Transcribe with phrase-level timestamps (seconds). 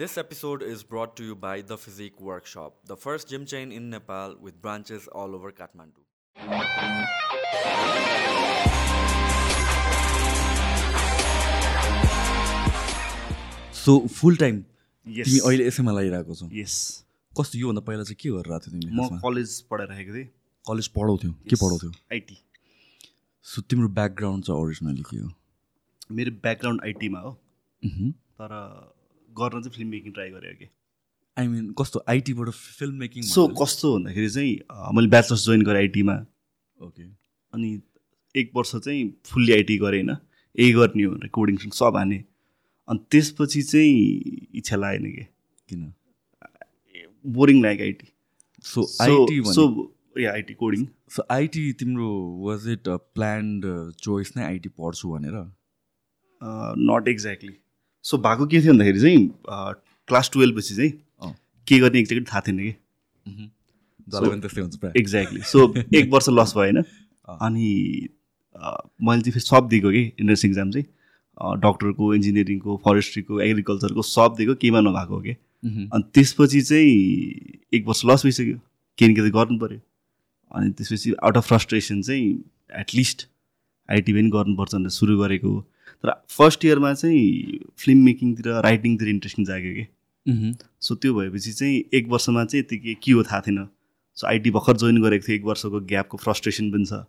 [0.00, 3.88] This episode is brought to you by The Physique Workshop, the first gym chain in
[3.94, 6.00] Nepal with branches all over Kathmandu.
[13.80, 16.48] So full time तिमी अहिले एसएममा लगाइरहेको छौ?
[16.60, 16.76] यस
[17.40, 20.28] कस्तो योभन्दा पहिला चाहिँ के गरेर थियो तिमी म कलेज पढाइरहेको थिएँ।
[20.70, 21.32] कलेज पढाउँथ्यौ?
[21.50, 21.90] के पढाउँथ्यौ?
[22.12, 22.38] आइटी
[23.52, 25.28] सो तिम्रो ब्याकग्राउन्ड चाहिँ ओरिजिनली के हो?
[26.20, 27.32] मेरो ब्याकग्राउन्ड आइटीमा हो।
[28.40, 28.56] तर
[29.38, 30.68] गर्न चाहिँ फिल्म मेकिङ ट्राई गरेँ कि
[31.36, 32.48] आई मिन कस्तो आइटीबाट
[32.78, 34.52] फिल्म मेकिङ सो कस्तो भन्दाखेरि चाहिँ
[34.96, 36.16] मैले ब्याचलर्स जोइन गरेँ आइटीमा
[36.76, 37.02] ओके
[37.52, 37.70] अनि
[38.34, 40.16] एक वर्ष चाहिँ फुल्ली आइटी गरेँ होइन।
[40.56, 42.16] यही गर्ने हो भनेर कोडिङ सब हाने।
[42.88, 45.24] अनि त्यसपछि चाहिँ इच्छा लागेन कि।
[45.68, 45.92] किन?
[47.26, 48.06] बोरिङ लाग्यो IT
[48.64, 49.64] so IT so
[50.18, 50.86] a IT coding
[51.16, 52.10] so IT तिम्रो
[52.46, 53.66] वाज इट प्लान्ड
[54.02, 55.36] चोइस नै आइटी पढ्छु भनेर?
[56.90, 57.54] नट एक्ज्याक्टली
[58.04, 59.28] सो भएको के थियो भन्दाखेरि चाहिँ
[60.08, 60.92] क्लास टुवेल्भ पछि चाहिँ।
[61.66, 62.74] के गर्ने एक्ज्याक्टली थाहा थिएन कि।
[65.00, 66.82] एक्ज्याक्टली सो एक वर्ष लस भयो होइन?
[67.28, 67.68] अनि
[69.02, 70.86] मैले चाहिँ फेरि सब दिएको कि इन्ट्रेन्स इक्जाम चाहिँ।
[71.60, 75.32] डक्टरको इन्जिनियरिङको फरेस्ट्रीको एग्रिकल्चरको सब दिएको केहीमा नभएको हो कि।
[75.92, 76.90] अनि त्यसपछि चाहिँ
[77.74, 78.58] एक वर्ष लस भइसक्यो।
[78.98, 79.80] केही न केही त गर्नु पऱ्यो
[80.54, 82.26] अनि त्यसपछि आउट अफ फ्रस्ट्रेसन चाहिँ
[82.80, 83.26] एटलिस्ट
[83.88, 85.50] आइटी पनि गर्नुपर्छ भनेर सुरु गरेको।
[86.04, 89.84] तर फर्स्ट इयरमा चाहिँ फिल्म मेकिङतिर राइटिङतिर इन्ट्रेस्टिङ जाग्यो कि।
[90.80, 93.66] सो त्यो भएपछि चाहिँ एक वर्षमा चाहिँ यतिकै के हो थाहा थिएन।
[94.18, 97.04] सो आइटी भर्खर जोइन गरेको थिएँ एक वर्षको ग्यापको फ्रस्ट्रेसन पनि छ।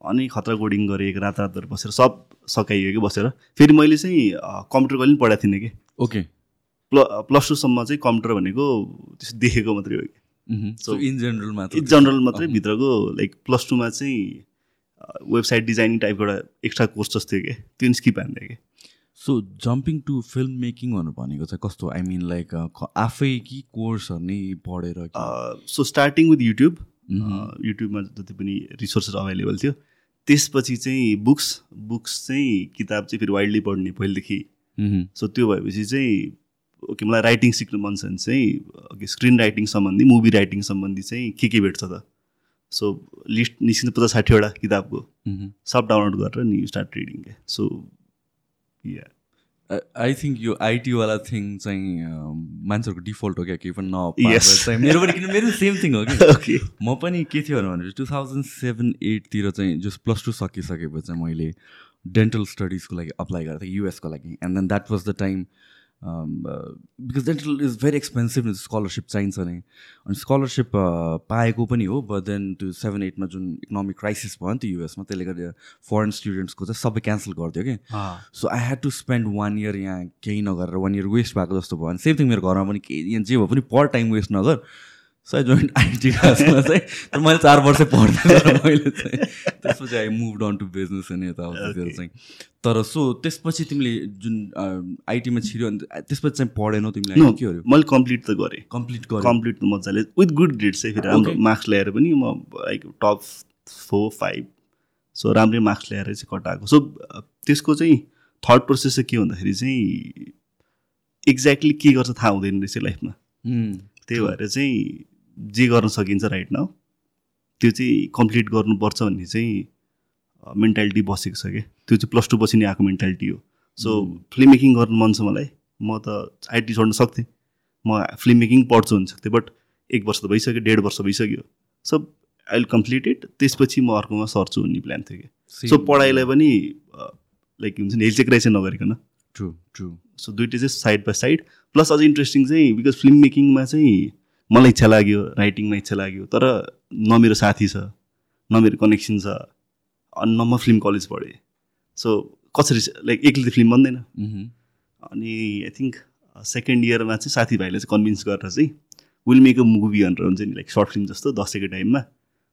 [0.00, 4.30] अनि खतरा कोडिङ गरेँ एक रात रातभर बसेर सब सकाइयो कि बसेर। फेरि मैले चाहिँ
[4.72, 5.70] कम्प्युटर कहिले पनि पढाएको थिइनँ कि?
[5.98, 6.22] ओके
[6.92, 8.64] प्ल प्लस टूसम्म चाहिँ कम्प्युटर भनेको
[9.20, 10.18] त्यस्तो देखेको मात्रै हो कि?
[10.82, 14.18] So, in general मात्र। जनरल मात्रै। भित्रको लाइक प्लस टूमा चाहिँ
[15.22, 18.56] वेबसाइट डिजाइनिङ टाइपको एउटा एक्स्ट्रा कोर्स जस्तो कि त्यो पनि स्किप हान्थ्यो कि
[19.20, 22.54] so jumping to film making भनेर भनेको चाहिँ कस्तो आई मिन लाइक
[22.96, 25.08] आफै कि कोर्सहरू नै पढेर?
[25.66, 26.84] So starting with YouTube.
[27.66, 29.72] युट्युबमा जति पनि रिसोर्सेस अभाइलेबल थियो
[30.28, 31.48] त्यसपछि चाहिँ बुक्स
[31.88, 34.44] बुक्स चाहिँ किताब चाहिँ फेरि वाइल्डली पढ्ने पहिलेदेखि।
[35.14, 36.32] सो त्यो भएपछि चाहिँ
[36.90, 41.30] ओके मलाई राइटिङ सिक्नु मन छ भने चाहिँ स्क्रिन राइटिङ सम्बन्धी मुभी राइटिङ सम्बन्धी चाहिँ
[41.40, 42.02] के के भेट्छ त
[42.72, 42.92] सो
[43.30, 45.00] लिस्ट निस्किन्छ पचास साठीवटा किताबको।
[45.72, 47.68] सब डाउनलोड गरेर नि स्टार्ट रिडिङ के सो
[48.84, 49.08] या
[49.96, 52.00] आई थिङ्क यो आइटीवाला थिङ चाहिँ
[52.70, 53.88] मान्छेहरूको डिफल्ट हो क्या केही पनि.
[53.88, 56.58] नपाएर मेरो पनि किन मेरो सेम थिङ हो कि?
[56.82, 61.22] म पनि के थियो भने टु थाउजन्ड सेभेन एटतिर चाहिँ जस प्लस टू सकिसकेपछि चाहिँ
[61.24, 61.52] मैले
[62.06, 64.38] डेन्टल स्टडिजको लागि अप्लाई गरेको थिएँ युएसको लागि.
[64.44, 65.46] And then that was the time
[66.02, 69.56] because dental is very expensive scholarship चाहिन्छ नै।
[70.06, 70.70] अनि स्कलरसिप
[71.30, 75.04] पाएको पनि हो बट देन त्यो सेभेन एटमा जुन इकोनोमिक क्राइसिस भयो नि त युएसमा
[75.04, 75.52] त्यसले गर्दा
[75.90, 77.76] फरेन स्टुडेन्ट्सको चाहिँ सबै क्यान्सल गरिदियो कि।
[78.34, 81.76] So I had to spend one year यहाँ केही नगरेर वान इयर वेस्ट भएको जस्तो
[81.76, 84.32] भयो। अनि सेम थिङ मेरो घरमा पनि केही यहाँ जे भए पनि पर टाइम वेस्ट
[84.32, 84.56] नगर।
[85.26, 89.18] सो आई जोइन्ट आइटी क्लासमा चाहिँ मैले चार वर्ष पढ्दै गरेँ मैले चाहिँ
[89.62, 91.96] त्यसपछि I move on to business अनि यताउतातिर Okay.
[91.96, 92.10] चाहिँ।
[92.64, 94.34] तर सो त्यसपछि तिमीले जुन
[95.08, 95.78] आइटीमा छिर्यो अनि
[96.08, 97.62] त्यसपछि चाहिँ पढेनौ तिमीले के गर्यो?
[97.66, 99.22] मैले कम्प्लिट त गरेँ। कम्प्लिट गर्यो?
[99.22, 101.34] कम्प्लिट त मजाले विथ गुड ग्रेड्स चाहिँ फेरि राम्रो.
[101.48, 103.20] मार्क्स ल्याएर पनि म like top
[103.68, 104.46] four five
[105.16, 106.80] so राम्रै मार्क्स ल्याएर चाहिँ कटाएको। सो
[107.46, 107.98] त्यसको चाहिँ
[108.42, 109.78] थर्ड प्रोसेस चाहिँ के भन्दाखेरि चाहिँ
[111.28, 113.12] एक्ज्याक्टली के गर्छ थाहा हुँदैन रहेछ लाइफमा
[114.08, 115.04] त्यही भएर चाहिँ
[115.38, 116.66] जे गर्न सकिन्छ राइट नाउ
[117.60, 119.66] त्यो चाहिँ कम्प्लिट गर्नुपर्छ भन्ने चाहिँ
[120.62, 123.38] मेन्टालिटी बसेको छ क्या त्यो चाहिँ प्लस टू पछि नै आएको मेन्टालिटी हो।
[123.78, 123.90] सो
[124.34, 125.48] फिल्म मेकिङ गर्नु मन छ मलाई।
[125.82, 127.24] म त आइटी छोड्न सक्थेँ।
[127.84, 129.50] म फिल्म मेकिङ पढ्छु भन्न सक्थेँ बट
[129.90, 131.42] एक वर्ष त भइसक्यो डेढ वर्ष भइसक्यो।
[131.84, 131.98] सो
[132.46, 135.28] आई विल कम्प्लिटेड त्यसपछि म अर्कोमा सर्छु भन्ने प्लान थियो कि?
[135.68, 135.78] सो.
[135.78, 136.50] पढाइलाई पनि
[137.60, 138.96] लाइक हुन्छ नि हेलचेक्राइ चाहिँ नगरिकन
[139.34, 139.86] ट्रु ट्रु
[140.18, 141.44] सो दुइटै चाहिँ साइड बाई साइड
[141.74, 143.94] प्लस अझ इन्ट्रेस्टिङ चाहिँ बिकज फिल्म मेकिङमा चाहिँ
[144.52, 146.44] मलाई इच्छा लाग्यो राइटिङमा इच्छा लाग्यो तर
[146.92, 147.76] न मेरो साथी छ
[148.50, 149.26] न मेरो कनेक्सन छ
[150.22, 151.36] अनि न म फिल्म कलेज पढेँ।
[151.98, 152.08] सो
[152.56, 154.44] कसरी लाइक एक्लै त फिल्म बन्दैन। मह्म।
[155.02, 155.32] अनि
[155.64, 155.94] आई थिङ्क
[156.36, 158.68] सेकेन्ड इयरमा चाहिँ साथीभाइले चाहिँ कन्भिन्स गरेर चाहिँ
[159.26, 162.00] विल मेक अ मुभी भनेर हुन्छ नि लाइक सर्ट फिल्म जस्तो दसैँको टाइममा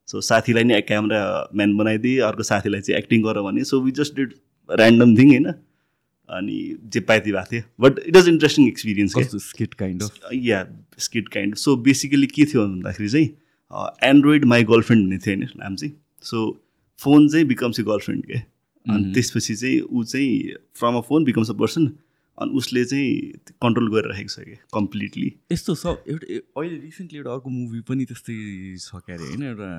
[0.07, 1.21] सो साथीलाई नै क्यामेरा
[1.56, 4.33] म्यान बनाइदिएँ अर्को साथीलाई चाहिँ एक्टिङ गर भने। So we just did
[4.69, 5.47] random thing होइन?
[6.29, 6.57] अनि
[6.93, 10.65] जे पाए त्यो भएको थियो। But it was interesting experience क्या skit kind of yeah
[10.99, 13.27] skit kind so basically के थियो भन्दाखेरि चाहिँ
[14.09, 15.93] एन्ड्रोइड माई गर्लफ्रेन्ड भन्ने थियो होइन नाम चाहिँ।
[16.23, 16.45] सो
[16.99, 19.13] फोन चाहिँ बिकम्स ए गर्लफ्रेन्ड के अनि Mhm.
[19.13, 21.85] त्यसपछि चाहिँ ऊ चाहिँ from a phone becomes a person
[22.37, 23.09] अनि उसले चाहिँ
[23.63, 28.05] कन्ट्रोल गरेर राखेको छ कि कम्प्लिटली यस्तो सब एउटा अहिले रिसेन्टली एउटा अर्को मुभी पनि
[28.05, 28.35] त्यस्तै
[28.79, 29.69] छ क्यारे होइन एउटा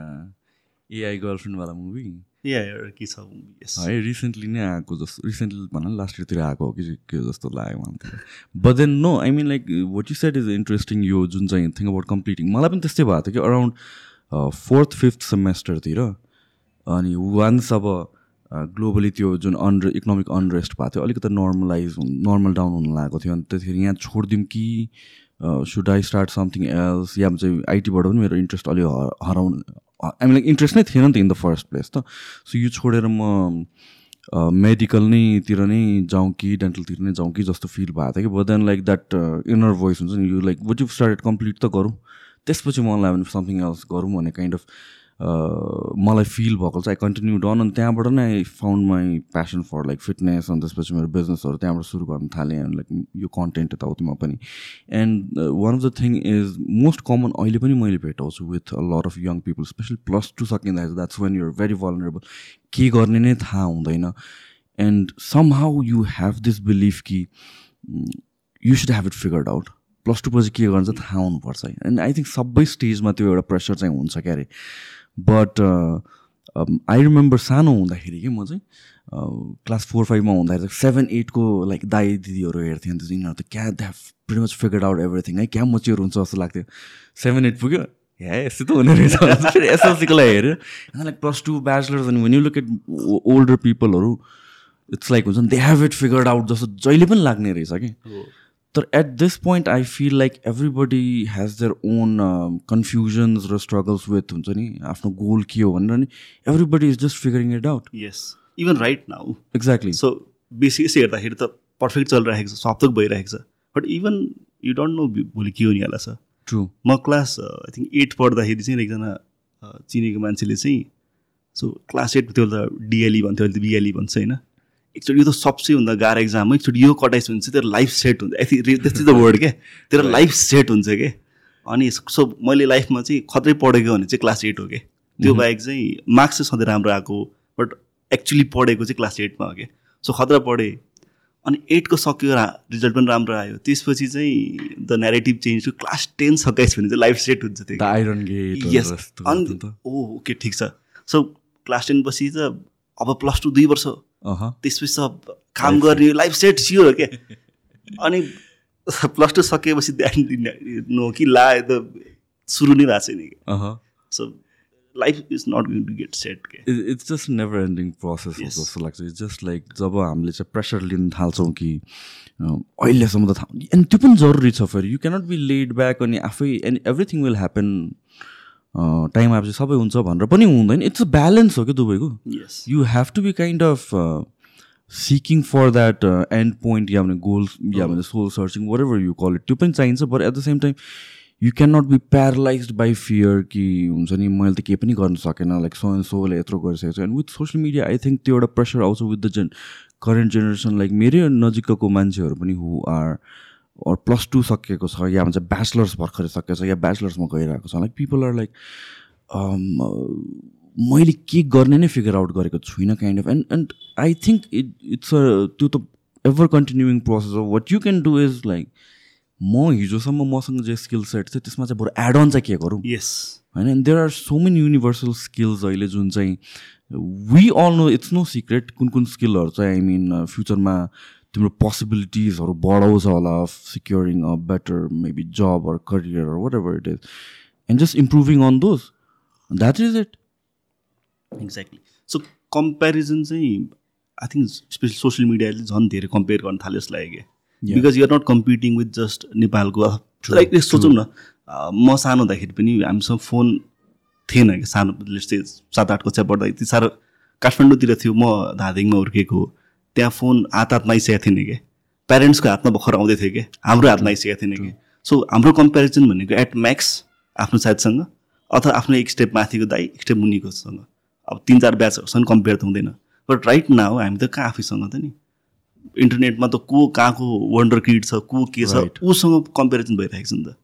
[0.90, 2.04] एआई गर्लफ्रेन्डवाला मुभी?
[2.46, 3.20] एउटा के छ
[3.62, 7.50] यस। है रिसेन्टली नै आएको जस्तो रिसेन्टली भनौँ लास्ट इयरतिर आएको हो कि के जस्तो
[7.56, 8.18] लाग्यो मलाई
[8.64, 9.66] but then no I mean like
[9.96, 13.22] what you said is interesting यो जुन चाहिँ थिङ अबाउट कम्प्लिटिङ मलाई पनि त्यस्तै भएको
[13.26, 13.72] थियो कि अराउन्ड
[14.54, 16.00] फोर्थ फिफ्थ सेमेस्टरतिर
[16.86, 17.86] अनि वान्स अब
[18.78, 23.32] ग्लोबली त्यो जुन अन्डर इकोनोमिक अनरेस्ट भएको थियो अलिकति नर्मलाइज नर्मल डाउन हुन लागेको थियो
[23.34, 24.64] अनि त्यतिखेर यहाँ छोडिदिउँ कि
[25.74, 28.82] should I start something else या चाहिँ आइटीबाट पनि मेरो इन्ट्रेस्ट अलि
[29.28, 32.02] हराउनु लाइक इन्ट्रेस्ट नै थिएन नि त इन द फर्स्ट प्लेस त।
[32.46, 33.66] सो यो छोडेर म
[34.62, 38.46] मेडिकल नैतिर नै जाउँ कि डेन्टलतिर नै जाउँ कि जस्तो फिल भएको थियो कि। But
[38.46, 39.14] then like that
[39.48, 41.92] inner voice हुन्छ नि यो like what you started complete त गरौँ।
[42.46, 44.62] त्यसपछि मलाई समथिङ एल्स गरौँ भन्ने काइन्ड अफ
[45.20, 49.86] मलाई फिल भएको चाहिँ आई कन्टिन्यू डन अनि त्यहाँबाट नै I found my passion for
[49.86, 54.12] like fitness अनि त्यसपछि मेरो बिजनेसहरू त्यहाँबाट सुरु गर्न थालेँ अनि लाइक यो कन्टेन्ट यताउतिमा
[54.20, 54.38] पनि।
[55.00, 59.06] And one of the thing is most common अहिले पनि मैले भेटाउँछु with a lot
[59.06, 62.20] of young people specially plus two सकिँदाखेरि that's when you're very vulnerable
[62.72, 64.12] के गर्ने नै थाहा हुँदैन।
[64.78, 65.12] And
[65.54, 67.26] somehow you have this belief कि
[68.62, 69.68] you should have it figured out
[70.06, 73.74] plus two पछि के चाहिँ थाहा हुनुपर्छ। एन्ड आई थिङ्क सबै स्टेजमा त्यो एउटा प्रेसर
[73.74, 74.46] चाहिँ हुन्छ क्या अरे
[75.18, 75.60] बट
[76.90, 78.60] आई रिमेम्बर सानो हुँदाखेरि कि म चाहिँ
[79.66, 83.94] क्लास फोर फाइभमा हुँदाखेरि सेभेन एटको लाइक दाई दिदीहरू हेर्थेँ अन्त यिनीहरू त क्या they've
[84.26, 85.46] pretty much figured out everything है?
[85.46, 86.64] क्या मच्योर हुन्छ जस्तो लाग्थ्यो।
[87.22, 87.80] सेभेन एट पुग्यो।
[88.20, 89.16] हे यस्तो त हुने रहेछ।
[89.52, 90.54] फेरि एसएलसीको लागि हेऱ्यो।
[91.04, 92.68] लाइक प्लस टू ब्याचलर्स अनि when you look at
[93.26, 94.12] older पिपलहरू
[94.92, 97.94] it's like हुन्छ नि they have it figured out जस्तो जहिले पनि लाग्ने रहेछ कि।
[98.74, 102.18] तर at this point I feel like everybody has their own
[102.68, 104.78] confusions र स्ट्रगल्स विथ हुन्छ नि?
[104.82, 106.06] आफ्नो गोल के हो भनेर नि
[106.48, 110.10] everybody is just figuring it out yes even right now exactly so
[110.52, 111.50] बेसी यसो हेर्दाखेरि त
[111.80, 113.42] पर्फेक्ट चलिरहेको छ सब थोक भइरहेको छ
[113.76, 114.34] but even
[114.64, 118.80] you don't know भोलि के हुने छ ट्रु म क्लास आई थिङ्क एट पढ्दाखेरि चाहिँ
[118.80, 119.18] एकजना
[119.88, 120.84] चिनेको मान्छेले चाहिँ
[121.54, 124.36] सो क्लास एट त्यो त डिएलई भन्थ्यो अहिले त बिएलई भन्छ होइन
[124.96, 126.54] एकचोटि यो त सबसे भन्दा गाह्रो एक्जाम हो.
[126.54, 129.50] एकचोटि यो कटाइस भने चाहिँ तेरो लाइफ सेट हुन्छ। त्यस्तै द वर्ड क्या
[129.90, 131.10] तेरो लाइफ सेट हुन्छ क्या
[131.66, 134.80] अनि सो मैले लाइफमा चाहिँ खत्रै पढेको भने चाहिँ क्लास एट हो क्या
[135.18, 135.84] त्यो बाहेक चाहिँ
[136.18, 137.24] मार्क्स चाहिँ सधैँ राम्रो आएको
[137.58, 137.74] बट
[138.12, 139.66] एक्चुली पढेको चाहिँ क्लास एटमा हो क्या
[140.04, 140.72] सो खतरा पढेँ।
[141.46, 146.36] अनि एटको सक्यो रिजल्ट पनि राम्रो आयो। त्यसपछि चाहिँ the narrative change to class ten
[146.36, 148.26] सकाइस भने चाहिँ लाइफ सेट हुन्छ त्यो आइरन
[148.74, 148.92] यस
[149.26, 150.68] अनि ओ ओके ठिक छ।
[151.08, 151.22] सो
[151.66, 152.52] क्लास टेन पछि त
[152.98, 153.86] अब प्लस टू दुई वर्ष
[154.24, 157.08] त्यसपछि त काम गर्ने लाइफ सेट सियो हो क्या
[158.06, 158.20] अनि
[159.16, 159.92] प्लस टू सकेपछि
[160.90, 161.82] नो कि ला त
[162.48, 163.78] सुरु नै भएको छैन
[164.12, 164.32] so
[164.96, 166.58] life is not going to get set के।
[166.92, 171.10] It's just never ending process जस्तो लाग्छ। इट्स जस्ट लाइक जब हामीले चाहिँ प्रेसर लिन
[171.10, 171.70] थाल्छौँ कि
[172.42, 176.18] अहिलेसम्म त थाहा अनि त्यो पनि जरुरी छ फेरि। You cannot be laid back अनि
[176.28, 177.68] आफै and everything will happen
[178.74, 182.10] time आएपछि सबै हुन्छ भनेर पनि हुँदैन। इट्स अ ब्यालेन्स हो क्या दुबईको?
[182.68, 183.88] You have to be kind of
[184.92, 189.34] seeking for that end point या भने गोल्स या भने soul searching whatever you call
[189.34, 190.74] it त्यो पनि चाहिन्छ but at the same time
[191.42, 195.14] you can not be paralysed by fear कि हुन्छ नि मैले त केही पनि गर्न
[195.26, 197.02] सकेन लाइक सो एन्ड सोले यत्रो गरिसकेको छु.
[197.02, 199.50] And with social media I think त्यो एउटा प्रेसर आउँछ with the gen
[200.02, 203.16] current generation like मेरै नजिकको मान्छेहरू पनि हु आर
[203.86, 207.92] प्लस टू सकिएको छ या भन्छ ब्याचलर्स भर्खरै सकेको छ या ब्याचलर्समा गइरहेको छ। लाइक
[207.96, 208.50] पिपल आर लाइक
[210.76, 214.72] मैले के गर्ने नै फिगर आउट गरेको छुइनँ kind of and and I think it
[214.92, 215.20] it's a
[215.58, 215.82] त्यो त
[216.24, 218.68] एभर कन्टिन्युइङ प्रोसेस हो what you can do is like
[219.40, 222.80] म हिजोसम्म मसँग जे स्किल सेट थियो त्यसमा चाहिँ बरु एड अन चाहिँ के गरौँ?
[222.86, 223.08] यस
[223.56, 223.68] होइन?
[223.68, 226.36] And there are so many universal skills अहिले जुन चाहिँ
[227.32, 230.74] we all know it's no secret कुन कुन स्किलहरू चाहिँ आई मिन फ्युचरमा
[231.34, 236.98] तिम्रो पोसिबिलिटिजहरू बढाउँछ होला securing a better maybe job or career whatever it is
[237.68, 238.80] and just improving on those
[239.50, 240.16] that is it
[241.32, 242.18] exactly so
[242.52, 243.52] comparison चाहिँ
[244.18, 247.22] आई थिङ्क स्पेसली सोसियल मिडियाले झन् धेरै कम्पेयर गर्न थाल्यो जस्तो लाग्यो
[247.62, 249.90] क्या because you're not competing with just नेपालको
[250.30, 251.06] लाइक सोचौँ न
[251.76, 253.58] म सानो हुँदाखेरि पनि हामीसँग फोन
[254.28, 254.66] थिएन कि?
[254.66, 255.42] सानो जस्तै
[255.76, 256.88] सात आठ कक्षा पढ्दा यति साह्रो
[257.42, 259.40] काठमाडौँतिर थियो म धादिङमा हुर्केको
[259.96, 261.58] त्यहाँ फोन हात हातमा आइसकेको थिएन क्या
[262.08, 263.40] प्यारेन्ट्सको हातमा भर्खर आउँदै थियो कि?
[263.64, 264.72] हाम्रो हातमा आइसकेको थिएन कि?
[265.06, 266.88] सो हाम्रो कम्पेरिजन भनेको एट म्याक्स
[267.36, 268.04] आफ्नो साथीसँग
[268.50, 270.78] अथवा आफ्नो एक स्टेप माथिको दाइ एक स्टेप मुनिकोसँग।
[271.28, 272.88] अब तिन चार ब्याचहरूसँग कम्पेयर त हुँदैन।
[273.28, 275.12] बट राइट नाउ हामी त कहाँ आफैसँग त नि?
[275.98, 280.44] इन्टरनेटमा त को कहाँको वन्डर किड छ को के छ उसँग कम्पेरिजन भइरहेको छ नि
[280.44, 280.56] त।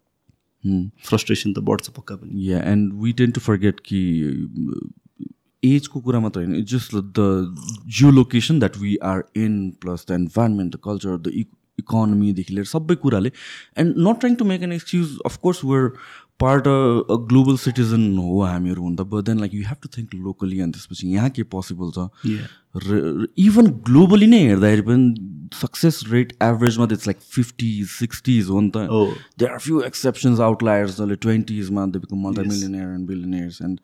[1.07, 4.01] फ्रस्ट्रेसन त बढ्छ पक्का पनि। Yeah and we tend to forget कि
[5.75, 7.55] एजको कुरा मात्र होइन it's just the
[7.87, 11.45] geo location that we are in plus the environment the culture the
[11.79, 13.31] इकोनोमीदेखि लिएर सबै कुराले
[13.79, 15.91] and not trying to make an excuse of course we're
[16.41, 20.61] part a global citizen हो हामीहरू हुँदा but then like you have to think locally
[20.61, 22.09] अनि त्यसपछि यहाँ के पोसिबल छ?
[22.87, 28.71] र इभन ग्लोबली नै हेर्दाखेरि पनि सक्सेस रेट एभरेजमा इट्स लाइक फिफ्टी सिक्सटिज हो नि
[28.71, 28.85] त.
[29.39, 33.81] There are few exceptions outliers जसले ट्वेन्टिजमा they become multi millionaire and billionaires and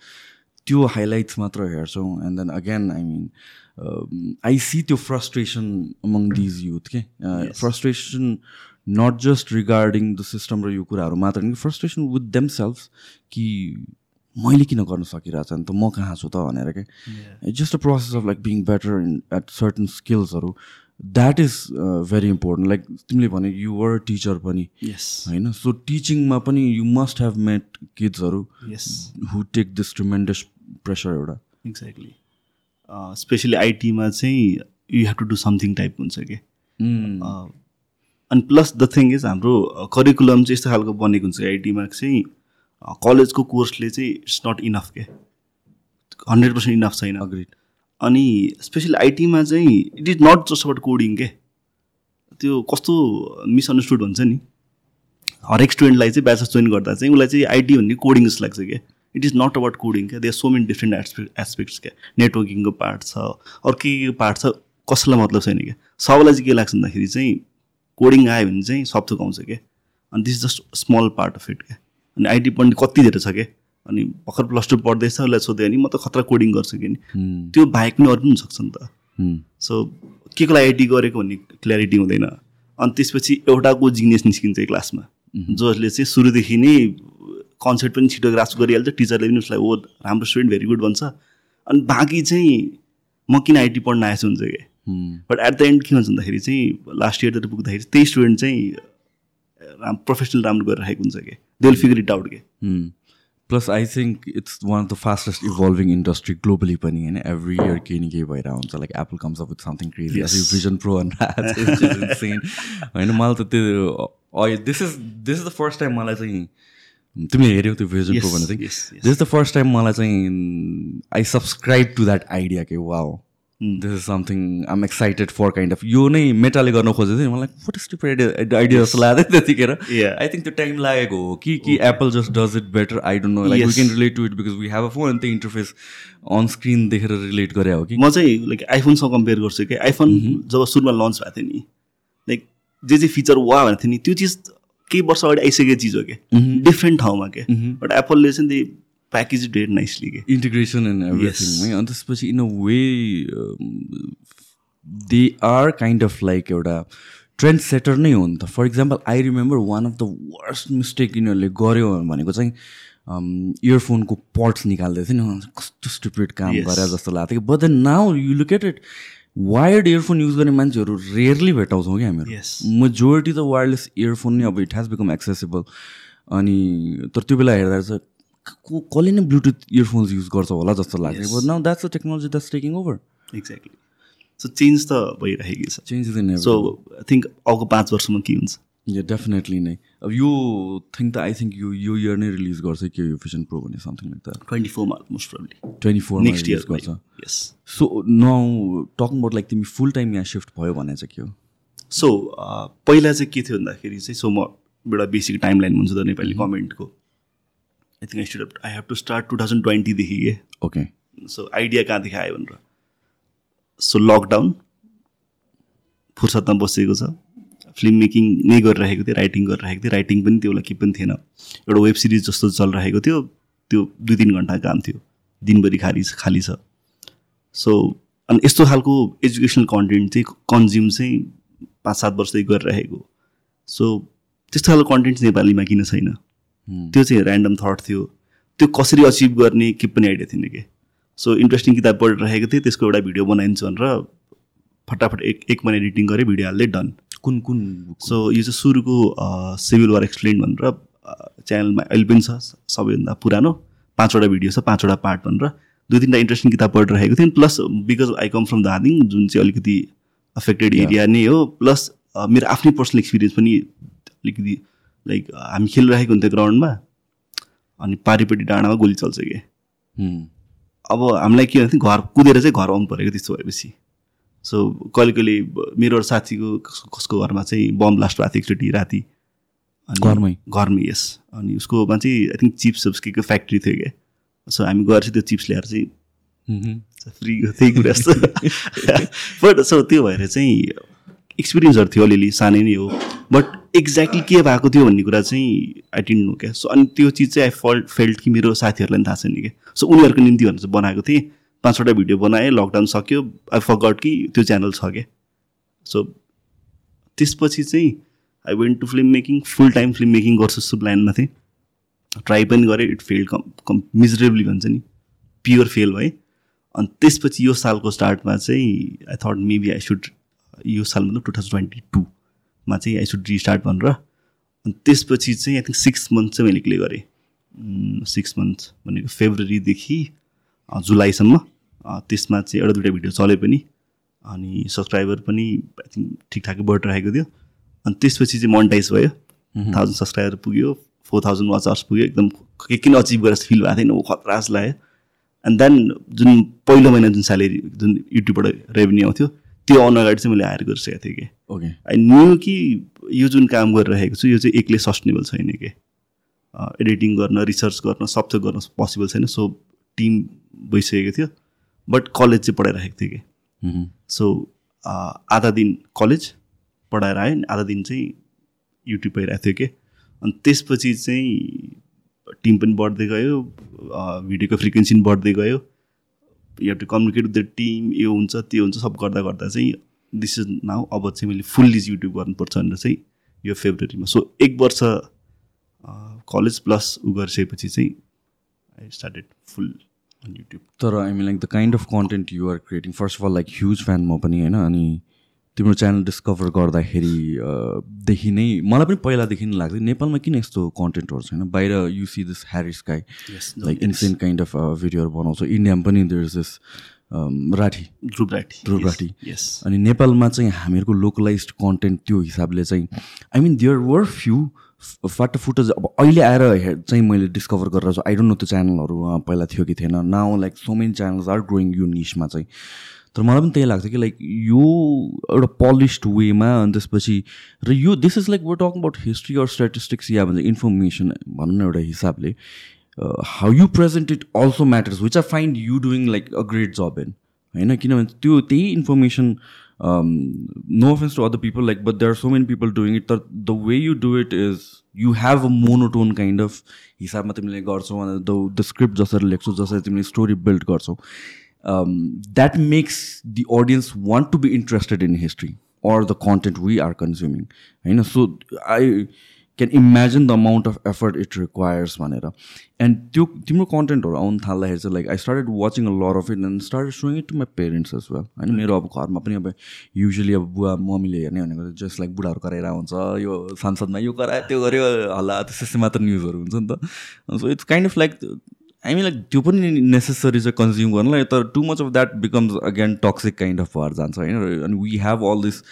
[0.67, 2.11] त्यो हाइलाइट्स मात्र हेर्छौँ.
[2.27, 5.65] And then again I mean I see त्यो फ्रस्ट्रेसन
[6.05, 7.01] अमङ दिज युथ के
[7.61, 8.37] frustration
[9.01, 12.89] not just regarding the system र यो कुराहरू मात्र नि फ्रस्ट्रेसन विथ देम सेल्फ
[13.33, 13.47] कि
[14.37, 15.71] मैले किन गर्न सकिरहेको छ नि त?
[15.73, 16.85] म कहाँ छु त भनेर क्या
[17.49, 20.55] it's just a process of like being better in at certain स्किल्सहरू
[21.19, 21.55] that is
[22.11, 25.51] very important like तिमीले भने यु वर टिचर पनि होइन?
[25.53, 28.47] सो टिचिङमा पनि you must have met किड्सहरू
[29.33, 30.45] who take this tremendous
[30.85, 32.13] pressure एउटा। एक्ज्याक्टली
[33.19, 34.45] स्पेसली आइटीमा चाहिँ
[34.91, 36.37] you have to do something type हुन्छ कि?
[37.25, 37.49] Uh,
[38.31, 42.23] अनि प्लस द थिङ इज हाम्रो करिकुलम चाहिँ यस्तो खालको बनेको हुन्छ आइटीमा चाहिँ
[43.05, 45.01] कलेजको कोर्सले चाहिँ इट्स नट इनफ के?
[46.31, 47.47] हन्ड्रेड पर्सेन्ट इनफ छैन। अग्रिड
[48.01, 48.25] अनि
[48.63, 51.27] स्पेसली आइटीमा चाहिँ it is not just about coding के?
[52.41, 52.95] त्यो कस्तो
[53.49, 54.39] मिसअन्डरस्टुड हुन्छ नि?
[55.51, 58.79] हरेक स्टुडेन्टलाई चाहिँ ब्याचलर्स जोइन गर्दा चाहिँ उसलाई चाहिँ आइटी भन्ने कोडिङ जस्तो लाग्छ क्या
[59.15, 63.03] it is not about coding क्या there so many different aspect aspects क्या नेटवर्किङको पार्ट
[63.03, 63.17] छ.
[63.17, 64.53] अरू के के पार्ट छ
[64.89, 67.35] कसैलाई मतलब छैन क्या सबैलाई चाहिँ के लाग्छ भन्दाखेरि चाहिँ
[68.01, 69.59] कोडिङ आयो भने चाहिँ सब थोक आउँछ क्या
[70.13, 71.77] अनि this is just small part of it क्या
[72.17, 73.45] अनि आइटी पढ्ने कति धेरै छ क्या
[73.87, 76.97] अनि भर्खर प्लस टू पढ्दैछ उसलाई सोध्यो भने म त खतरा कोडिङ गर्छु कि नि?
[77.53, 78.77] त्यो बाहेक पनि अरू पनि सक्छ नि त।
[79.61, 79.85] सो
[80.37, 82.25] के को लागि आइटी गरेको भन्ने क्ल्यारिटी हुँदैन।
[82.79, 85.03] अनि त्यसपछि एउटाको जिनियस निस्किन्छ क्लासमा
[85.59, 86.77] जसले चाहिँ सुरुदेखि नै
[87.65, 89.75] कन्सेप्ट पनि छिटो ग्रास गरिहाल्छ। टिचरले पनि उसलाई ओ
[90.07, 92.55] राम्रो स्टुडेन्ट भेरी गुड भन्छ। अनि बाँकी चाहिँ
[93.29, 94.63] म किन आइटी पढ्न आएछु हुन्छ कि?
[95.31, 98.73] बट एट द एन्ड के हुन्छ भन्दाखेरि चाहिँ लास्ट इयरतिर पुग्दाखेरि त्यही स्टुडेन्ट चाहिँ
[99.83, 101.37] राम प्रोफेसनल राम्रो गरेर राखेको हुन्छ कि?
[101.63, 102.39] They will figure it out के
[103.51, 107.17] plus I think it's one of the fastest evolving industry globally पनि होइन?
[107.27, 110.21] एभ्री इयर केही न केही भइरहेको हुन्छ। Like Apple comes up with something crazy.
[110.53, 111.11] Vision pro होइन?
[113.11, 114.91] मलाई त त्यो this is
[115.29, 116.47] this is the first time मलाई चाहिँ
[117.17, 118.59] तिमीले हेऱ्यौ त्यो भिजन प्रो Yes, भने चाहिँ.
[119.03, 123.21] This is the first time मलाई चाहिँ I subscribe to that idea के wow
[123.61, 124.39] this is something
[124.69, 128.59] I'm excited for kind of यो नै मेटाले गर्न खोजेको थियो मलाई फट स्टुपिड आइडिया
[128.59, 129.71] आइडिया जस्तो लाग्दै त्यतिखेर.
[129.71, 133.35] आई थिङ्क त्यो टाइम लागेको हो। कि कि Apple just does it better I don't
[133.35, 133.73] know like we.
[133.73, 135.75] Can relate to it because we have a phone त्यो इन्टरफेस
[136.39, 140.19] अन स्क्रिन देखेर रिलेट गरे हो कि। म चाहिँ लाइक आइफोनसँग कम्पेयर गर्छु कि आइफोन
[140.49, 141.63] जब सुरुमा लन्च भएको थियो नि
[142.29, 142.45] लाइक
[142.83, 144.39] जे जे फिचर वा भनेको थियो नि त्यो चिज
[144.93, 146.17] केही वर्ष अगाडि आइसकेको चिज हो कि
[146.69, 147.43] डिफ्रेन्ट ठाउँमा के?
[147.75, 148.65] बट एप्पलले चाहिँ त्यही
[149.13, 150.23] प्याकेज डेड नाइसली के?
[150.35, 152.79] इन्टिग्रेसन एन्ड एभ्रिथिङ है। अनि त्यसपछि in a way
[155.11, 156.85] they are kind of like एउटा
[157.39, 160.09] ट्रेन्ड सेटर नै हो नि त। For example I remember one of the
[160.39, 162.53] worst mistake यिनीहरूले गर्यो भनेको चाहिँ
[163.65, 166.53] इयरफोनको पर्ट्स निकाल्दै थियो नि। कस्तो स्टुपिड काम.
[166.69, 168.81] गरे जस्तो लाग्थ्यो कि। But then now you look at it
[169.37, 172.31] wired earphone use गर्ने मान्छेहरू रेयरली भेटाउँछौँ कि हामीहरू.
[172.81, 175.63] मेजोरिटी त वायरलेस इयरफोन नै अब इट हेज बिकम एक्सेसिबल
[176.39, 176.57] अनि
[177.15, 178.01] तर त्यो बेला हेर्दा चाहिँ
[178.67, 182.51] को कसले नै ब्लुटुथ इयरफोन्स युज गर्छ होला जस्तो लाग्यो but now that's technology that's
[182.53, 182.99] taking over
[183.37, 183.77] exactly
[184.41, 186.05] so change त भइरहेकै छ। चेन्ज
[186.45, 186.53] सो
[186.99, 188.59] आई थिङ्क अर्को पाँच वर्षमा के हुन्छ?
[189.13, 190.29] डेफिनेटली नै। अब यो
[190.99, 193.79] थिङ त आई थिङ्क यो यो इयर नै रिलिज गर्छ के यो भिजन प्रो भन्ने
[193.83, 196.89] समथिङ लाइक द्याट ट्वेन्टी फोरमा मोस्ट प्रब्ली ट्वेन्टी फोरमा नेक्स्ट इयर गर्छ।
[197.27, 197.37] Yes
[197.77, 201.29] so now talking about like तिमी फुल टाइम यहाँ सिफ्ट भयो भने चाहिँ के हो?
[201.91, 202.09] सो
[202.87, 204.47] पहिला चाहिँ के थियो भन्दाखेरि चाहिँ सो म
[204.87, 208.95] एउटा बेसिक टाइम लाइन हुन्छ त Nepali कमेन्टको I think I should I have to
[209.05, 210.37] start two thousand ट्वेन्टीदेखि के?
[210.67, 210.83] ओके
[211.35, 212.59] सो आइडिया कहाँदेखि आयो भनेर।
[213.81, 214.55] सो लकडाउन
[216.17, 217.15] फुर्सदमा बसेको छ।
[217.79, 221.11] फिल्म मेकिङ नै गरिरहेको थिएँ राइटिङ गरिरहेको थिएँ राइटिङ पनि त्यो बेला के पनि थिएन।
[221.11, 223.21] एउटा वेब सिरिज जस्तो चलिरहेको थियो
[223.71, 225.01] त्यो दुई तिन घन्टा काम थियो
[225.43, 226.57] दिनभरि खाली खाली छ।
[227.55, 227.73] सो
[228.29, 231.19] अनि यस्तो खालको एजुकेसनल कन्टेन्ट चाहिँ कन्ज्युम चाहिँ
[231.85, 233.07] पाँच सात वर्षदेखि गरिरहेको।
[233.69, 233.85] सो
[234.53, 236.15] त्यस्तो खालको कन्टेन्ट नेपालीमा किन छैन?
[236.93, 238.05] त्यो चाहिँ ऱ्यान्डम थट थियो।
[238.61, 240.65] त्यो कसरी अचिभ गर्ने के पनि आइडिया थिएन कि?
[241.19, 244.05] सो इन्ट्रेस्टिङ किताब पढिरहेको थिएँ त्यसको एउटा भिडियो बनाइन्छ भनेर
[244.89, 246.93] फटाफट एक एक महिना एडिटिङ गरेँ भिडियो हाल्दै डन
[247.25, 247.59] कुन कुन
[248.01, 248.97] सो यो चाहिँ सुरुको
[249.65, 250.73] सिभिल वार एक्सप्लेन भनेर
[251.47, 252.39] च्यानलमा अहिले पनि छ
[252.75, 253.53] सबैभन्दा पुरानो
[253.99, 255.49] पाँचवटा भिडियो छ पाँचवटा पार्ट भनेर।
[255.91, 257.57] दुई तिनवटा इन्ट्रेस्टिङ किताब पढिरहेको थिएँ plus
[257.89, 259.77] because I come from Darjeeling जुन चाहिँ अलिकति
[260.37, 261.91] अफेक्टेड एरिया नै हो प्लस
[262.35, 263.53] मेरो आफ्नै पर्सनल एक्सपिरियन्स पनि
[264.13, 264.55] अलिकति
[265.07, 266.71] लाइक हामी खेलिरहेको हुन्थ्यो ग्राउन्डमा
[267.81, 269.41] अनि पारिपट्टि डाँडामा गोली चल्छ कि।
[270.93, 273.73] अब हामीलाई के भन्थ्यो घर कुदेर चाहिँ घर आउनु परेको त्यस्तो भएपछि।
[274.43, 275.43] सो कहिले कहिले
[275.79, 279.05] मेरो साथीको कस- कसको घरमा चाहिँ बम ब्लास्ट भएको थियो एकचोटि राति।
[279.89, 280.37] अनि- घरमै?
[280.49, 283.91] घरमै यस अनि उसकोमा चाहिँ आई थिङ्क चिप्स के के फ्याक्ट्री थियो क्या।
[284.51, 285.87] सो हामी गएर चाहिँ त्यो चिप्स ल्याएर चाहिँ।
[287.09, 288.13] फ्री त्यही कुरा जस्तो
[289.45, 290.65] बट सो त्यो भएर चाहिँ
[291.41, 292.89] एक्सपिरियन्सहरू थियो अलिअलि सानै नै हो।
[293.33, 297.11] बट एक्ज्याक्टली के भएको थियो भन्ने कुरा चाहिँ आई डिन्ट नो क्या। सो अनि त्यो
[297.11, 300.45] चिज चाहिँ आई फल्ट फेल्ट कि मेरो साथीहरूलाई पनि थाहा छैन क्या। सो उनीहरूको निम्ति
[300.45, 303.23] भनेर चाहिँ बनाएको थिएँ। पाँचवटा भिडियो बनाएँ लकडाउन सक्यो।
[303.55, 305.05] आई फगट कि त्यो च्यानल छ क्या।
[305.87, 306.03] सो
[307.19, 307.91] त्यसपछि चाहिँ
[308.45, 311.29] I went to film making full time film making गर्छु जस्तो प्लानमा थिएँ
[312.27, 314.81] ट्राई पनि गरेँ इट फेल्ड कम कम मिजरेबली भन्छ नि।
[315.45, 316.11] प्योर फेल भएँ।
[316.75, 320.07] अनि त्यसपछि यो सालको स्टार्टमा चाहिँ I thought maybe I should
[320.67, 325.57] यो साल मतलब टु थाउजन्ड ट्वेन्टी टूमा चाहिँ आई सुड रिस्टार्ट भनेर। अनि त्यसपछि चाहिँ
[325.59, 327.03] आई थिङ्क सिक्स मन्थ चाहिँ मैले क्ले गरेँ।
[328.07, 329.99] सिक्स मन्थ भनेको फेब्रुअरीदेखि
[330.81, 331.41] जुलाईसम्म।
[331.87, 333.63] अ, त्यसमा चाहिँ एउटा दुइटा भिडियो चले पनि।
[334.27, 337.25] अनि सब्सक्राइबर पनि आई थिङ्क ठिकठाकै बढिरहेको थियो।
[337.87, 339.09] अनि त्यसपछि चाहिँ मोनिटाइज भयो।
[339.73, 342.29] थाउजन्ड सब्सक्राइबर पुग्यो। फोर थाउजन्ड वाच आवर्स पुग्यो। एकदम
[342.69, 344.73] के किन अचिभ गरेर फिल भएको थिएन। ऊ खतरा जस्तो लाग्यो।
[345.47, 349.27] एन्ड देन जुन पहिलो महिना जुन स्यालेरी जुन युट्युबबाट रेभेन्यू आउँथ्यो
[349.67, 353.47] त्यो आउनु अगाडि चाहिँ मैले हायर गरिसकेको थिएँ कि। ओके। आई न्यू कि यो जुन
[353.47, 355.67] काम गरिरहेको छु यो चाहिँ एक्लै सस्टेनेबल छैन कि।
[356.81, 359.65] एडिटिङ गर्न रिसर्च गर्न सब थोक गर्न पोसिबल छैन। सो
[359.99, 360.23] टिम
[360.73, 361.27] भइसकेको थियो
[361.89, 363.21] बट कलेज चाहिँ पढाइरहेको थिएँ कि।
[364.09, 364.27] सो
[365.33, 366.33] आधा दिन कलेज
[366.93, 368.13] पढाएर आएँ आधा दिन चाहिँ
[368.87, 369.65] युट्युब भइरहेको थियो कि।
[370.23, 371.27] अनि त्यसपछि चाहिँ
[372.43, 373.41] टिम पनि बढ्दै गयो
[374.29, 375.61] भिडियोको फ्रिक्वेन्सी पनि बढ्दै गयो।
[376.59, 379.73] You to communicate with the team यो हुन्छ त्यो हुन्छ सब गर्दा गर्दा चाहिँ
[380.13, 382.97] दिस इज नाउ अब चाहिँ मैले फुल्ली युट्युब गर्नुपर्छ भनेर चाहिँ
[383.45, 384.81] यो फेब्रुअरीमा सो एक वर्ष
[386.33, 387.91] कलेज प्लस उ गरिसकेपछि चाहिँ
[388.81, 389.73] I started full
[390.25, 393.35] on YouTube तर I mean like the kind of content you're creating first of all
[393.35, 394.55] like huge fan म पनि होइन?
[394.55, 395.01] अनि
[395.57, 397.17] तिम्रो च्यानल डिस्कभर गर्दाखेरि
[398.07, 402.25] देखि नै मलाई पनि पहिलादेखि नै लाग्थ्यो नेपालमा किन यस्तो कन्टेन्टहरू छैन बाहिर you see
[402.25, 406.59] this Harris Yes, like insane kind of भिडियोहरू बनाउँछ। इन्डियामा पनि there is this
[407.61, 412.89] Rathi Dhruv Rathi Dhruv Rathi yes अनि नेपालमा चाहिँ हामीहरूको लोकलाइज कन्टेन्ट त्यो हिसाबले चाहिँ
[413.37, 414.49] I mean there were few
[415.09, 416.43] फाटा फुटेज अब अहिले आएर
[416.89, 420.57] चाहिँ मैले डिस्कभर गरेर आई डोन्ट नो त्यो च्यानलहरू पहिला थियो कि थिएन। Now like
[420.59, 422.47] so many channels are growing यो निसमा चाहिँ।
[423.17, 424.61] तर मलाई पनि त्यही लाग्छ कि लाइक यो
[425.31, 427.23] एउटा पोलिस्ड वेमा अनि त्यसपछि
[427.69, 431.57] र यो this is like we're talk about history or statistics या भन्छ इन्फर्मेसन भनौँ
[431.57, 432.35] न एउटा हिसाबले।
[433.27, 436.99] How you present it also matters which I find you doing like a great job
[436.99, 437.15] in
[437.55, 437.77] होइन?
[437.77, 439.37] किनभने त्यो त्यही information
[439.85, 443.21] no offense to other people like but there are so many people doing it तर
[443.33, 444.67] the way you do it is
[444.97, 446.63] you have a monotone kind of
[447.01, 450.97] हिसाबमा तिमीले गर्छौ the the script जसरी लेख्छौ जसरी तिमीले स्टोरी बिल्ड गर्छौ
[452.59, 457.47] makes the audience want to be interested in history or the content we are consuming.
[457.85, 458.27] होइन so
[458.69, 459.07] I
[459.63, 462.31] can imagine the amount of effort it requires भनेर
[462.81, 466.39] एन्ड त्यो तिम्रो कन्टेन्टहरू आउनु थाल्दाखेरि चाहिँ like I started watching a lot of it
[466.39, 469.53] and started showing it to my parents as well होइन मेरो अब घरमा पनि अब
[469.97, 474.49] युजली अब बुवा मम्मीले हेर्ने भनेको जस्ट लाइक बुढाहरू कराएर हुन्छ यो संसदमा यो करायो
[474.49, 478.19] त्यो गर्यो हल्ला त्यस्तो मात्र न्युजहरू हुन्छ नि त। So it's kind of like
[478.85, 482.53] I mean like त्यो पनि नेसेसरी चाहिँ कन्ज्युम गर्नलाई तर too much of that becomes
[482.65, 484.63] again toxic kind of भएर जान्छ होइन?
[484.63, 485.63] अनि we have all this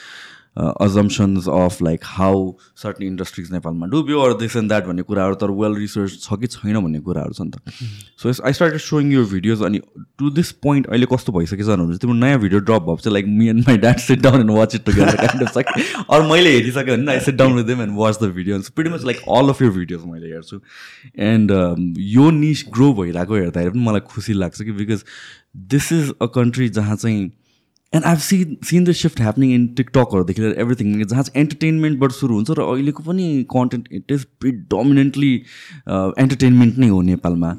[0.57, 5.51] assumptions of like how certain industries नेपालमा डुब्यो अर दिस एन्ड द्याट भन्ने कुराहरू तर
[5.61, 7.73] वेल रिसर्च छ कि छैन भन्ने कुराहरू छ नि त
[8.23, 9.81] सो आई स्टार्टेड सोइङ यो भिडियोज अनि
[10.19, 13.49] टु दिस पोइन्ट अहिले कस्तो भइसकेछ भने तिम्रो नयाँ भिडियो ड्रप भएको चाहिँ like me
[13.49, 16.97] and my dad sit down and watch it together kind of like अरू मैले हेरिसकेँ
[16.97, 19.63] भने I sit down with them and watch the video pretty much like all of
[19.63, 20.61] your videos मैले हेर्छु।
[21.33, 21.53] And
[21.99, 25.05] यो niche grow भइरहेको हेर्दाखेरि पनि मलाई खुसी लाग्छ कि because
[25.75, 27.31] this is a country जहाँ चाहिँ
[27.93, 32.35] and I've seen seen the shift happening in टिकटकहरूदेखि लिएर एभ्रिथिङ जहाँ चाहिँ एन्टरटेन्मेन्टबाट सुरु
[32.35, 35.33] हुन्छ र अहिलेको पनि content it is predominantly
[36.25, 37.51] entertainment नै हो नेपालमा।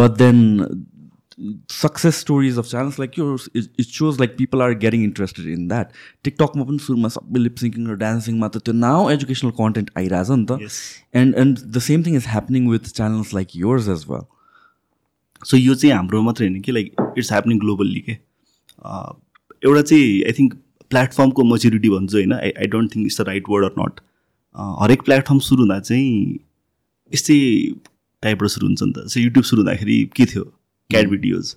[0.00, 0.42] But then
[1.72, 5.96] success stories of channels like यो it shows like people are getting interested in that
[6.24, 10.70] टिकटकमा पनि सुरुमा सबै लिपसिङ्किङ र डान्सिङमा त त्यो नाउ एजुकेसनल कन्टेन्ट आइरहेछ नि त.
[11.14, 14.24] And and the same thing is happening with channels like yours as well
[15.42, 18.12] so यो चाहिँ हाम्रो मात्रै होइन कि लाइक इट्स ह्यापनिङ ग्लोबल्ली के?
[18.12, 19.12] अह,
[19.62, 20.54] एउटा चाहिँ आई थिङ्क
[20.90, 24.00] प्लेटफर्मको मेच्युरिटी भन्छु होइन। I I don't think it's the right word or not
[24.82, 26.38] हरेक प्लेटफर्म सुरु हुँदा चाहिँ
[27.12, 27.36] यस्तै
[28.22, 30.44] टाइपबाट सुरु हुन्छ नि त। सो युट्युब सुरु हुँदाखेरि के थियो?
[30.90, 31.54] Cat videos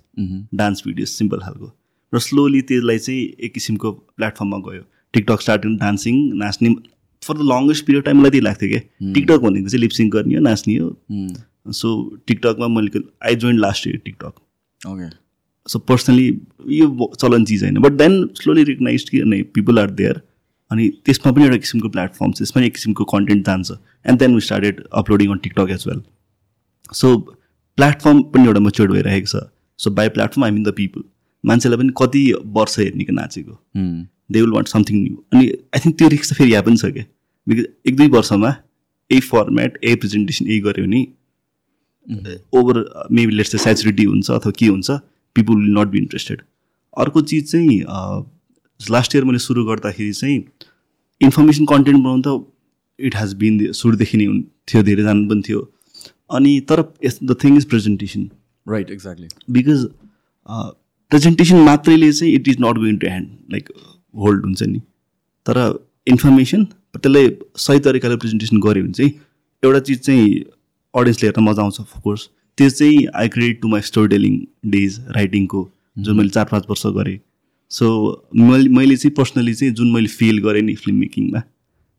[0.55, 1.71] dance videos simple खालको।
[2.13, 6.69] र स्लोली त्यसलाई चाहिँ एक किसिमको प्लेटफर्ममा गयो। टिकटक स्टार्ट डान्सिङ नाच्ने
[7.23, 10.41] for the longest period time मलाई त्यही लाग्थ्यो क्या। टिकटक भनेको चाहिँ लिपसिङ गर्ने हो
[10.47, 10.89] नाच्ने हो।
[11.73, 11.91] सो
[12.27, 15.07] टिकटकमा मैले I join last year TikTok okay
[15.67, 16.27] so personally
[16.77, 17.79] यो चलन चिज होइन.
[17.79, 20.21] बट देन स्लोली रिकगनाइज कि नै पिपल आर देयर
[20.71, 23.71] अनि त्यसमा पनि एउटा किसिमको प्लेटफर्म छ त्यसमा पनि एक किसिमको कन्टेन्ट जान्छ.
[24.05, 26.01] And then we started uploading on TikTok as well
[26.93, 27.17] so
[27.77, 29.43] platform पनि एउटा मच्योर्ड भइरहेको छ.
[29.79, 31.03] So by platform I mean the people
[31.43, 32.21] मान्छेलाई पनि कति
[32.57, 33.53] वर्ष हेर्नेको नाचेको.
[34.31, 36.93] They will want something new अनि आई थिङ्क त्यो रिक्स त फेरि यहाँ पनि छ
[36.93, 37.03] क्या।
[37.47, 38.49] बिकज एक दुई वर्षमा
[39.09, 41.01] यही फर्मेट यही प्रेजेन्टेसन यही गऱ्यो भने
[42.59, 44.91] ओभर मेबी लेट्स सेचुरिटी हुन्छ अथवा के हुन्छ
[45.35, 46.41] people will not be interested
[47.03, 47.79] अर्को चिज चाहिँ
[48.91, 50.37] लास्ट इयर मैले सुरु गर्दाखेरि चाहिँ
[51.21, 54.27] इन्फर्मेसन कन्टेन्ट बनाउनु त इट हेज बिन सुरुदेखि नै
[54.67, 55.61] थियो धेरैजना पनि थियो।
[56.37, 56.81] अनि तर
[57.23, 58.29] the thing is presentation
[58.67, 59.85] right exactly because
[61.11, 63.69] presentation मात्रैले चाहिँ it is not going to hand like
[64.23, 64.79] hold हुन्छ नि।
[65.45, 65.57] तर
[66.07, 66.63] इन्फर्मेसन
[66.95, 67.29] त्यसलाई
[67.65, 69.11] सही तरिकाले प्रेजेन्टेसन गऱ्यो भने चाहिँ
[69.63, 70.25] एउटा चिज चाहिँ
[70.93, 74.39] अडियन्सले हेर्न मजा आउँछ अफकोर्स त्यो चाहिँ I credit to my story telling
[74.71, 77.17] days राइटिङको जुन मैले चार पाँच वर्ष गरेँ।
[77.71, 77.87] सो
[78.35, 81.41] मैले मैले चाहिँ पर्सनली चाहिँ जुन मैले फिल गरेँ नि फिल्म मेकिङमा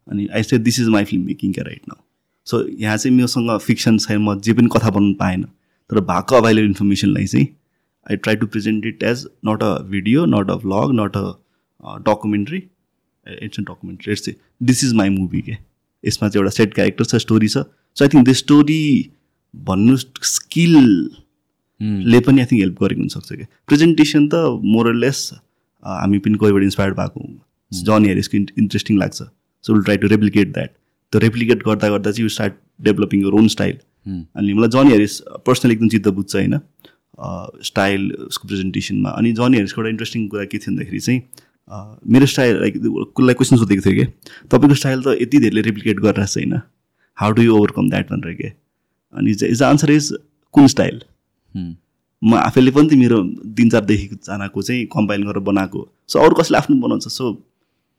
[0.06, 2.02] अनि I say this is my film making क्या राइट नाउ
[2.46, 5.42] सो यहाँ चाहिँ मसँग फिक्सन छैन म जे पनि कथा बनाउनु पाएन।
[5.90, 7.46] तर भएको अभाइलेबल इन्फर्मेसनलाई चाहिँ
[8.06, 12.62] I try to present it as not a video not a vlog not a documentary
[13.26, 14.30] it's a documentary it's
[14.62, 15.56] this is my movie के।
[16.04, 17.58] यसमा चाहिँ एउटा सेट क्यारेक्टर छ स्टोरी छ।
[17.96, 18.80] So I think the story
[19.56, 24.34] भन्नु स्किलले पनि I think help गरेको हुनसक्छ क्या। प्रेजेन्टेसन त
[24.74, 25.30] मोरलेस
[25.82, 27.40] हामी पनि कोहीबाट इन्सपायर्ड भएको हौँ।
[27.72, 29.22] जन हेरिसको इन्ट्रेस्टिङ लाग्छ।
[29.64, 30.70] So will try to replicate that
[31.12, 35.20] त्यो रेप्लिकेट गर्दा गर्दा चाहिँ you start developing your own style अनि मलाई जन हेरिस
[35.46, 36.60] पर्सनली एकदम चित्त बुझ्छ होइन।
[37.64, 41.20] स्टाइल उसको प्रेजेन्टेसनमा अनि जन हेरिसको एउटा इन्ट्रेस्टिङ कुरा के थियो भन्दाखेरि चाहिँ
[42.14, 44.04] मेरो स्टाइल लाइक कसलाई क्वेसन सोधेको थियो कि
[44.52, 46.60] तपाईँको स्टाइल त यति धेरैले रेप्लिकेट गरिरहेको छ होइन।
[47.18, 48.48] How do you overcome that भनेर के
[49.16, 50.12] अनि इज आन्सर इज
[50.54, 51.00] कुन स्टाइल
[52.22, 53.22] म आफैले पनि मेरो
[53.56, 57.08] तिन चारदेखिजनाको चाहिँ कम्पाइल गरेर बनाएको। सो अरू कसैले आफ्नो बनाउँछ?
[57.08, 57.24] सो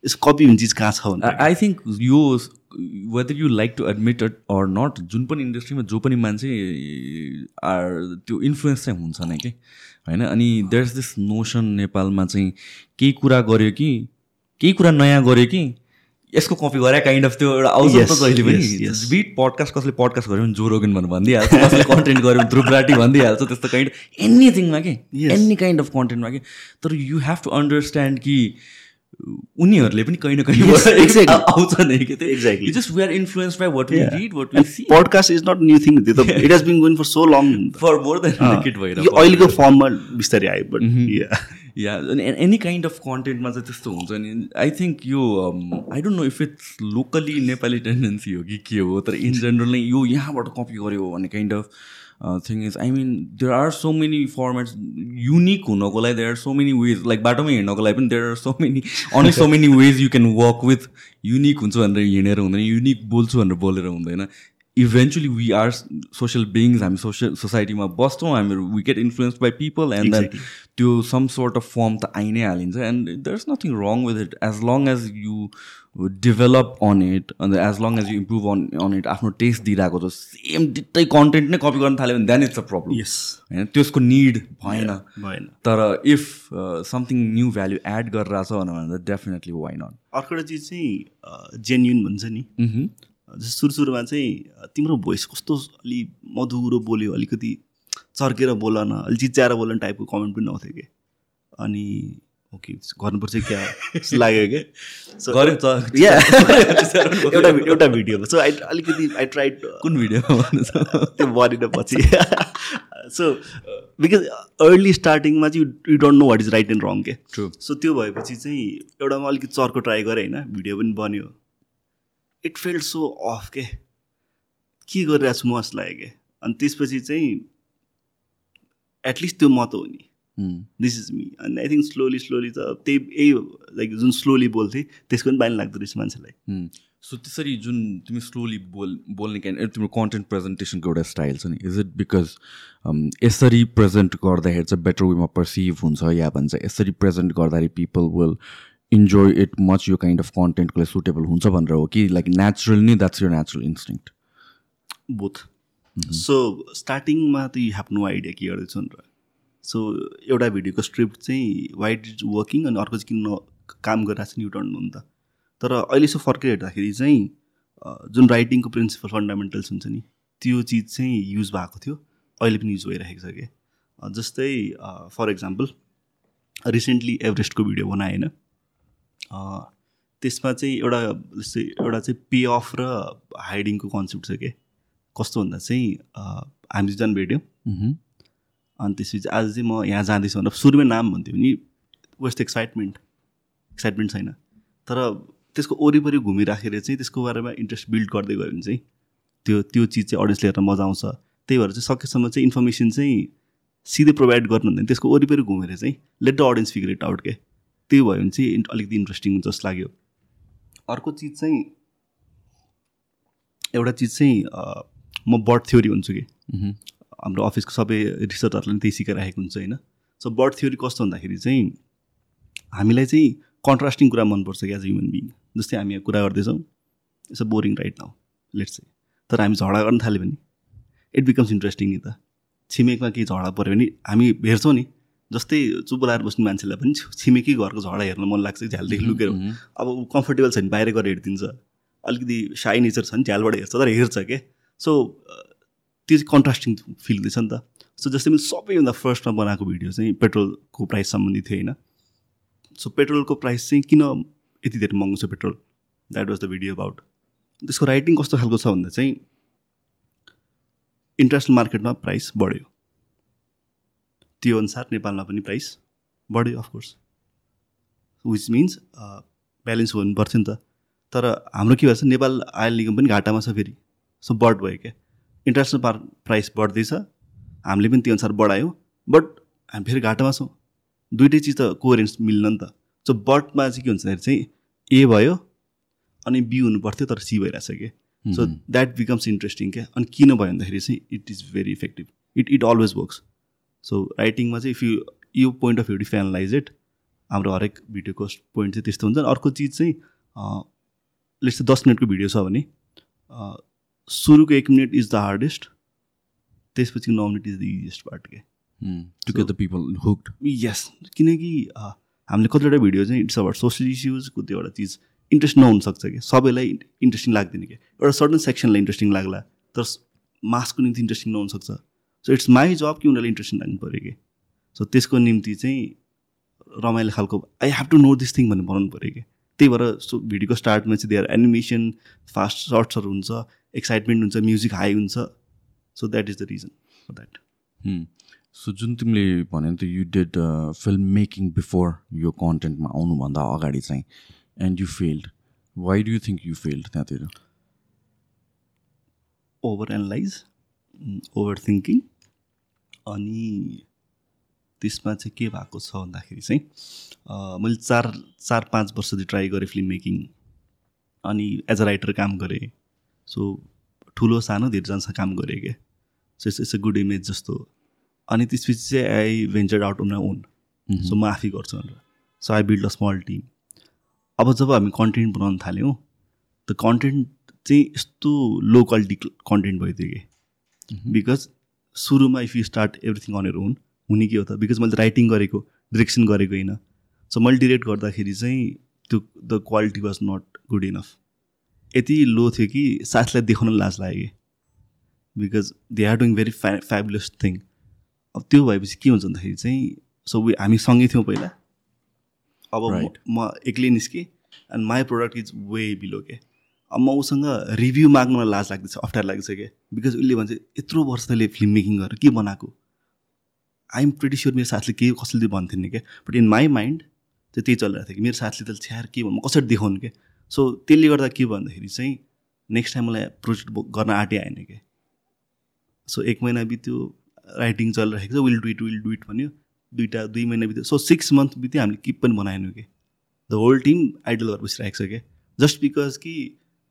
[0.03, 1.27] यसको कपी हुने चिज कहाँ छ भन्दा?
[1.41, 2.19] आई थिङ्क यो
[3.15, 6.49] whether you like to admit it or not जुन पनि इन्डस्ट्रीमा जो पनि मान्छे
[7.63, 9.49] आर त्यो इन्फ्लुएन्स चाहिँ हुन्छ नै कि?
[10.08, 10.21] होइन?
[10.21, 12.51] अनि देयर इज दिस नोसन नेपालमा चाहिँ
[12.99, 13.89] केही कुरा गर्यो कि
[14.62, 15.63] केही कुरा नयाँ गर्यो कि
[16.38, 18.89] यसको कपी गरे काइन्ड अफ त्यो एउटा आउँछ त जहिले पनि.
[19.12, 22.93] बिट पडकास्ट कसले पडकास्ट गर्यो भने जो रोगन भनेर भनिदिइहाल्छ कसले कन्टेन्ट गर्यो भने ध्रुवराटी
[23.04, 23.89] भनिदिइहाल्छ त्यस्तो काइन्ड
[24.30, 24.97] एनिथिङमा कि.
[25.38, 26.39] एनी काइन्ड अफ कन्टेन्टमा कि
[26.84, 28.38] तर यु हेभ टु अन्डरस्ट्यान्ड कि
[29.65, 30.62] उनीहरूले पनि कहीँ न कहीँ.
[31.28, 32.15] आउँछ नै कि.
[32.71, 34.00] Just we are influence by what we.
[34.15, 36.95] Read what we see podcast is not new thing त्यो त it has been going
[36.97, 40.82] for so long for more than अहिलेको फर्ममा बिस्तारै आयो but
[41.78, 41.96] yeah
[42.46, 45.22] any kind of कन्टेन्टमा चाहिँ त्यस्तो हुन्छ नि आई थिङ्क यो
[45.94, 49.72] I don't know if it's locally Nepali tendency हो कि के हो तर इन जेनरल
[49.72, 51.70] नै यो यहाँबाट कपी गर्यो भन्ने kind of
[52.50, 54.74] thing is I mean there are so many formats
[55.26, 58.36] unique हुनको लागि there are so many ways like बाटोमा हिँड्नको लागि पनि there are
[58.44, 58.82] so many
[59.16, 60.90] only so many ways you can work with
[61.26, 64.28] unique हुन्छ भनेर हिँडेर हुँदैन युनिक बोल्छु भनेर बोलेर हुँदैन.
[64.84, 69.94] Eventually we are social beings हामी सोसियल सोसाइटीमा बस्छौँ हामीहरू we get influence by people
[69.94, 70.30] and then.
[70.78, 74.22] त्यो सम सोर्ट अफ फर्म त आइ नै हालिन्छ and there is nothing wrong with
[74.22, 75.50] it as long as you
[76.26, 80.00] develop on it अन्त as long as you improve on on it आफ्नो test दिइरहेको
[80.00, 83.16] छ same डिट्टै कन्टेन्ट नै कपी गर्न थाल्यो भने then it's a problem yes
[83.52, 84.94] होइन त्यसको निड भएन
[85.26, 86.30] भएन तर if
[86.92, 92.04] something new value add गरेर छ भने डेफिनेटली वाइ नट अर्को एउटा चिज चाहिँ जेन्युन
[92.06, 92.46] भन्छ नि
[93.28, 94.44] जस्तो सुरु सुरुमा चाहिँ
[94.76, 97.58] तिम्रो भोइस कस्तो अलि मधुरो बोल्यो अलिकति
[98.16, 100.88] चर्केर बोल न अलि चिच्याएर बोल टाइपको कमेन्ट पनि आउँथ्यो कि?
[101.60, 102.20] अनि
[102.54, 103.60] ओके गर्नुपर्छ क्या?
[104.13, 104.60] लाग्यो कि?
[105.20, 106.22] So- गऱ्यो। त Yeah.
[107.34, 111.98] एउटा एउटा भिडियोमा सो आई अलिकति आई ट्राइड कुन भिडियो त्यो बनिन पछि।
[113.18, 113.32] सो
[114.02, 114.26] बिकज
[114.68, 117.18] अर्ली स्टार्टिङमा चाहिँ you don't know what is right and wrong के.
[117.36, 118.66] सो त्यो भएपछि चाहिँ
[119.02, 120.44] एउटामा अलिकति चर्को ट्राई गरेँ होइन?
[120.44, 121.24] भिडियो पनि बन्यो।
[122.47, 123.63] इट फेल्ड सो अफ के?
[124.89, 126.10] के गरिरहेको छु म जस्तो लाग्यो कि?
[126.43, 127.29] अनि त्यसपछि चाहिँ
[129.03, 130.03] एटलिस्ट त्यो म त हो नि।
[130.81, 133.31] दिस इज मी अनि आई थिङ्क स्लोली स्लोली त त्यही यही
[133.77, 136.33] लाइक जुन स्लोली बोल्थेँ त्यसको पनि बानी लाग्दो रहेछ मान्छेलाई।
[137.07, 141.57] सो त्यसरी जुन तिमी स्लोली बोल बोल्ने क्यान तिम्रो कन्टेन्ट प्रेजेन्टेसनको एउटा स्टाइल छ नि
[141.65, 142.36] इज इट बिकज
[143.23, 148.33] यसरी प्रेजेन्ट गर्दाखेरि चाहिँ बेटर वेमा पर्सिभ हुन्छ या भन्छ यसरी प्रेजेन्ट गर्दाखेरि people will
[148.91, 152.80] enjoy it much यो काइन्ड अफ कन्टेन्टको लागि सुटेबल हुन्छ भनेर हो कि लाइक नेचुरल
[152.80, 153.97] नै द्याट्स यो नेचुरल इन्स्टिङ
[155.17, 155.43] बोथ
[156.21, 156.38] सो
[156.78, 159.04] स्टार्टिङमा त यु हेभ नो आइडिया के गर्दैछु भनेर।
[159.63, 159.80] सो
[160.32, 163.38] एउटा भिडियोको स्क्रिप्ट चाहिँ वाइट इज वर्किङ अनि अर्को चाहिँ किन
[163.84, 165.04] काम गरिरहेको छ नि युटर्न हो नि त।
[165.62, 167.19] तर अहिले यसो फर्केर हेर्दाखेरि चाहिँ
[168.15, 170.02] जुन राइटिङको प्रिन्सिपल फन्डामेन्टल्स हुन्छ नि
[170.41, 171.95] त्यो चिज चाहिँ युज भएको थियो।
[172.41, 173.45] अहिले पनि युज भइरहेको छ कि?
[174.00, 174.52] अ, जस्तै
[175.15, 175.67] फर इक्जाम्पल
[176.76, 178.30] रिसेन्टली एभरेस्टको भिडियो बनाएँ होइन अ,
[179.32, 181.00] त्यसमा चाहिँ एउटा
[181.38, 182.84] जस्तै एउटा चाहिँ पे अफ र
[183.48, 184.50] हाइडिङको कन्सेप्ट छ कि?
[185.16, 185.88] कस्तो भन्दा चाहिँ
[186.74, 187.94] हामी दुईजना भेट्यौँ। मह्म.
[188.80, 191.52] अनि त्यसपछि आज चाहिँ म यहाँ जाँदैछु भनेर सुरुमै नाम भन्थ्यो नि
[192.20, 192.98] वेस्ट एक्साइटमेन्ट
[193.72, 194.30] एक्साइटमेन्ट छैन।
[194.88, 194.98] तर
[195.56, 198.80] त्यसको वरिपरि घुमिराखेर चाहिँ त्यसको बारेमा इन्ट्रेस्ट बिल्ड गर्दै गयो भने चाहिँ
[199.46, 201.04] त्यो त्यो चिज चाहिँ अडियन्सले हेर्न मजा आउँछ।
[201.50, 203.18] त्यही भएर चाहिँ सकेसम्म चाहिँ इन्फर्मेसन चाहिँ
[203.88, 207.34] सिधै प्रोभाइड गर्नु हुँदैन त्यसको वरिपरि घुमेर चाहिँ let the audience figure it out के।
[207.91, 209.88] त्यो भयो भने चाहिँ अलिकति इन्ट्रेस्टिङ हुन्छ जस्तो लाग्यो।
[210.89, 211.60] अर्को चिज चाहिँ
[213.76, 214.36] एउटा चिज चाहिँ
[215.30, 216.23] म बर्ड थ्योरी हुन्छु कि.
[217.23, 217.97] हाम्रो अफिसको सबै
[218.32, 219.78] रिसर्चरहरूले पनि त्यही सिकाइराखेको हुन्छ होइन।
[220.21, 221.63] सो बर्ड थ्योरी कस्तो भन्दाखेरि चाहिँ
[222.73, 223.30] हामीलाई चाहिँ
[223.65, 225.26] कन्ट्रास्टिङ कुरा मनपर्छ कि एज अ ह्युमन बिङ
[225.58, 226.58] जस्तै हामी यहाँ कुरा गर्दैछौँ
[227.32, 228.10] it's a boring right now
[228.54, 228.89] let's चाहिँ
[229.30, 230.38] तर हामी झगडा गर्न थाल्यो भने
[231.15, 232.13] इट बिकम्स इन्ट्रेस्टिङ नि त।
[232.71, 234.86] छिमेकमा केही झगडा पऱ्यो भने हामी हेर्छौँ नि।
[235.32, 235.58] जस्तै
[235.90, 239.30] चुप लाएर बस्ने मान्छेलाई पनि छिमेकी घरको झगडा हेर्न मन लाग्छ झ्यालदेखि लुकेर.
[239.80, 241.44] अब ऊ कम्फर्टेबल छ भने बाहिर गएर हेरिदिन्छ
[242.04, 244.38] अलिकति साई नेचर छ भने झ्यालबाट हेर्छ तर हेर्छ के?
[244.80, 244.92] सो
[246.10, 247.62] त्यो चाहिँ कन्ट्रास्टिङ फिल हुँदैछ नि त।
[248.00, 251.76] सो जस्तै मैले सबैभन्दा फर्स्टमा बनाएको भिडियो चाहिँ पेट्रोलको प्राइस सम्बन्धी थियो होइन?
[252.80, 254.02] सो पेट्रोलको प्राइस चाहिँ किन
[254.63, 255.54] यति धेरै महँगो छ petrol?
[256.10, 257.02] That was the video about
[257.62, 259.12] त्यसको राइटिङ कस्तो खालको छ भन्दा चाहिँ
[261.20, 262.66] इन्टरनेसनल मार्केटमा प्राइस बढ्यो।
[264.43, 265.78] त्यो अनुसार नेपालमा पनि प्राइस
[266.30, 266.95] बढ्यो अफकोर्स
[268.26, 270.58] विच मिन्स ब्यालेन्स हुनु पर्थ्यो नि त।
[271.13, 273.73] तर हाम्रो के भएछ नेपाल आयल निगम पनि घाटामा छ फेरि।
[274.23, 274.91] सो बढ भयो क्या।
[275.45, 278.71] इन्टरनेसनल पार प्राइस बढ्दैछ। हामीले पनि त्यो अनुसार बढायौँ।
[279.08, 279.23] बट
[279.73, 280.50] हामी फेरि घाटामा छौँ।
[281.12, 282.73] दुइटै चिज त कोरेन्स मिल्न नि त।
[283.06, 284.45] सो बटमा चाहिँ के हुन्छ भन्दाखेरि चाहिँ
[284.91, 285.36] ए भयो
[286.28, 287.89] अनि बी हुनु पर्थ्यो तर सी भइरहेछ कि
[288.26, 288.45] सो.
[288.45, 292.63] द्याट बिकम्स इन्ट्रेस्टिङ क्या। अनि किन भयो भन्दाखेरि चाहिँ it is very effective it it
[292.65, 293.21] always works
[293.89, 295.00] so राइटिङमा चाहिँ इफ यु
[295.36, 296.69] यो point of view if analyse it
[297.30, 299.93] हाम्रो हरेक भिडियोको पोइन्ट चाहिँ त्यस्तो हुन्छ। अर्को चिज चाहिँ
[301.41, 302.63] लेट्स दस मिनटको भिडियो छ भने
[304.10, 305.69] सुरुको एक मिनट इज द हार्डेस्ट
[306.76, 308.41] त्यसपछि नौ minute is the easiest part के.
[309.28, 310.28] To get the people hooked.
[310.45, 310.82] Yes
[311.17, 311.52] किनकि
[312.30, 314.97] हामीले कतिवटा भिडियो चाहिँ इट्स अबाउट सोसियल इस्युजको त्यो एउटा चिज
[315.32, 316.67] इन्ट्रेस्ट नहुनसक्छ कि। सबैलाई
[317.04, 319.39] इन्ट्रेस्टिङ लाग्दैन कि। एउटा सर्टन सेक्सनलाई इन्ट्रेस्टिङ लाग्ला
[319.76, 319.84] तर
[320.43, 321.78] मासको निम्ति इन्ट्रेस्टिङ नहुनसक्छ।
[322.28, 324.13] सो इट्स माई जब कि उनीहरूलाई इन्ट्रेस्टिङ लाग्नु पऱ्यो कि?
[324.76, 325.80] सो त्यसको निम्ति चाहिँ
[326.84, 329.22] रमाइलो खालको I have to know this thing भन्ने बनाउनु पऱ्यो कि?
[329.60, 331.92] त्यही भएर सो भिडियोको स्टार्टमा चाहिँ देयर एनिमेसन
[332.34, 333.30] फास्ट सर्ट्सहरू हुन्छ
[333.82, 335.18] एक्साइटमेन्ट हुन्छ म्युजिक हाई हुन्छ।
[335.98, 336.72] So that is the reason
[337.08, 337.38] for that.
[338.56, 340.38] So जुन तिमीले भन्यो त you did
[340.82, 341.94] film making before
[342.26, 344.04] यो कन्टेन्टमा आउनुभन्दा अगाडि चाहिँ
[344.68, 345.28] and you failed
[345.76, 347.28] why do you think you failed त्यहाँतिर?
[349.63, 350.38] ओभर एनालाइज
[351.38, 352.00] ओभर थिङ्किङ
[353.08, 353.43] अनि
[354.82, 356.62] त्यसमा चाहिँ के भएको छ भन्दाखेरि चाहिँ
[357.63, 360.17] मैले चार चार पाँच वर्ष चाहिँ ट्राई गरेँ फिल्म मेकिङ
[361.24, 362.70] अनि एज अ राइटर काम गरेँ।
[363.28, 363.41] सो
[364.17, 365.74] ठुलो सानो धेरैजनासँग काम गरेँ क्या
[366.39, 367.54] so it's it's a good image जस्तो।
[368.30, 370.41] अनि त्यसपछि चाहिँ I venture out on own
[370.89, 372.00] so म आफै गर्छु भनेर।
[372.41, 373.41] So I build a small team
[374.39, 375.93] अब जब हामी कन्टेन्ट बनाउन थाल्यौँ
[376.67, 377.28] त कन्टेन्ट
[377.65, 378.32] चाहिँ यस्तो
[378.63, 379.15] लो क्वालिटी
[379.52, 380.22] कन्टेन्ट भइदियो कि।
[381.12, 381.48] बिकज
[381.97, 383.77] सुरुमा if you start everything on your own
[384.12, 384.51] हुने के हो त?
[384.51, 386.77] बिकज मैले राइटिङ गरेको डिरेक्सन गरेको होइन।
[387.33, 388.71] सो मैले डिरेक्ट गर्दाखेरि चाहिँ
[389.10, 391.05] त्यो the quality was not good enough
[391.97, 394.31] यति लो थियो कि साथीलाई देखाउन लाज लाग्यो। कि
[395.38, 397.60] because they are doing very फ्या fabulous thing
[398.36, 401.47] अब त्यो भएपछि के हुन्छ भन्दाखेरि चाहिँ सो हामी सँगै थियौँ पहिला।
[402.73, 404.21] अब म- एक्लै निस्केँ।
[404.73, 406.39] And my product is way below के।
[406.91, 407.45] म उसँग
[407.80, 411.97] रिभ्यू माग्नुमा लाज लाग्दैछ अप्ठ्यारो लाग्दैछ क्या बिकज उसले भन्छ यत्रो वर्ष तैँले फिल्म मेकिङ
[412.00, 412.67] गरेर के बनाएको?
[413.95, 417.76] आइएम प्रिटी स्योर मेरो साथीले के कसैले भन्थेन क्या बट इन माई माइन्ड चाहिँ त्यही
[417.76, 419.39] चलिरहेको थियो कि। मेरो साथीले त छ्यार के भन्नु?
[419.47, 420.12] कसरी देखाउनु क्या
[420.52, 422.17] सो त्यसले गर्दा के भन्दाखेरि चाहिँ
[422.69, 424.80] नेक्स्ट टाइम मलाई प्रोजेक्ट गर्न आँटे आएन क्या
[426.08, 426.95] सो एक महिना बित्यो
[427.60, 429.50] राइटिङ चलिरहेको छ will do it will do it भन्यो।
[429.91, 432.86] दुइटा दुई महिना बित्यो। सो सिक्स मन्थ बित्यो हामीले किप पनि बनाएनौँ कि?
[433.50, 435.21] द होल टिम आइडल भएर बसिरहेको छ क्या
[435.60, 436.34] जस्ट बिकज कि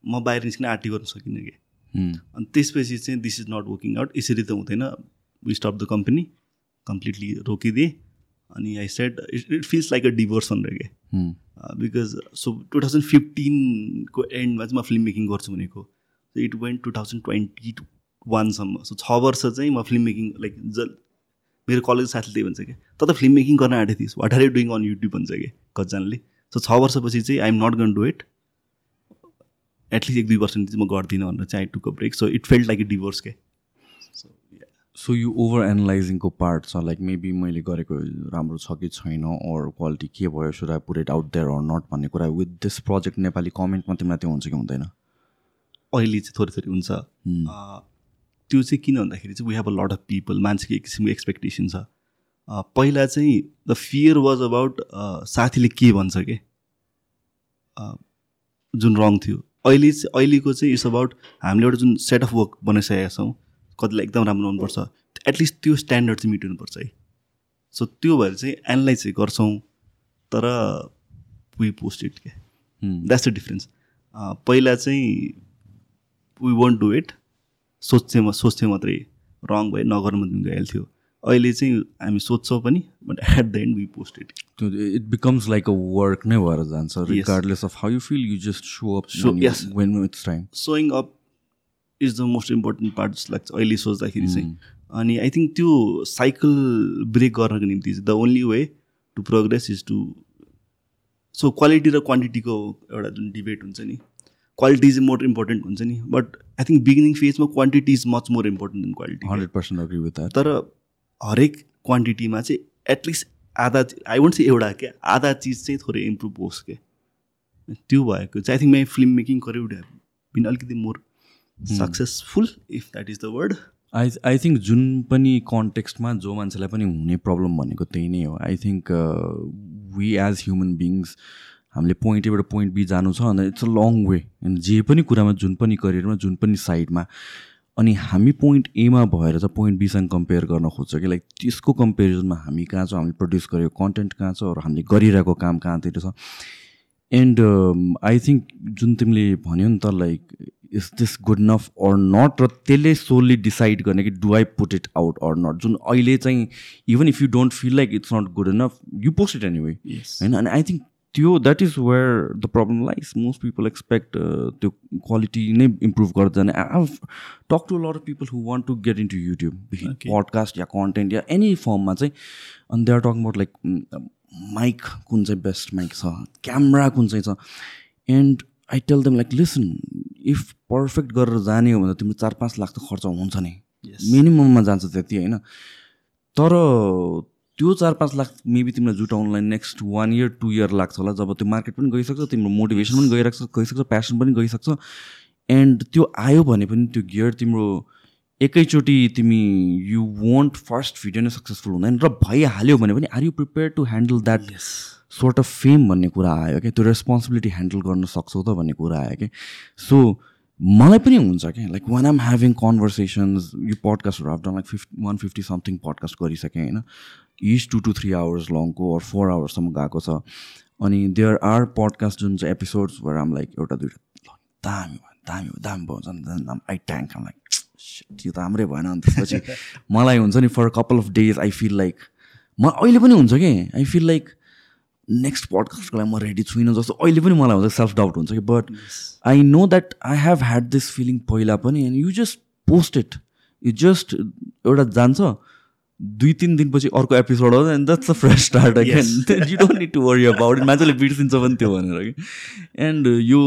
[0.07, 1.55] म बाहिर निस्किन आर्टी गर्न सकिनँ कि.
[1.95, 4.83] अनि त्यसपछि चाहिँ this is not working out यसरी त हुँदैन।
[5.43, 6.27] We stop the company
[6.87, 7.91] completely रोकिदिएँ।
[8.51, 10.89] अनि I said it it feels like a divorce भनेर के.
[11.81, 15.89] बिकज सो टु थाउजन्ड फिफ्टिनको एन्डमा चाहिँ म फिल्म मेकिङ गर्छु भनेको।
[16.37, 17.75] It went to thousand twenty
[18.27, 20.89] वानसम्म so छ वर्ष चाहिँ म फिल्म मेकिङ लाइक ज
[21.69, 24.43] मेरो कलेज साथीले त्यही भन्छ क्या त त फिल्म मेकिङ गर्न आँटेको थिइस्। What are
[24.43, 25.51] you doing on YouTube भन्छ कि?
[25.77, 26.17] कतिजनाले।
[26.53, 28.23] सो छ वर्षपछि चाहिँ I'm not gonna do it
[29.93, 32.47] at least एक दुई वर्ष चाहिँ म गर्दिनँ भनेर चाहिँ I took a break so it
[32.47, 33.35] felt like a divorce के
[34.97, 37.95] सो यो ओभर एनालाइजिङको पार्ट छ लाइक मेबी मैले गरेको
[38.35, 41.63] राम्रो छ कि छैन अर क्वालिटी के भयो should I put it out there or
[41.65, 44.83] not भन्ने कुरा with this project Nepali comment मात्रै मात्रै हुन्छ कि हुँदैन?
[45.95, 47.47] अहिले चाहिँ थोरै थोरै हुन्छ। Hmm.
[48.51, 51.69] त्यो चाहिँ किन भन्दाखेरि चाहिँ we have a lot of people मान्छेको एक किसिमको एक्सपेक्टेसन
[51.69, 51.85] छ।
[52.49, 54.81] पहिला चाहिँ द फियर वाज अबाउट
[55.29, 56.39] साथीले के भन्छ के?
[58.75, 62.57] जुन रङ थियो। अहिले चाहिँ अहिलेको चाहिँ इट्स अबाउट हामीले एउटा जुन सेट अफ वर्क
[62.65, 63.33] बनाइसकेका छौँ
[63.79, 64.79] कतिलाई एकदम राम्रो हुनुपर्छ।
[65.29, 66.91] एटलिस्ट त्यो स्ट्यान्डर्ड चाहिँ मिटिनुपर्छ है।
[67.75, 69.53] सो त्यो भएर चाहिँ एनालाइज चाहिँ गर्छौँ
[70.33, 70.45] तर
[71.61, 72.31] वी पोस्ट इट के
[72.83, 72.97] Hmm.
[73.09, 73.69] द्याट्स द डिफरेन्स
[74.47, 75.05] पहिला चाहिँ
[76.41, 77.13] वी वन्ट डु इट
[77.83, 78.97] सोध्थेँ म सोच्थेँ मात्रै
[79.51, 80.83] रङ भयो नगर्नु मात्रै गइहाल्थ्यो
[81.25, 85.69] अहिले चाहिँ हामी सोध्छौँ पनि but at the end we post it it becomes like
[85.69, 89.07] a work नै भएर जान्छ regardless of how you feel you just show up
[89.39, 89.65] yes.
[89.77, 91.13] When it's time showing up
[92.01, 94.57] is the most important part जस्तो लाग्छ अहिले सोच्दाखेरि चाहिँ
[94.93, 98.65] अनि I think त्यो साइकल ब्रेक गर्नको निम्ति the only way
[99.17, 100.01] to progress is to
[101.35, 102.59] show quality र क्वान्टिटीको
[102.93, 103.99] एउटा जुन डिबेट हुन्छ नि
[104.59, 108.47] क्वालिटी चाहिँ मोर इम्पोर्टेन्ट हुन्छ नि but I think beginning फेजमा quantity is much more
[108.47, 110.49] important than quality hundred percent agree with तर
[111.21, 113.29] हरेक क्वान्टिटीमा चाहिँ एटलिस्ट
[113.65, 116.79] आधा आई वन्ट चाहिँ एउटा क्या आधा चिज चाहिँ थोरै इम्प्रुभ होस् के।
[117.73, 119.85] त्यो भएको चाहिँ I think my film making career would have
[120.35, 121.03] been अलिकति more
[121.79, 123.55] successful if that is the word
[123.95, 128.39] I I think जुन पनि कन्टेक्स्टमा जो मान्छेलाई पनि हुने प्रब्लम भनेको त्यही नै हो।
[128.43, 128.93] I think
[129.99, 131.17] we as human beings
[131.77, 135.03] हामीले पोइन्ट एबाट पोइन्ट बी जानु छ अन्त इट्स अ लङ वे अनि जे पनि
[135.11, 137.07] कुरामा जुन पनि करियरमा जुन पनि साइडमा
[137.79, 142.37] अनि हामी पोइन्ट एमा भएर चाहिँ पोइन्ट बीसँग कम्पेयर गर्न खोज्छ कि लाइक त्यसको कम्पेरिजनमा
[142.37, 142.99] हामी कहाँ छौँ?
[142.99, 146.13] हामीले प्रड्युस गरेको कन्टेन्ट कहाँ छ र हामीले गरिरहेको काम कहाँतिर छ?
[147.13, 147.41] एन्ड
[148.03, 148.49] आई थिङ्क
[148.81, 150.37] जुन तिमीले भन्यो नि त like
[150.75, 154.75] is this good enough or not र त्यसले सोल्ली डिसाइड गर्ने कि do I put
[154.75, 156.49] it out or not जुन अहिले चाहिँ
[156.89, 160.33] even if you don't feel like it's not good enough you post it anyway होइन?
[160.33, 160.83] अनि आई थिङ्क
[161.17, 164.71] त्यो that is where the problem lies most people expect त्यो
[165.07, 166.87] quality नै improve गर्छ जाने I
[167.51, 169.55] talk to lot of people who want to get into YouTube.
[170.07, 172.13] Podcast yeah content या any फर्ममा चाहिँ
[172.71, 173.51] अनि they are talking about like
[174.55, 176.13] mic कुन चाहिँ बेस्ट माइक छ
[176.45, 177.37] क्यामरा कुन चाहिँ छ.
[178.09, 178.43] And
[178.75, 179.65] I tell them like listen
[180.27, 183.55] if perfect गरेर जाने हो भने तिम्रो चार पाँच लाख त खर्च हुन्छ नै।
[184.13, 185.39] मिनिमममा जान्छ त्यति होइन?
[186.37, 186.53] तर
[187.59, 191.33] त्यो चार पाँच लाख मेबी तिमीलाई जुटाउनुलाई next one year two year लाग्छ होला। जब
[191.35, 194.77] त्यो मार्केट पनि गइसक्छ तिम्रो मोटिभेसन पनि गइरहेको छ गइसक्छ प्यासन पनि गइसक्छ।
[195.49, 197.65] एन्ड त्यो आयो भने पनि त्यो गियर तिम्रो
[198.41, 199.41] एकैचोटि तिमी
[199.89, 203.85] यु वन्ट फर्स्ट भिडियो नै सक्सेसफुल हुँदैन। र भइहाल्यो भने पनि are you prepare to
[203.89, 206.71] handle that sort of fame भन्ने कुरा आयो क्या?
[206.71, 209.29] त्यो रेस्पोन्सिबिलिटी ह्यान्डल गर्न सक्छौ त भन्ने कुरा आयो क्या?
[209.79, 210.21] सो
[210.61, 215.17] मलाई पनि हुन्छ क्या। Like one um having conversations यो पडकास्टहरू after like fifty one
[215.25, 216.83] fifty something podcast गरिसकेँ होइन?
[217.43, 220.21] Is two two three hours लङको or four आवर्ससम्म गएको छ।
[220.83, 225.49] अनि देयर आर पडकास्ट जुन चाहिँ एपिसोड्स भएर आम लाइक एउटा दुइटा दामी भयो दामी
[225.49, 227.37] भयो दामी भयो झन् आई ट्याङ्क आम लाइक
[228.21, 229.41] त्यो त राम्रै भएन। अनि त्यसपछि
[229.97, 231.97] मलाई हुन्छ नि for couple of days I feel like
[232.61, 233.53] म अहिले पनि हुन्छ कि?
[233.77, 234.29] आई फिल लाइक
[235.09, 238.41] नेक्स्ट पडकास्टको लागि म रेडी छुइनँ जस्तो अहिले पनि मलाई हुन्छ सेल्फ डाउट हुन्छ कि।
[238.53, 238.73] But
[239.27, 243.15] I know that I have had this feeling पहिला पनि and you just post it
[243.63, 245.21] you just एउटा जान्छ
[246.01, 249.93] दुई तिन दिनपछि अर्को एपिसोड आउँछ and that's a fresh start again you don't need
[249.93, 252.23] to worry about it मान्छेले बिर्सिन्छ पनि त्यो भनेर कि।
[252.87, 253.41] एन्ड यो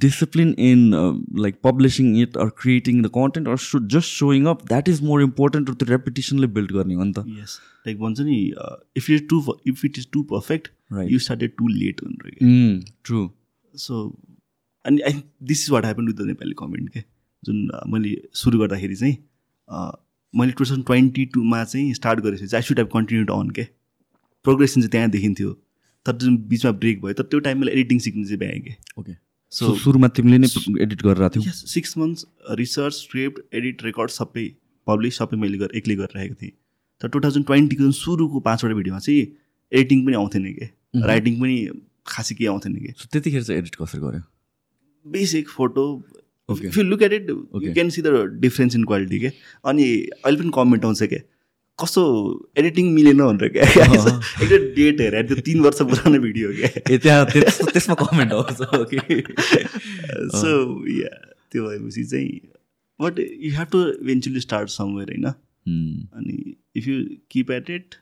[0.00, 0.90] discipline in
[1.42, 5.70] like publishing it or creating the content or just showing up that is more important
[5.70, 8.40] त्यो रेपुटेसनले build गर्ने हो नि त। यस लाइक भन्छ नि
[8.96, 11.10] if it too if it is too perfect Right.
[11.12, 13.28] You started too late भनेर कि। True
[13.74, 13.96] so
[14.84, 17.00] अनि I this is what happen with the Nepali comment के
[17.42, 19.16] जुन अ, मैले सुरु गर्दाखेरि चाहिँ
[19.68, 19.90] अ,
[20.34, 23.64] मैले टु थाउजन्ड ट्वेन्टी टूमा चाहिँ स्टार्ट गरेपछि I should have continue on के?
[24.44, 25.52] प्रोग्रेसन चाहिँ त्यहाँ देखिन्थ्यो।
[26.06, 28.74] तर जुन बिचमा ब्रेक भयो। तर त्यो टाइम मैले एडिटिङ सिक्नु चाहिँ भ्याएँ कि?
[28.98, 29.12] ओके
[29.52, 30.48] सो सुरुमा तिमीले नै
[30.82, 31.48] एडिट गरेर आएको थियौ?
[31.48, 32.26] Yes six months
[32.60, 34.46] research script edit record सबै
[34.86, 36.52] पब्लिस सबै मैले गर एक्लै गरिरहेको थिएँ।
[37.00, 39.26] तर टु थाउजन्ड ट्वेन्टीको जुन सुरुको पाँचवटा भिडियोमा चाहिँ
[39.72, 40.68] एडिटिङ पनि आउँथेन कि?
[41.08, 41.56] राइटिङ पनि
[42.06, 42.92] खासै केही आउँथेन कि?
[43.12, 44.22] त्यतिखेर चाहिँ एडिट कसरी गर्यो?
[45.06, 45.84] Basic photo.
[46.48, 47.30] If you look at it.
[47.30, 49.30] You can see the difference in quality के
[49.64, 49.84] अनि
[50.24, 51.18] अहिले पनि कमेन्ट आउँछ क्या
[51.78, 52.02] कस्तो
[52.58, 57.94] एडिटिङ मिलेन भनेर क्या एकदम डेट हेरेर त्यो तिन वर्ष पुरानो भिडियो क्या त्यहाँ त्यसमा
[58.00, 59.20] कमेन्ट आउँछ ओके
[60.36, 60.54] सो
[60.92, 61.12] या
[61.52, 62.40] त्यो भएपछि चाहिँ
[63.00, 65.26] but you have to eventually start somewhere होइन
[66.14, 66.96] अनि if you
[67.30, 67.94] keep at it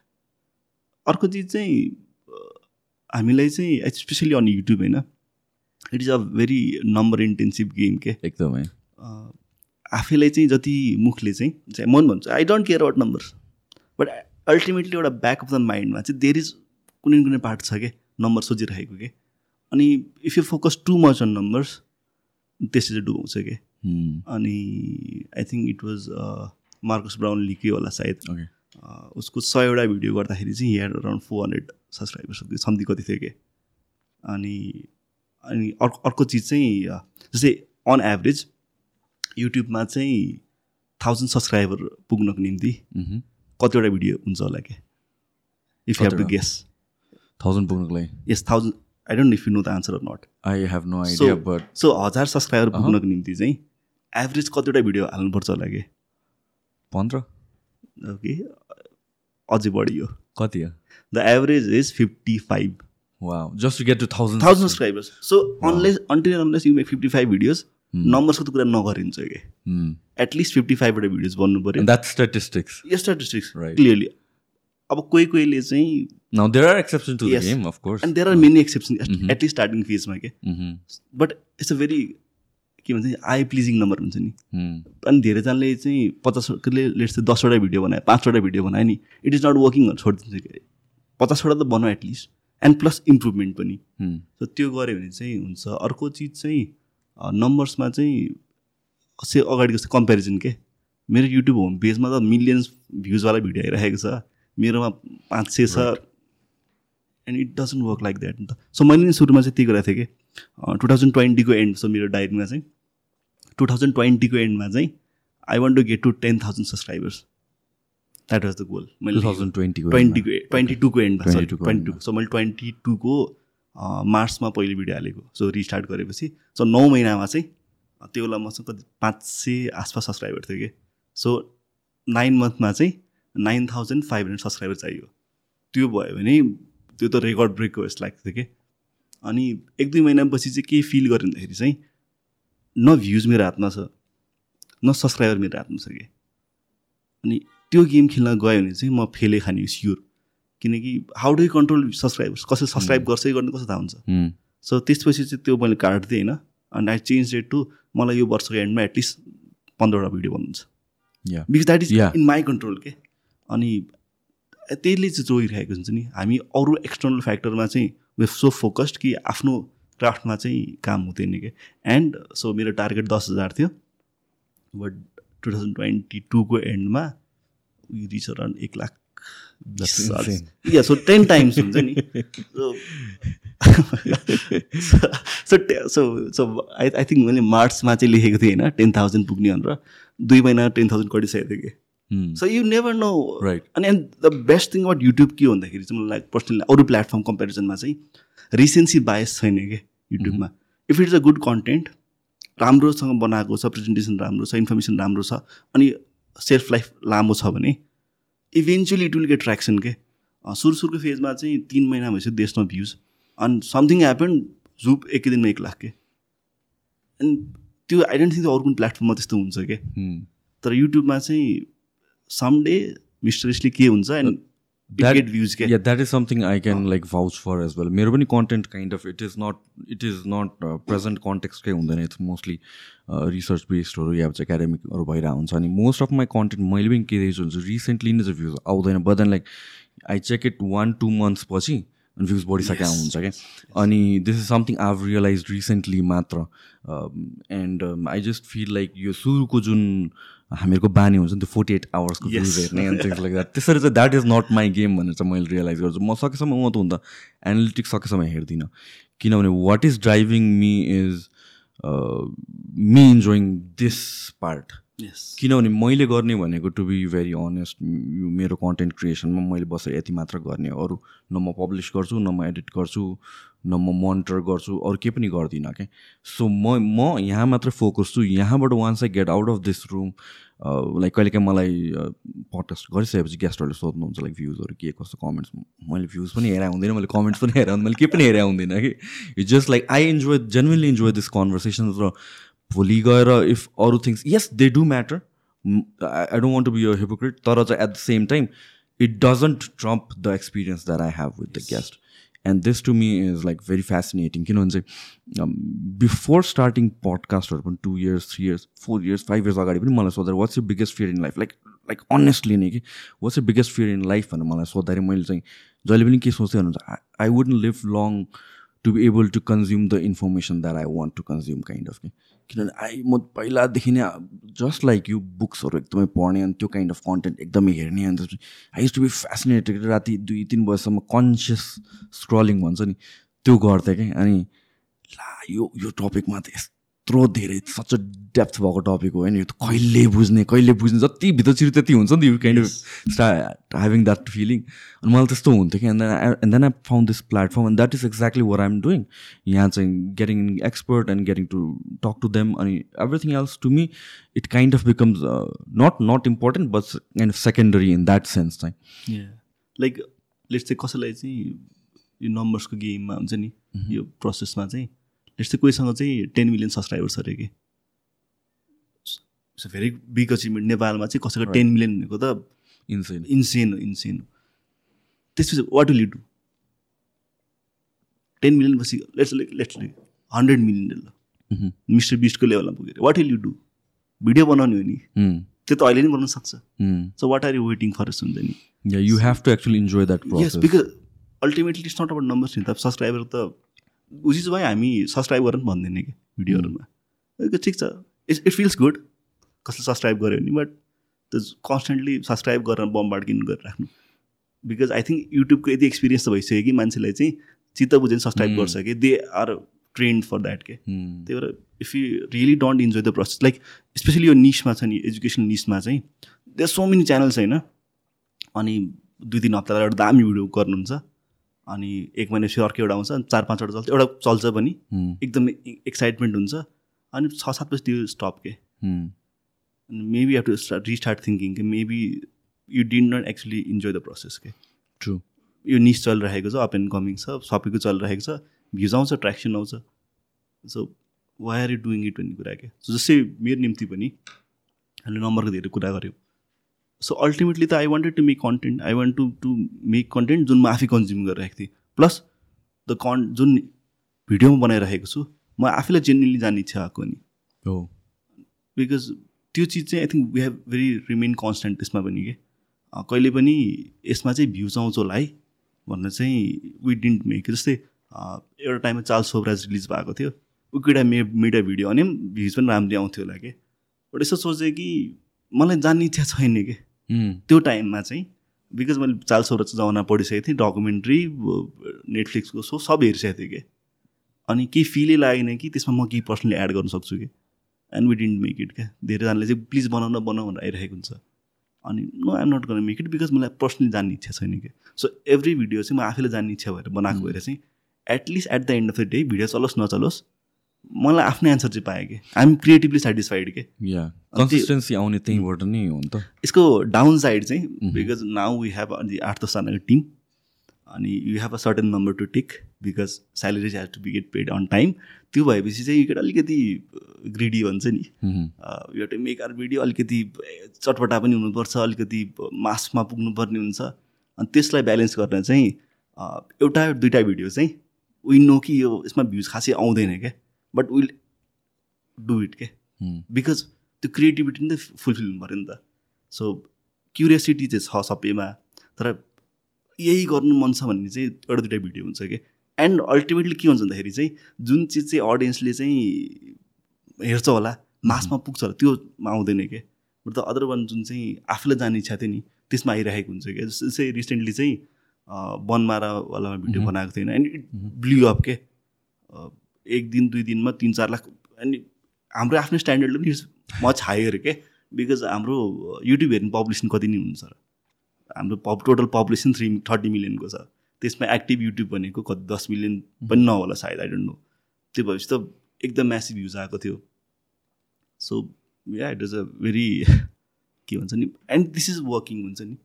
[1.07, 1.77] अर्को चिज चाहिँ
[2.29, 2.39] अ,
[3.09, 4.95] हामीलाई चाहिँ स्पेसली अन युट्युब होइन
[5.93, 8.63] it is a very number intensive game के। एकदमै।
[9.93, 13.33] आफैलाई चाहिँ जति मुखले चाहिँ चाहिँ मन भन्छ। I don't care about numbers
[13.99, 14.09] but
[14.47, 16.53] ultimately एउटा ब्याक अफ द माइन्डमा चाहिँ देयर इज
[17.03, 19.11] कुनै कुनै पार्ट छ क्या नम्बर सोचिरहेको के।
[19.71, 19.85] अनि
[20.25, 21.79] if you focus too much on numbers
[22.61, 24.13] त्यसले चाहिँ डुबाउँछ Hmm.
[24.27, 24.57] अनि
[25.37, 26.05] I think it was
[26.91, 28.17] Marques Brown लिकै होला सायद।
[29.15, 33.29] उसको सयवटा भिडियो गर्दाखेरि चाहिँ head around four hundred subscribers something कति थियो कि।
[34.23, 34.55] अनि
[35.47, 36.83] अनि अर्को अर्को चिज चाहिँ
[37.33, 37.51] जस्तै
[37.87, 38.45] अन एभरेज
[39.39, 40.17] युट्युबमा चाहिँ
[41.01, 41.77] थाउजन्ड सब्सक्राइबर
[42.09, 42.71] पुग्नको निम्ति.
[43.59, 44.77] कतिवटा भिडियो हुन्छ होला क्या?
[45.87, 46.25] If you have to?
[46.27, 46.49] Guess
[47.45, 48.09] thousand पुग्नुको लागि?
[48.31, 48.73] Yes thousand
[49.09, 51.93] I don't if you know the answer or not I have no idea but so
[52.05, 53.57] हजार सब्सक्राइबर अहँ। पुग्नको निम्ति चाहिँ
[54.13, 55.83] एभरेज कतिवटा भिडियो हाल्नुपर्छ होला कि
[56.91, 57.17] पन्ध्र?
[58.13, 58.33] ओके
[59.49, 60.07] अझै बढी हो
[60.39, 60.71] कति हो?
[61.13, 62.77] The average is fifty five
[66.73, 67.63] make fifty five videos
[67.95, 68.07] Hmm.
[68.13, 69.39] नम्बर्सको त कुरा नगरिन्छ कि
[70.19, 73.51] एटलिस्ट फिफ्टी फाइभवटा भिडियोज बन्नु पऱ्यो द्याट स्ट्याटिस्टिक्स यो स्ट्याटिस्टिक्स.
[73.55, 74.07] क्लियरली
[74.91, 77.27] अब कोही कोहीले चाहिँ now there are exception too.
[77.27, 78.95] Game of course and there are many exception.
[79.31, 80.31] At least starting फेजमा के
[81.17, 82.01] बट इट्स अ भेरी
[82.85, 84.31] के भन्छ आई प्लिजिङ नम्बर हुन्छ नि.
[85.07, 89.55] अनि धेरैजनाले चाहिँ पचासले लेट्स दसवटा भिडियो बनायो पाँचवटा भिडियो बनायो नि इट इज नट
[89.63, 90.59] वर्किङ छोडिदिन्छ कि
[91.19, 92.29] पचासवटा त बनायो at least
[92.61, 94.17] and plus improvement पनि। Hmm.
[94.39, 96.61] सो त्यो गऱ्यो भने चाहिँ हुन्छ। अर्को चिज चाहिँ
[97.35, 98.35] नम्बर्समा चाहिँ
[99.19, 100.55] से अगाडिको चाहिँ कम्पेरिजन के?
[101.09, 102.69] मेरो युट्युब होम पेजमा त मिलियन्स
[103.07, 104.21] भ्युजवाला भिडियो आइरहेको छ।
[104.57, 104.89] मेरोमा
[105.31, 105.77] पाँच सय छ।
[107.27, 109.87] And it doesn't work like that नि त। सो मैले नि सुरुमा चाहिँ त्यही गरेको
[109.87, 110.05] थिएँ कि?
[110.81, 112.63] टु थाउजन्ड ट्वेन्टीको एन्ड छ मेरो डायरीमा चाहिँ
[113.57, 114.89] टु थाउजन्ड ट्वेन्टीको एन्डमा चाहिँ
[115.49, 117.23] I want to get to ten thousand subscribers
[118.29, 119.21] that was the goal मैले
[119.51, 123.15] ट्वेन्टीको ट्वेन्टीको ट्वेन्टी टूको एन्डमा सरी 22 को ट्वेन्टी टू सो मैले ट्वेन्टी टूको
[123.75, 127.45] मार्चमा पहिलो भिडियो हालेको। सो रिस्टार्ट गरेपछि। सो नौ महिनामा चाहिँ
[128.13, 130.69] त्यो बेला मसँग कति पाँच सय आसपास सब्सक्राइबर थियो कि।
[131.17, 131.29] सो
[132.07, 132.93] नाइन मन्थमा चाहिँ
[133.35, 135.05] nine thousand five hundred subscriber चाहियो।
[135.73, 136.41] त्यो भयो भने
[136.99, 138.47] त्यो त रेकर्ड ब्रेकको जस्तो लाग्थ्यो कि।
[139.23, 139.45] अनि
[139.81, 141.75] एक दुई महिनापछि चाहिँ के फिल गरेँ भन्दाखेरि चाहिँ
[142.75, 143.87] न भ्युज मेरो हातमा छ
[144.85, 146.05] न सब्सक्राइबर मेरो हातमा छ कि।
[147.23, 147.41] अनि
[147.71, 149.97] त्यो गेम खेल्न गयो भने चाहिँ म फेलै खाने स्योर
[150.61, 153.95] किनकि हाउ डु कन्ट्रोल सब्सक्राइबर्स कसरी सब्सक्राइब गर्छ गर्ने कसो थाहा हुन्छ?
[154.09, 154.29] Hmm.
[154.63, 156.37] सो त्यसपछि चाहिँ त्यो मैले काट्दिएँ होइन
[156.71, 157.65] अनि आई चेन्ज डेट टु
[157.97, 159.19] मलाई यो वर्षको एन्डमा एटलिस्ट
[159.79, 160.65] पन्ध्रवटा भिडियो भन्नुहुन्छ।
[161.25, 161.45] Yeah.
[161.51, 161.93] Because that is.
[162.15, 162.93] In my control के
[163.49, 163.69] अनि
[164.71, 167.89] त्यसले चाहिँ जोगिरहेको हुन्छ नि हामी अरू एक्सटर्नल फ्याक्टरमा चाहिँ
[168.19, 169.59] वे सो फोकस्ड कि आफ्नो
[169.99, 171.51] क्राफ्टमा चाहिँ काम हुँदैन कि
[171.85, 173.69] एन्ड सो मेरो टार्गेट दस हजार थियो
[174.73, 174.99] बट
[175.43, 177.05] टु थाउजन्ड ट्वेन्टी टूको एन्डमा
[177.91, 178.91] रिच अराउन्ड एक लाख.
[180.73, 181.95] या सो टेन टाइम्स हुन्छ नि।
[185.49, 185.57] So
[185.87, 188.69] so so I I think मैले मार्चमा चाहिँ लेखेको थिएँ होइन?
[188.77, 189.77] टेन थाउजन्ड पुग्ने भनेर।
[190.19, 191.71] दुई महिना टेन थाउजन्ड कटिसकेको थियो कि.
[192.11, 193.11] So you never know
[193.43, 193.63] Right.
[193.77, 197.75] अनि and the best thing about YouTube के भन्दाखेरि चाहिँ मलाई पर्सनली अरू प्लेटफर्म कम्पेरिजनमा
[197.75, 197.95] चाहिँ
[198.53, 199.79] रिसेन्सी बायस छैन कि
[200.11, 200.49] युट्युबमा
[200.89, 201.89] if it is a good content
[202.61, 205.33] राम्रोसँग बनाएको छ प्रेजेन्टेसन राम्रो छ इन्फर्मेसन राम्रो छ
[205.75, 205.85] अनि
[206.39, 207.75] सेल्फ लाइफ लामो छ भने
[208.53, 209.93] eventually it will get traction के।
[210.45, 212.95] सुरु सुरुको फेजमा चाहिँ तिन महिना भइसक्यो देशमा भ्युज
[213.39, 214.39] अनि समथिङ ह्यापन
[214.79, 217.35] जुप एकै दिनमा एक लाख के। अनि
[217.89, 220.17] त्यो आई डोन्ट थिङ्क अरू कुनै प्लेटफर्ममा त्यस्तो हुन्छ के। Hmm.
[220.63, 221.65] तर युट्युबमा चाहिँ
[222.29, 222.77] समडे
[223.23, 224.37] मिस्टरियसली के हुन्छ एन्ड
[224.89, 227.89] That- गेट भ्युज के Yeah, that is something I can like vouch for as well.
[227.99, 229.57] मेरो पनि content kind of it is not
[229.95, 232.55] it is not uh, present context कै हुँदैन it's mostly
[233.09, 236.63] uh, research based हरू या चाहिँ academic हरू भइरहेको हुन्छ अनि most of my content
[236.75, 239.51] मैले पनि के देखेको हुन्छ recently नै चाहिँ views आउँदैन but then like
[240.15, 241.77] I check it one two months पछि
[242.19, 243.31] भ्युज बढिसकेको हुन्छ क्या?
[243.81, 246.45] अनि this is something I have realize recently मात्र
[247.51, 250.11] and I just feel like यो सुरुको जुन
[250.51, 252.29] हामीहरूको बानी हुन्छ नि त्यो फोर्टी एट आवर्सको.
[252.29, 256.15] भ्युज हेर्ने त्यसरी चाहिँ that is not my game भनेर चाहिँ मैले रियलाइज गर्छु। म
[256.15, 257.01] सकेसम्म म त हुन त
[257.47, 258.69] एनालिटिक्स सकेसम्म हेर्दिनँ।
[259.21, 261.27] किनभने what is driving me is
[261.85, 263.49] me enjoying
[263.79, 263.97] this
[264.41, 270.13] part किनभने मैले गर्ने भनेको टु बी भेरी अनेस्ट मेरो कन्टेन्ट क्रिएसनमा मैले बसेर यति
[270.13, 270.99] मात्र गर्ने। अरू
[271.33, 273.03] न म पब्लिस गर्छु न म एडिट गर्छु
[273.67, 275.87] न म मोनिटर गर्छु अरू केही पनि गर्दिनँ क्या
[276.25, 280.11] सो म म यहाँ मात्र फोकस छु यहाँबाट once I get out of this room
[281.01, 281.91] like कहिलेकाहीँ मलाई
[282.55, 285.51] पडकास्ट गरिसकेपछि गेस्टहरूले सोध्नुहुन्छ लाइक भ्युजहरू के कस्तो कमेन्ट्स
[285.89, 288.95] मैले भ्युज पनि हेरेर हुँदैन मैले कमेन्ट्स पनि हेरेर मैले केही पनि हेरेर हुँदैन कि
[289.37, 292.11] it's just like I enjoy genuinely enjoy this conversation र
[292.71, 295.21] भोलि गएर इफ अरू things yes they do matter
[295.65, 298.47] I don't want to be yeah hypocrite तर चाहिँ at the same time
[298.99, 301.99] it doesn't trump the experience that I have with the guest
[302.45, 305.53] and this to me is like very fascinating किनभने चाहिँ
[306.03, 310.17] before starting पडकास्टहरू पनि two years three years four years five years अगाडि पनि मलाई
[310.17, 311.53] सोध्दा what's you biggest fear in life like
[311.89, 312.81] like honestly नै कि
[313.23, 315.41] what's you biggest fear in life भनेर मलाई सोद्धाखेरि मैले चाहिँ
[315.85, 318.23] जहिले पनि के सोच्थेँ भन्नुहुन्छ I wouldn't live long
[318.85, 322.11] to be able to consume the information that I want to consume kind of कि।
[322.49, 324.09] किनभने आई म पहिलादेखि नै
[324.61, 328.83] जस्ट लाइक यु बुक्सहरू एकदमै पढ्ने अनि त्यो काइन्ड अफ कन्टेन्ट एकदमै हेर्ने अन्त I
[328.83, 331.67] use to be fascinated राति दुई तिन बजीसम्म कन्सियस
[332.21, 332.95] स्क्रलिङ भन्छ नि
[333.45, 334.09] त्यो गर्थेँ कि?
[334.11, 334.39] अनि
[335.11, 336.76] ला यो यो टपिकमा त
[337.07, 337.93] यत्रो धेरै सच
[338.35, 339.35] डेप्थ भएको टपिक हो होइन?
[339.37, 342.67] यो त कहिले बुझ्ने कहिले बुझ्ने जति भित्रचिर त्यति हुन्छ नि त you kind of
[343.13, 346.11] start having that feeling अनि मलाई त्यस्तो हुन्थ्यो कि and then
[346.43, 349.05] and then I found this platform and that is exactly where I'm doing
[349.47, 349.89] यहाँ चाहिँ
[350.21, 351.63] getting expert and getting to
[352.03, 353.89] talk to them अनि everything else to me
[354.37, 355.23] it kind of becomes
[355.83, 358.73] not not important but kind of secondary in that sense चाहिँ.
[359.79, 360.03] Like
[360.51, 361.39] let's चाहिँ कसैलाई चाहिँ
[362.21, 363.51] यो नम्बर्सको गेममा हुन्छ नि
[363.95, 364.87] यो प्रोसेसमा चाहिँ
[365.45, 367.43] चाहिँ कोहीसँग चाहिँ टेन मिलियन सब्सक्राइबर्स अरे कि?
[369.03, 372.25] It's a very big achievement नेपालमा चाहिँ कसैको टेन मिलियन भनेको त
[372.89, 374.25] इन्सेन इन्सेन हो इन्सेन हो.
[375.37, 376.19] त्यसपछि what will you do
[378.41, 379.77] ten million पछि लेट्स लेट्स
[380.31, 383.51] हन्ड्रेड मिलियन ल मिस्टर बिस्टको लेभलमा पुगेर। What will you do
[384.21, 384.97] video बनाउने हो नि।
[385.67, 386.51] त्यो त अहिले नै बनाउन सक्छ।
[387.19, 388.53] So what are you waiting for हुन्छ नि।
[388.87, 390.55] To actually enjoy that यस process.
[390.63, 390.83] Because
[391.43, 393.35] ultimately it's not about numbers नि त। सब्सक्राइबर त
[394.11, 396.83] उचित भयो हामी सब्सक्राइब गरेर पनि भन्दैन कि भिडियोहरूमा।
[397.57, 397.83] ठिक छ।
[398.29, 398.97] इट इट फिल्स गुड
[399.65, 400.67] कसले सब्सक्राइब गर्यो भने बट
[401.31, 401.39] त्यो
[401.69, 403.87] कन्सटेन्टली सब्सक्राइब गरेर बमबाड किन गरिराख्नु
[404.63, 407.31] बिकज आई थिङ्क युट्युबको यति एक्सपिरियन्स त भइसक्यो कि मान्छेलाई चाहिँ
[407.75, 408.55] चित्त बुझेर सब्सक्राइब.
[408.57, 409.53] गर्छ कि they are
[409.95, 410.73] trained for that के.
[410.75, 413.59] त्यही भएर if you really don't enjoy the process like
[413.97, 415.99] specially यो निसमा छ नि एजुकेसन निसमा चाहिँ
[416.57, 417.59] देयर सो मेनी च्यानल्स होइन।
[418.55, 418.73] अनि
[419.21, 420.91] दुई तिन हप्ता एउटा दामी भिडियो गर्नुहुन्छ।
[421.67, 424.71] अनि एक महिनापछि अर्को एउटा आउँछ अनि चार पाँचवटा चल्छ। एउटा चल्छ पनि.
[425.23, 425.51] एकदमै
[425.87, 426.53] एक्साइटमेन्ट हुन्छ।
[427.13, 428.49] अनि छ सात बजी त्यो स्टप के.
[428.49, 431.99] अनि maybe have to start restart thinking कि। Maybe
[432.69, 434.51] you didn't not actually enjoy the process के।
[435.01, 435.19] True.
[435.65, 438.39] यो निस चलिरहेको छ अप एन्ड कमिङ छ सबैको चलिरहेको छ
[438.73, 439.75] भ्युज आउँछ ट्र्याक्सन आउँछ।
[440.63, 440.79] So
[441.39, 444.07] why are you doing it भन्ने कुरा के। सो जस्तै मेरो निम्ति पनि
[445.05, 446.13] हामीले नम्बरको धेरै कुरा गऱ्यौँ।
[447.01, 449.55] सो अल्टिमेटली त I wanted to make content I want to to
[449.95, 452.21] make content जुन म आफै कन्ज्युम गरिरहेको थिएँ प्लस
[452.87, 453.55] द कन् जुन
[454.29, 455.25] भिडियोमा बनाइरहेको छु
[455.59, 457.17] म आफैलाई जेन्युनली जान्ने इच्छा आएको नि
[457.65, 457.83] Oh.
[458.77, 459.05] बिकज
[459.55, 462.33] त्यो चिज चाहिँ I think we have very remain constant त्यसमा पनि के
[463.11, 463.53] कहिले पनि
[464.05, 465.25] यसमा चाहिँ भ्युज आउँछ होला है
[465.87, 470.31] भनेर चाहिँ वी डिन्ट मेक जस्तै एउटा टाइममा चाल सोभराज रिलिज भएको थियो
[470.73, 473.51] उकिटा मे मिडिया भिडियो भने पनि भ्युज पनि राम्ररी आउँथ्यो होला कि
[474.13, 474.87] बट यसो सोचेँ कि
[475.51, 476.75] मलाई जान्ने इच्छा छैन कि.
[477.09, 478.25] त्यो टाइममा चाहिँ
[478.73, 481.19] बिकज मैले चाल सौराज जमाना पढिसकेको थिएँ डकुमेन्ट्री
[482.13, 483.63] नेटफ्लिक्सको सो सब हेरिसकेको थिएँ कि।
[484.49, 487.29] अनि केही फिलै लागेन कि त्यसमा म केही पर्सनली एड गर्न सक्छु कि।
[487.93, 491.11] And we didn't make it क्या धेरैजनाले चाहिँ प्लिज बनाउन बनाऊ भनेर आइरहेको हुन्छ।
[491.85, 495.09] अनि नो आइम नट गर्न मेक इट बिकज मलाई पर्सनली जान्ने इच्छा छैन कि। सो
[495.27, 497.59] एभ्री भिडियो चाहिँ म आफैलाई जान्ने इच्छा भएर बनाएको भएर चाहिँ
[498.07, 500.21] at least at the end of the day video चलोस् नचलोस्
[501.05, 503.65] मलाई आफ्नै एन्सर चाहिँ पाएँ कि। आइएम क्रिएटिभली सेटिस्फाइड के.
[504.37, 508.93] Consistency आउने त्यहीँबाट नै हो नि त। यसको डाउन साइड चाहिँ बिकज नाउ वी हेभ
[508.93, 510.03] अनि आठ दसजनाको टिम
[510.87, 512.51] अनि you have a certain number to tick
[512.83, 514.93] because salaries has to be get paid on time
[515.33, 516.59] त्यो भएपछि चाहिँ यो अलिकति
[517.27, 518.03] ग्रिडी भन्छ नि.
[518.99, 520.23] यो टु मेक आर भिडियो अलिकति
[520.81, 522.21] चटपटा पनि हुनुपर्छ अलिकति
[522.53, 525.67] मासमा पुग्नुपर्ने हुन्छ। अनि त्यसलाई ब्यालेन्स गर्न चाहिँ
[526.61, 527.69] एउटा दुइटा भिडियो चाहिँ
[528.25, 530.31] नो कि यो यसमा भ्युज खासै आउँदैन क्या।
[530.79, 531.09] बट विल
[532.17, 532.69] डु इट के.
[533.39, 533.63] बिकज
[534.03, 535.79] त्यो क्रिएटिभिटी नि फुलफिल हुनु पऱ्यो नि त
[536.33, 536.53] सो
[537.15, 538.51] क्युरियोसिटी चाहिँ छ सबैमा
[538.99, 539.13] तर
[539.99, 542.39] यही गर्नु मन छ भन्ने चाहिँ एउटा दुइटा भिडियो हुन्छ कि
[542.77, 544.29] एन्ड अल्टिमेटली के हुन्छ भन्दाखेरि चाहिँ
[544.69, 546.55] जुन चिज चाहिँ अडियन्सले चाहिँ
[547.19, 547.75] हेर्छ होला
[548.11, 549.79] मासमा पुग्छ होला त्योमा आउँदैन के
[550.25, 553.65] बट द अदर वान जुन चाहिँ आफूलाई जाने इच्छा थियो नि त्यसमा आइरहेको हुन्छ क्या
[553.65, 554.75] जस्तै चाहिँ रिसेन्टली चाहिँ
[555.69, 556.81] बनमारावालामा भिडियो.
[556.85, 557.65] बनाएको थिएन एन्ड इट
[558.05, 558.55] ब्ल्यु अप के
[559.87, 561.27] एक दिन दुई दिनमा तिन चार लाख
[561.59, 561.77] अनि
[562.33, 564.53] हाम्रो आफ्नो स्ट्यान्डर्डले पनि मच हायर के?
[564.91, 565.57] बिकज हाम्रो
[566.05, 567.53] युट्युब हेर्ने पपुलेसन कति नै हुन्छ र।
[568.37, 570.61] हाम्रो pop total population three thirty मिलियनको छ।
[571.01, 574.39] त्यसमा एक्टिभ युट्युब भनेको कति दस मिलियन पनि नहोला सायद आई डोन्ट नो
[574.95, 577.01] त्यो भएपछि त एकदम म्यासिभ भ्युज आएको थियो।
[578.21, 578.33] So
[578.87, 579.87] yeah it is a very
[580.87, 581.29] के भन्छ नि?
[581.49, 582.77] एन्ड दिस इज वर्किङ हुन्छ नि।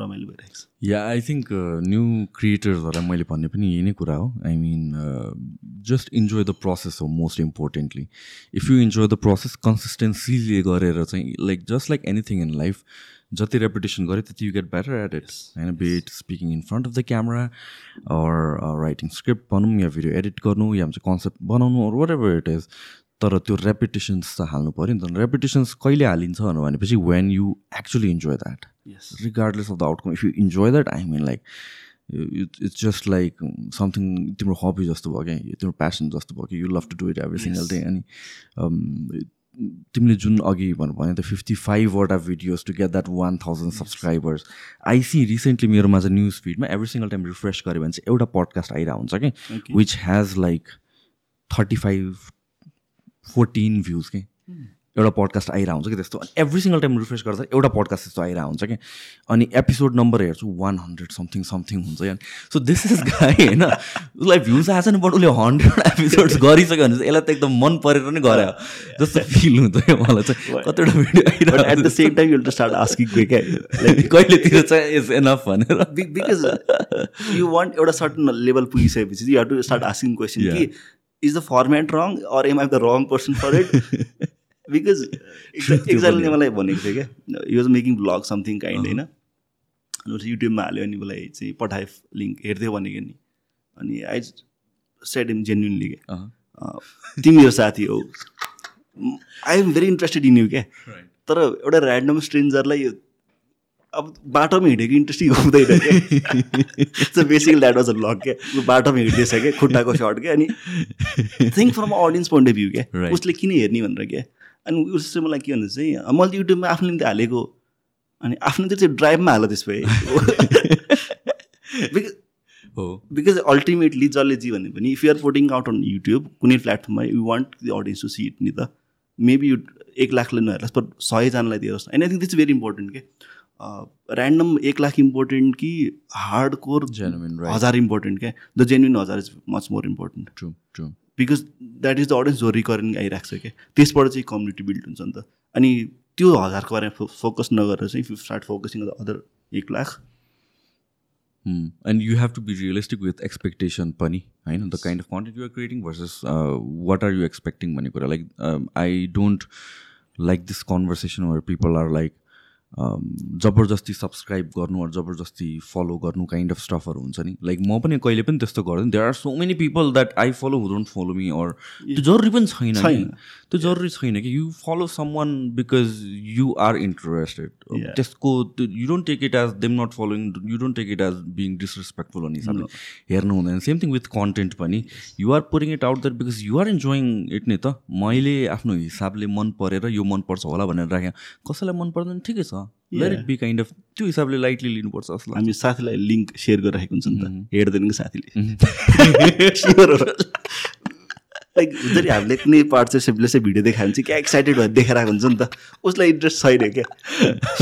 [0.00, 1.48] रमाइलो भइरहेको छ। या आई थिङ्क
[1.88, 2.02] न्यू
[2.38, 4.82] क्रिएटर्सहरूलाई मैले भन्ने पनि यही नै कुरा हो। I mean
[5.90, 8.06] just enjoy the process हो most importantly
[8.54, 12.84] if you enjoy the process कन्सिस्टेन्सीले गरेर चाहिँ like just like anything in life
[13.38, 16.92] जति रेपुटेसन गऱ्यो त्यति you get better at it होइन bet speaking in front of
[16.94, 17.42] the camera
[18.14, 22.36] or writing script भनौँ या video edit गर्नु या चाहिँ कन्सेप्ट बनाउनु or what ever
[22.36, 22.68] it is
[23.20, 28.10] तर त्यो रेपुटेसन्स त हाल्नु पऱ्यो नि त। रेपुटेसन्स कहिले हालिन्छ भनेपछि when you actually
[28.10, 28.66] enjoy that
[29.70, 31.42] of the outcome if you enjoy that i mean like
[32.10, 35.56] it, it's just like something तिम्रो हबी जस्तो भयो क्या?
[35.60, 38.02] तिम्रो प्यासन जस्तो भयो कि you love to do it every single day अनि
[38.56, 38.78] um,
[39.94, 44.44] तिमीले जुन अघि भन्नु भने त fifty फाइभवटा videos to get that one thousand subscribers
[44.86, 48.72] I see recently मेरोमा चाहिँ न्युज फिडमा एभ्री सिङ्गल टाइम रिफ्रेस गऱ्यो भने चाहिँ एउटा पडकास्ट
[48.72, 49.30] आइरहेको हुन्छ कि.
[49.76, 50.68] Which has like
[51.58, 52.16] thirty five
[53.34, 54.26] fourteen views कि।
[54.96, 58.22] एउटा पडकास्ट आइरहेको हुन्छ कि त्यस्तो। अनि एभ्री सिङ्गल टाइम रिफ्रेस गर्दा एउटा पडकास्ट त्यस्तो
[58.22, 58.76] आइरहेको हुन्छ कि।
[59.30, 62.18] अनि एपिसोड नम्बर हेर्छु वान हन्ड्रेड समथिङ समथिङ हुन्छ यार
[62.52, 63.62] सो दिस इज गाई होइन?
[63.64, 67.78] उसलाई भ्युज आएको छैन बट उसले हन्ड्रेड एपिसोड्स गरिसक्यो भने चाहिँ यसलाई त एकदम मन
[67.84, 68.48] परेर नै गरे
[69.00, 72.42] जस्तो फिल हुन्छ क्या मलाई चाहिँ। कतिवटा भिडियो बट एट द आइरहेको same time you
[72.42, 73.40] to start asking क्या
[74.18, 76.44] कहिलेतिर चाहिँ इज एनफ भनेर। बिकज
[77.38, 80.40] यु वान्ट एउटा सर्टन लेभल पुगिसकेपछि you have to start asking question.
[80.56, 80.70] कि
[81.22, 83.68] is the format wrong or am I the wrong person for it
[84.68, 87.06] because एक्जाम्पलले मलाई भनेको थियो क्या।
[87.50, 89.00] You was making vlog something kind होइन?
[89.00, 93.14] अनि युट्युबमा हाल्यो अनि मलाई चाहिँ पठाए लिङ्क हेर्थ्यो भनेको नि।
[93.76, 94.20] अनि आई
[95.02, 96.78] सेड इम जेन्युनली क्या। अँ,
[97.24, 97.98] तिमी मेरो साथी हो।
[99.46, 100.62] I am very interested in you क्या।
[101.28, 102.88] तर एउटा ऱ्यान्डम स्ट्रेन्जरलाई
[103.98, 105.92] अब बाटोमा हिँडेको इन्ट्रेस्टिङ हुँदैन क्या।
[107.14, 110.46] So basically that was a look क्या ऊ बाटोमा हिँड्दैछ क्या खुट्टाको सर्ट क्या अनि
[111.58, 112.84] think from audience point of view क्या.
[113.10, 114.22] उसले किन हेर्ने भनेर क्या
[114.66, 117.42] अनि उसले मलाई के भन्दा चाहिँ मैले युट्युबमा आफ्नो निम्ति हालेको।
[118.22, 119.82] अनि आफ्नो निम्ति चाहिँ ड्राइभमा हाल त्यस भए।
[122.76, 127.02] हो। बिकज अल्टिमेटली जसले जी भने पनि if you're putting out on YouTube कुनै प्लेटफर्ममा
[127.04, 128.68] you want the audience to see it नि त।
[129.18, 129.56] मेबी यु
[130.04, 133.00] एक लाखले नहेर्लास् पर सयजनालाई दियोस् and I think that's very important के।
[133.60, 135.70] ऱ्यान्डम एक लाख इम्पोर्टेन्ट कि
[136.14, 137.54] हार्ड कोर right.
[137.54, 138.32] हजार इम्पोर्टेन्ट क्या?
[138.58, 140.86] द जेन्युन हजार is much more important true true
[141.18, 143.52] because that is the audience जो रिकरिङ आइरहेको छ क्या?
[143.76, 145.70] त्यसबाट चाहिँ कम्युनिटी बिल्ड हुन्छ नि त। अनि
[146.16, 149.22] त्यो हजारको बारेमा फोकस नगरेर चाहिँ if start focusing the other
[149.58, 149.88] एक lakh
[151.46, 154.68] and you have to be realistic with expectation पनि होइन?
[154.68, 158.06] The kind of content you're creating versus what are you expecting भन्ने कुरा.
[158.06, 159.44] Like I don't
[160.18, 162.12] like this conversation where people are like
[162.74, 167.98] जबरजस्ती subscribe गर्नु अरू जबरजस्ती follow गर्नु kind of स्टफहरू हुन्छ नि। लाइक म पनि
[168.04, 171.14] कहिले पनि त्यस्तो गर्दैन। There are so many people that I follow who don't follow
[171.14, 171.52] me or
[171.82, 173.04] त्यो जरुरी पनि छैन।
[173.50, 175.96] त्यो जरुरी छैन कि you follow someone because
[176.38, 177.50] you are interested.
[177.96, 181.56] त्यसको you don't take it as them not following you don't take it as being
[181.58, 182.64] disrespectful भन्ने हिसाबले
[183.14, 184.84] हेर्नु हुँदैन। सेम थिङ विथ कन्टेन्ट पनि।
[185.20, 188.74] You are pouring it out that because you are enjoying it नि त। मैले आफ्नो
[188.74, 191.12] हिसाबले मन परेर यो मनपर्छ होला भनेर राखेँ।
[191.50, 192.20] कसैलाई मन पर्दैन?
[192.20, 192.57] ठिकै छ।
[193.00, 196.94] Let it be kind of त्यो हिसाबले लाइटली लिनुपर्छ जस्तो हामी साथीलाई लिङ्क सेयर गरिरहेको
[196.94, 198.28] हुन्छ नि त। हेर्दैन कि साथीले।
[201.58, 204.56] लाइक हुन्छ नि हामीले कुनै पार्ट चाहिँ सिम्पले चाहिँ भिडियो देखायो भने चाहिँ क्या एक्साइटेड
[204.56, 205.50] भएर देखाइरहेको हुन्छ नि त।
[205.84, 206.86] उसलाई इन्ट्रेस्ट छैन क्या।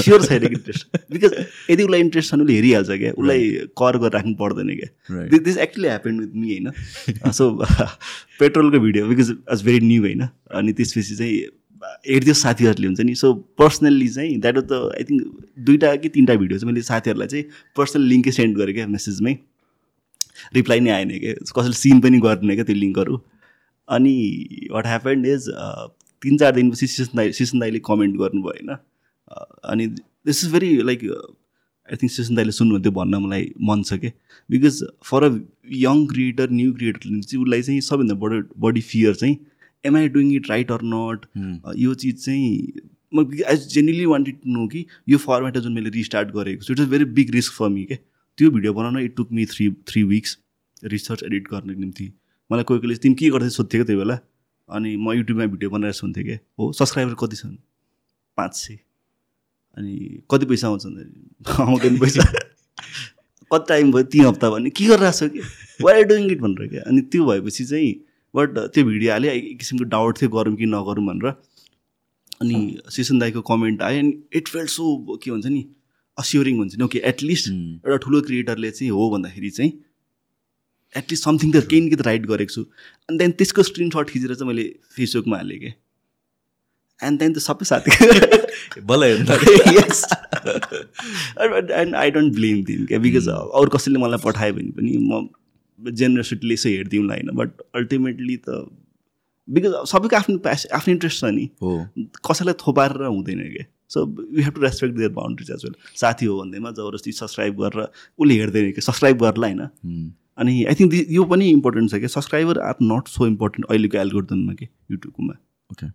[0.03, 0.83] स्योर छैन कि इन्ट्रेस्ट
[1.13, 1.33] बिकज
[1.71, 3.43] यदि उसलाई इन्ट्रेस्ट छ भने उसले हेरिहाल्छ क्या। उसलाई
[3.81, 4.69] कर गरेर राख्नु पर्दैन.
[4.77, 6.67] क्या। This actually happen with me होइन?
[7.33, 7.45] सो
[8.41, 10.23] पेट्रोलको video because was very new होइन?
[10.53, 11.37] अनि त्यसपछि चाहिँ
[11.83, 15.23] हेरिदियो साथीहरूले हुन्छ नि। सो पर्सनल्ली चाहिँ that was the I think
[15.67, 17.45] दुइटा कि तिनवटा भिडियो चाहिँ मैले साथीहरूलाई चाहिँ
[17.77, 19.35] पर्सनल लिङ्कै सेन्ड गरेँ क्या मेसेजमै
[20.55, 23.21] रिप्लाई नै आएन क्या। कसैले सिन पनि गर्ने क्या त्यो लिङ्कहरू
[23.89, 24.15] अनि
[24.73, 25.49] वाट ह्यापन्ड इज
[26.23, 28.77] तिन चार दिनपछि सिसन दाई सिसन दाईले कमेन्ट गर्नुभयो होइन
[29.73, 29.87] अनि
[30.27, 31.05] this is very like
[31.89, 34.11] I think Sisan दाईले सुन्नुहुन्थ्यो भन्न मलाई मन छ क्या।
[34.51, 35.31] Because for a
[35.83, 39.37] young creator new क्रिएटरले चाहिँ उसलाई चाहिँ सबैभन्दा बढी बढी फियर चाहिँ
[39.85, 41.27] am I doing it right or not
[41.79, 42.73] यो चिज चाहिँ
[43.15, 46.81] म I genuinely wanted to know कि यो फर्मेट जुन मैले रिस्टार्ट गरेको छु it
[46.81, 47.99] is very big risk for me क्या
[48.39, 50.39] त्यो भिडियो बनाउन it took me three three weeks
[50.85, 52.13] research edit गर्नको निम्ति।
[52.51, 54.19] मलाई कोही कोहीले तिमी के गर्दै सोध्थ्यो क्या त्यो बेला?
[54.69, 57.57] अनि म युट्युबमा भिडियो बनाएर सुन्थेँ क्या। हो सब्सक्राइबर कति छन्?
[58.39, 58.79] पाँच सय
[59.77, 62.23] अनि कति पैसा आउँछ आउँदैन पैसा।
[63.53, 64.03] कति टाइम भयो?
[64.03, 65.41] तिन हप्ता भने के गरिरहेको छ कि
[65.85, 66.83] वाइ डुइङ इट भनेर क्या?
[66.87, 67.95] अनि त्यो भएपछि चाहिँ
[68.37, 71.27] बट त्यो भिडियो हाल्यो एक किसिमको डाउट थियो गरौँ कि नगरौँ भनेर।
[72.43, 72.57] अनि
[72.93, 74.85] सिसन दाईको कमेन्ट आयो अनि इट फेल्ट सो
[75.23, 75.65] के भन्छ नि
[76.19, 79.73] अस्योरिङ हुन्छ नि। ओके एटलिस्ट एउटा ठुलो क्रिएटरले चाहिँ हो भन्दाखेरि चाहिँ
[80.95, 84.35] एटलिस्ट समथिङ त केही न केही त राइट गरेको छु। अनि त्यहाँदेखि त्यसको स्क्रिनसट खिचेर
[84.35, 84.65] चाहिँ मैले
[84.97, 85.73] फेसबुकमा हालेँ क्या
[87.01, 87.91] एन्ड देन त सबै साथी
[91.81, 95.27] एन्ड आई डोन्ट ब्लेम दिम क्या बिकज अरू कसैले मलाई पठायो भने पनि म
[95.79, 98.67] जेनरसिटीले यसो हेरिदिउँला होइन बट अल्टिमेटली त
[99.49, 101.73] बिकज सबैको आफ्नो प्यास आफ्नो इन्ट्रेस्ट छ नि। हो।
[102.27, 104.03] कसैलाई थोपारेर हुँदैन क्या so
[104.33, 108.35] you have to respect their boundaries as well साथी हो भन्दैमा जबरजस्ती सब्सक्राइब गरेर उसले
[108.35, 110.13] हेर्दैन कि। सब्सक्राइब गर्ला होइन.
[110.39, 114.55] अनि आई थिङ्क यो पनि इम्पोर्टेन्ट छ क्या subscriber are not so important अहिलेको एल्गोरिदममा
[114.55, 115.35] कि युट्युबकोमा
[115.71, 115.87] okay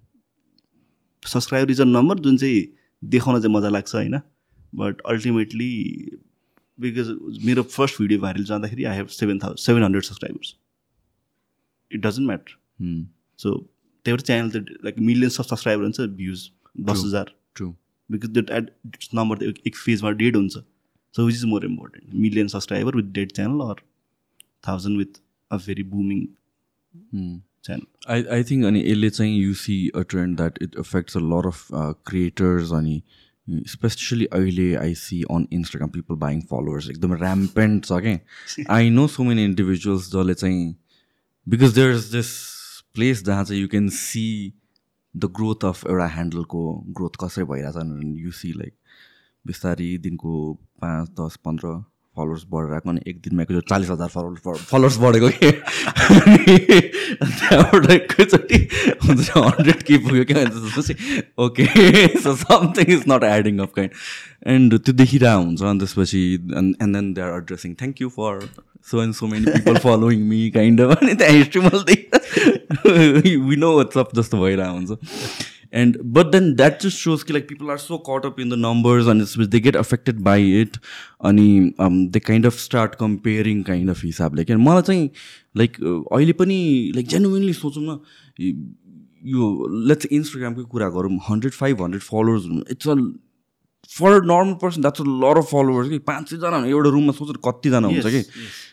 [1.23, 2.61] subscriber is a number जुन चाहिँ
[3.03, 4.19] देखाउन चाहिँ मजा लाग्छ होइन।
[4.75, 5.71] बट अल्टिमेटली
[6.81, 7.09] बिकज
[7.45, 10.55] मेरो फर्स्ट भिडियो भाइरल जाँदाखेरि I have seven thousand seven hundred subscribers
[11.91, 12.57] it doesn't matter.
[13.39, 13.55] So
[14.05, 17.03] त्यो एउटा च्यानल त लाइक मिलियन्स अफ सब्सक्राइबर हुन्छ भ्युज दस.
[17.05, 17.71] हजार True.
[18.09, 18.69] बिकज त्यो एड
[19.15, 20.57] नम्बर त एक- फेजमा डेड हुन्छ
[21.13, 23.81] so which is more important million subscriber with dead channel or
[24.67, 25.21] thousand with
[25.51, 26.27] a very booming.
[27.65, 31.19] Channel I, I think अनि यसले चाहिँ you see a trend that it affects a
[31.23, 31.67] lot of
[32.07, 33.01] creators अनि
[33.47, 39.07] specially अहिले I see on Instagram people buying followers एकदम rampant छ क्या I know
[39.07, 40.63] so many individuals जसले चाहिँ
[41.47, 42.31] because there is this
[42.95, 44.25] place जहाँ चाहिँ you can see
[45.15, 46.63] the growth of एउटा ह्यान्डलको
[46.97, 48.73] ग्रोथ कसरी भइरहेछ यु सी लाइक
[49.45, 50.33] बिस्तारै दिनको
[50.81, 51.73] पाँच दस पन्ध्र
[52.17, 55.51] फलोवर्स बढेर आएको अनि एक दिनमा एकचोटि चालिस हजार फलोवर्स फलोवर्स बढेको कि?
[57.21, 58.57] त्यहाँबाट एकैचोटि
[59.03, 60.93] हुन्छ हन्ड्रेड के पुग्यो क्या त्यसपछि
[61.45, 61.65] okay
[62.25, 63.91] so something is not adding of kind
[64.55, 66.23] and त्यो देखिरहेको हुन्छ अनि त्यसपछि
[66.57, 68.33] and then they are addressing thank you for
[68.91, 71.95] so and so many people following me kind of अनि त्यहाँ हिस्ट्री मैले
[73.47, 74.91] वी नो वाट्सअप जस्तो भइरहेको हुन्छ।
[75.71, 78.57] And but then that just shows कि like people are so caught up in the
[78.57, 80.77] numbers and it's, they get affected by it
[81.23, 85.09] अनि um, they kind of start comparing kind of हिसाबले क्या मलाई चाहिँ
[85.57, 86.59] like अहिले पनि
[86.95, 87.99] like genuinely सोचौँ न
[89.33, 89.49] yo
[89.87, 92.95] let's इन्स्टाग्रामकै कुरा गरौँ hundred five hundred followers it's a
[93.89, 98.07] for normal person that's lot of followers कि पाँच सयजना एउटा रुममा सोचेर कतिजना हुन्छ
[98.07, 98.21] कि?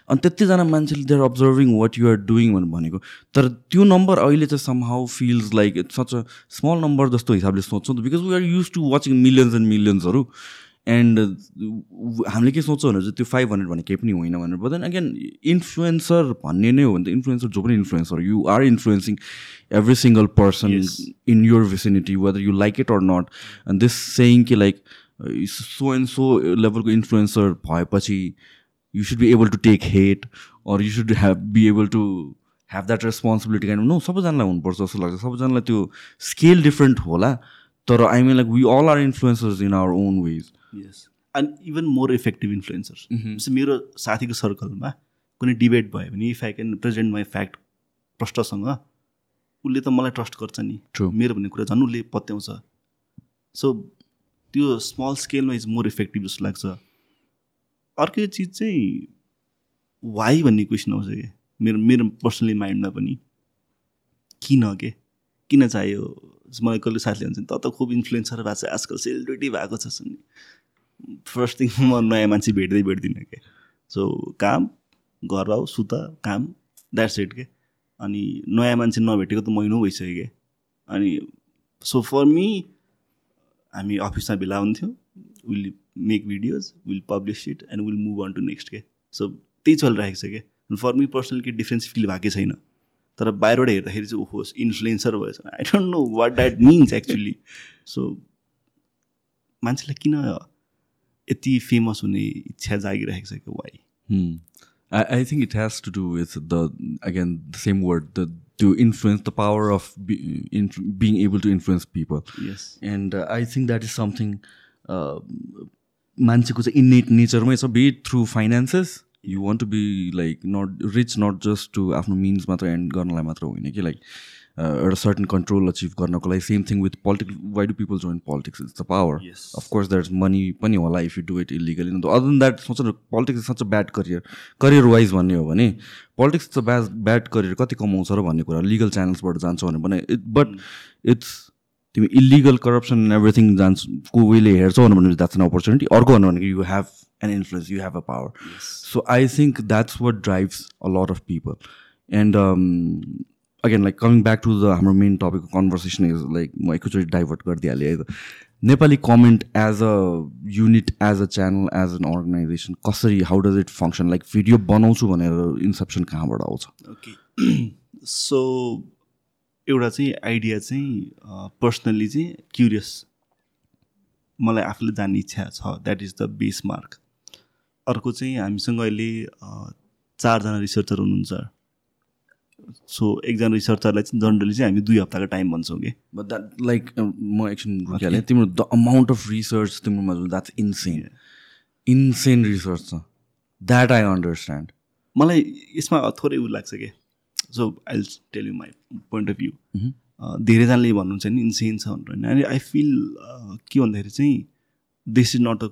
[0.09, 2.99] अनि त्यतिजना मान्छेले they're observing what you're doing भनेर भनेको।
[3.35, 6.23] तर त्यो नम्बर अहिले चाहिँ somehow feels like it's such a
[6.59, 10.27] small number जस्तो हिसाबले सोच्छौँ because we are use to watching millions and मिलियन्सहरू
[10.89, 11.19] and
[12.29, 14.83] हामीले के सोच्छौँ भने चाहिँ त्यो फाइभ हन्ड्रेड भने केही पनि होइन भनेर। बट देन
[14.91, 15.07] अगेन
[15.55, 19.17] इन्फ्लुएन्सर भन्ने नै हो भने त इन्फ्लुएन्सर जो पनि influencer you are influencing
[19.81, 20.81] every single person.
[21.29, 23.31] In your vicinity whether you like it or not.
[23.67, 24.81] And this saying कि like
[25.51, 28.21] सो एन्ड सो लेभलको इन्फ्लुएन्सर भएपछि
[29.05, 30.27] should be able to take hate
[30.65, 32.03] or you should have be able to
[32.71, 35.91] have that responsibility kind of no सबैजनालाई हुनुपर्छ जस्तो लाग्छ। सबैजनालाई त्यो
[36.29, 37.33] scale different होला।
[37.89, 41.85] तर I mean like we all are influencers in our own ways yes and even
[41.99, 44.91] more effective influencers जस्तै मेरो साथीको सर्कलमा
[45.41, 47.57] कुनै डिबेट भयो भने if I can present my fact
[48.21, 48.69] प्रष्टसँग
[49.65, 50.79] उसले त मलाई ट्रस्ट गर्छ नि.
[51.01, 52.51] मेरो भन्ने कुरा झन् उसले पत्याउँछ।
[53.55, 53.73] सो
[54.55, 56.65] त्यो स्मल स्केलमा इज मोर इफेक्टिभ जस्तो लाग्छ।
[57.99, 59.07] अर्कै चिज चाहिँ
[60.03, 61.29] वाइ भन्ने क्वेसन आउँछ कि?
[61.61, 63.19] मेरो मेरो पर्सनली माइन्डमा पनि।
[64.43, 64.91] किन के?
[65.51, 66.03] किन चाहियो?
[66.63, 69.87] मलाई कसले साथीले भन्छ नि, त त खुब इन्फ्लुएन्सर भएको छ आजकल सेलिब्रिटी भएको छ
[69.93, 70.17] सुन्ने
[71.27, 73.41] फर्स्ट थिङ म नयाँ मान्छे भेट्दै भेट्दिनँ क्या
[73.91, 74.09] सो
[74.41, 74.69] काम
[75.23, 75.89] घर आऊ सुत
[76.25, 76.47] काम
[76.95, 77.47] द्याट्स इट के।
[78.01, 80.29] अनि नयाँ मान्छे नभेटेको त महिनौ भइसक्यो क्या
[80.89, 81.11] अनि
[81.83, 82.47] सो फर मी
[83.75, 84.91] हामी अफिसमा भेला हुन्थ्यौँ।
[85.49, 85.73] Will
[86.11, 88.83] make videos will publish it and will move on to next के।
[89.15, 92.53] सो त्यही चलिरहेको छ क्या फर मी पर्सनली के डिफ्रेन्स फिल भएकै छैन।
[93.19, 97.35] तर बाहिरबाट हेर्दाखेरि चाहिँ ओहो इन्फ्लुएन्सर भएछ I don't know what that means actually
[97.87, 98.11] so
[99.63, 100.15] मान्छेलाई किन
[101.31, 103.73] यति फेमस हुने इच्छा जागिरहेको छ कि why?
[104.93, 108.29] I think it has to do with the again the same word the
[108.61, 112.21] to influence the power of being able to influence people
[112.85, 114.33] and I think that is something
[116.19, 118.89] मान्छेको चाहिँ innate नेचरमै छ। But through finances
[119.27, 123.23] you want to be like not rich not just to आफ्नो means मात्र and गर्नलाई
[123.23, 124.01] मात्र होइन कि लाइक
[124.59, 128.61] एउटा सर्टन कन्ट्रोल अचिभ गर्नको लागि same thing with politics why do people join politics
[128.61, 129.19] it's the power.
[129.59, 132.93] Of course that money पनि होला if you do it illegally other than that सोच न
[133.11, 134.23] politics is such a bad career
[134.61, 135.69] career wise भन्ने हो भने
[136.19, 140.03] politics त bad bad career कति कमाउँछ र भन्ने कुरा लिगल च्यानल्सबाट जान्छ भने पनि
[140.11, 140.57] इट बट
[141.15, 141.35] इट्स
[141.97, 146.29] तिमी इलिगल करप्सन एन्ड एभ्रिथिङ जान्छ को वेले हेर्छौ भने द्याट्स एन अपर्च्युनिटी अर्को भन्नु
[146.29, 146.85] भनेको you have
[147.25, 151.21] an influence you have a power so I think that's what drives a lot of
[151.29, 151.57] people
[152.19, 152.37] and
[153.69, 157.49] again like coming back to the हाम्रो main टपिकको conversation is like म एकैचोटि divert
[157.49, 158.07] गरिदिइहालेँ है त।
[158.69, 159.95] Nepali comment as a
[160.55, 165.09] unit as a channel as an organization कसरी how does it function like video बनाउँछु
[165.09, 166.67] भनेर इन्सेप्सन कहाँबाट आउँछ?
[166.91, 167.13] ओके
[168.13, 168.41] सो
[169.69, 171.11] एउटा चाहिँ आइडिया चाहिँ
[171.63, 172.91] पर्सनल्ली चाहिँ क्युरियस
[174.39, 176.99] मलाई आफूले जान्ने इच्छा छ। That is the base mark
[177.87, 179.11] अर्को चाहिँ हामीसँग अहिले
[180.21, 181.33] चारजना रिसर्चर हुनुहुन्छ।
[182.89, 186.91] सो एकजना रिसर्चरलाई चाहिँ जनरली चाहिँ हामी दुई हप्ताको टाइम भन्छौँ कि। बट द्याट लाइक
[186.99, 191.09] म एकछिन रोकिहालेँ तिम्रो द अमाउन्ट अफ रिसर्च तिम्रोमा द्याट्स इन्सेन
[191.87, 193.01] इन्सेन रिसर्च छ।
[193.61, 194.73] द्याट आई अन्डरस्ट्यान्ड
[195.17, 195.45] मलाई
[195.77, 196.91] यसमा थोरै उ लाग्छ कि?
[197.53, 198.03] So I
[198.33, 198.71] tell you my
[199.11, 199.51] point of view.
[200.21, 202.89] धेरैजनाले भन्नुहुन्छ नि इन्सेन छ भनेर। होइन अनि आई फिल
[203.71, 204.45] के भन्दाखेरि चाहिँ
[205.07, 205.69] this is not a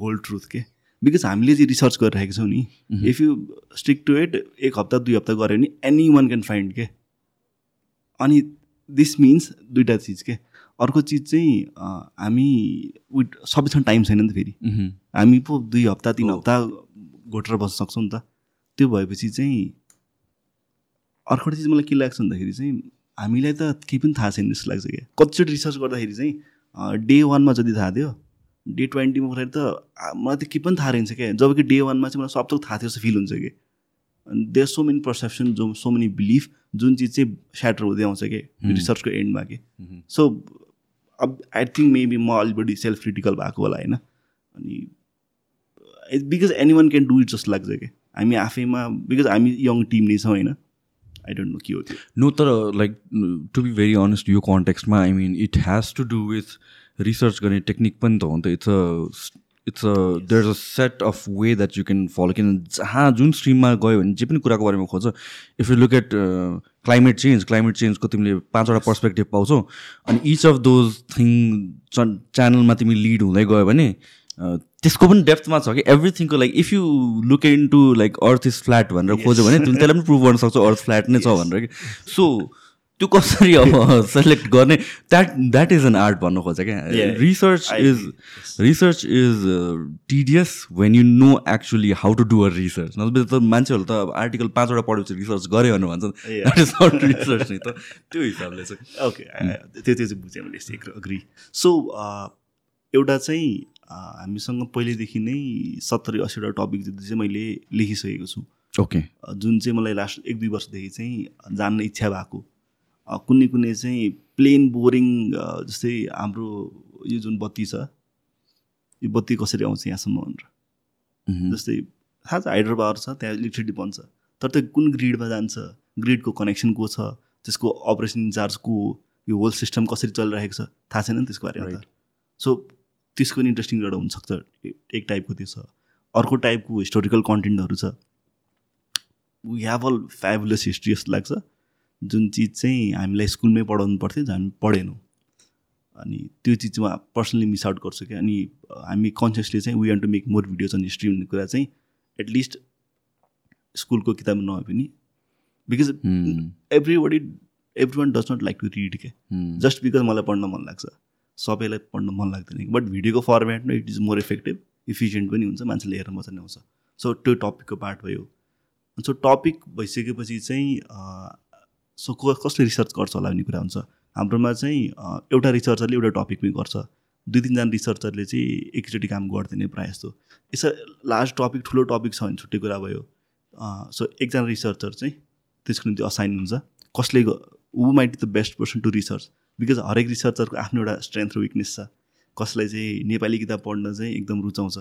[0.00, 0.60] whole truth के?
[1.02, 2.66] बिकज हामीले चाहिँ रिसर्च गरिरहेको छौँ नि।
[3.08, 3.36] If you
[3.76, 6.88] stick to it एक हप्ता दुई हप्ता गऱ्यो भने एनी वान क्यान फाइन्ड के?
[8.20, 8.40] अनि
[8.90, 10.38] दिस मिन्स दुइटा चिज के?
[10.80, 12.48] अर्को चिज चाहिँ हामी
[13.16, 14.54] विथ सबैसँग टाइम छैन नि त फेरि।
[15.16, 18.22] हामी पो दुई हप्ता तिन हप्ता घोटेर बस्न सक्छौँ नि त।
[18.78, 19.72] त्यो भएपछि चाहिँ
[21.26, 22.72] अर्को चिज मलाई के लाग्छ भन्दाखेरि चाहिँ
[23.18, 26.32] हामीलाई त केही पनि थाहा छैन जस्तो लाग्छ क्या कतिचोटि रिसर्च गर्दाखेरि चाहिँ
[27.06, 28.10] डे वानमा जति थाहा थियो
[28.68, 32.08] डे ट्वेन्टीमा गर्दाखेरि त मलाई त केही पनि थाहा रहन्छ क्या। जब कि डे वानमा
[32.08, 33.50] चाहिँ मलाई सब थोक थाहा थियो जस्तो फिल हुन्छ कि।
[34.28, 38.40] देयर सो मेनी पर्सेप्सन जो सो मेनी बिलिफ जुन चिज चाहिँ स्याटर हुँदै आउँछ कि
[38.64, 39.58] रिसर्चको एन्डमा कि
[40.10, 40.28] सो
[41.18, 43.94] अब आई थिङ्क मेबी म अलिक बढी सेल्फ क्रिटिकल भएको होला होइन?
[43.94, 44.86] अनि
[46.24, 47.86] because anyone can do it जस्तो लाग्छ कि
[48.18, 50.48] हामी आफैमा बिकज हामी यङ टिम नै छौँ होइन?
[51.28, 52.92] आई डोन्ट नो के हो त्यो। नो तर like
[53.54, 56.48] to be very honest यो कन्टेक्स्टमा I mean it has to do with
[56.98, 58.46] research गर्ने टेक्निक पनि त हो नि त.
[58.48, 59.94] It's a it's a
[60.28, 64.00] there is a set of way that you can follow किन जहाँ जुन स्ट्रिममा गयो
[64.00, 65.12] भने जे पनि कुराको बारेमा खोज्छ
[65.60, 69.60] if you look at climate change climate चेन्जको तिमीले पाँचवटा पर्सपेक्टिभ पाउँछौ
[70.08, 71.28] अनि इच अफ दोज थिङ
[71.98, 73.88] च्यानलमा तिमी लिड हुँदै गयो भने
[74.38, 76.82] अ, त्यसको पनि डेप्थमा छ कि एभ्रिथिङको like if you
[77.30, 80.64] look into like earth is flat भनेर खोज्यो भने तिमीले त्यसलाई पनि प्रुभ गर्न सक्छौ
[80.66, 81.68] अर्थ फ्ल्याट नै छ भनेर कि।
[82.14, 82.26] सो
[83.00, 84.76] त्यो कसरी अब सेलेक्ट गर्ने?
[85.10, 86.78] That that is an art भन्नु खोज्छ क्या।
[87.18, 87.98] Research is
[88.60, 89.44] research is
[90.08, 94.12] tedious when you know actually how to do a research नत्र त मान्छेहरू त अब
[94.24, 96.04] आर्टिकल पाँचवटा पढेपछि रिसर्च गऱ्यो भनेर भन्छ.
[96.26, 97.74] द्याट इज नट रिसर्च नि त।
[98.12, 100.58] त्यो हिसाबले चाहिँ। ओके त्यो त्यो चाहिँ बुझेँ मैले
[100.96, 101.22] अग्री
[101.54, 101.70] सो
[102.94, 103.48] एउटा चाहिँ
[103.88, 105.40] हामीसँग पहिल्यैदेखि नै
[105.84, 108.40] सत्तरी असीवटा टपिक जति चाहिँ मैले लेखिसकेको छु।
[108.74, 109.00] ओके
[109.34, 111.26] जुन चाहिँ मलाई लास्ट एक दुई वर्षदेखि चाहिँ
[111.56, 112.44] जान्न इच्छा भएको।
[113.28, 115.06] कुनै कुनै चाहिँ प्लेन बोरिङ
[115.68, 116.48] जस्तै हाम्रो
[117.12, 117.74] यो जुन बत्ती छ
[119.02, 120.44] यो बत्ती कसरी आउँछ यहाँसम्म भनेर।
[121.52, 123.98] जस्तै थाहा छ हाइड्रो पावर छ त्यहाँ इलेक्ट्रिसिटी बन्छ।
[124.42, 125.54] तर त्यो कुन ग्रिडमा जान्छ
[126.04, 126.96] ग्रिडको कनेक्सन को छ
[127.44, 128.88] त्यसको अपरेसन इन्चार्ज को हो
[129.28, 131.80] यो होल सिस्टम कसरी चलिरहेको छ थाहा छैन नि त्यसको बारेमा
[132.40, 132.54] सो
[133.16, 134.30] त्यसको पनि इन्ट्रेस्टिङ एउटा हुनसक्छ
[134.94, 135.66] एक टाइपको त्यो छ।
[136.14, 137.84] अर्को टाइपको हिस्टोरिकल कन्टेन्टहरू छ।
[139.44, 141.30] We have all fabulous history जस्तो लाग्छ।
[142.02, 144.98] जुन चिज चाहिँ हामीलाई स्कुलमै पढाउनु पर्थ्यो हामी पढेनौँ।
[145.96, 148.36] अनि त्यो चिज चाहिँ म पर्सनली मिस आउट गर्छु क्या। अनि
[148.70, 151.66] हामी कन्सियसली चाहिँ we want to make more videos on history भन्ने कुरा चाहिँ
[152.18, 152.58] एटलिस्ट
[153.74, 154.88] स्कुलको किताबमा नभए पनि।
[155.68, 155.88] Because
[156.98, 157.16] everybody
[157.98, 159.12] everyone does not like to read के
[159.64, 160.86] जस्ट बिकज मलाई पढ्न मन लाग्छ।
[161.38, 165.96] सबैलाई पढ्न मन लाग्दैन। बट भिडियोको फर्मेटमा it is more effective efficient पनि हुन्छ मान्छेले
[165.96, 166.58] हेरेर मजा नै आउँछ
[167.00, 168.28] सो त्यो टपिकको पार्ट भयो।
[168.98, 170.80] सो टपिक भइसकेपछि चाहिँ
[171.98, 173.76] सो को कसले रिसर्च गर्छ होला भन्ने कुरा हुन्छ।
[174.16, 174.82] हाम्रोमा चाहिँ
[175.34, 176.76] एउटा रिसर्चरले एउटा टपिकमै गर्छ।
[177.26, 178.46] दुई तिनजना रिसर्चरले चाहिँ
[178.78, 180.08] एकैचोटि काम गर्दैन प्रायः जस्तो।
[180.52, 180.68] यसो
[181.10, 183.00] लास्ट टपिक ठुलो टपिक छ भने छुट्टै कुरा भयो।
[183.92, 185.14] सो एकजना रिसर्चर चाहिँ
[185.66, 186.54] त्यसको निम्ति असाइन हुन्छ।
[186.94, 191.40] कसले who might the best person to research because हरेक रिसर्चरको आफ्नो एउटा स्ट्रेन्थ र
[191.40, 191.86] विकनेस छ।
[192.36, 194.78] कसलाई चाहिँ नेपाली किताब पढ्न चाहिँ एकदम रुचाउँछ।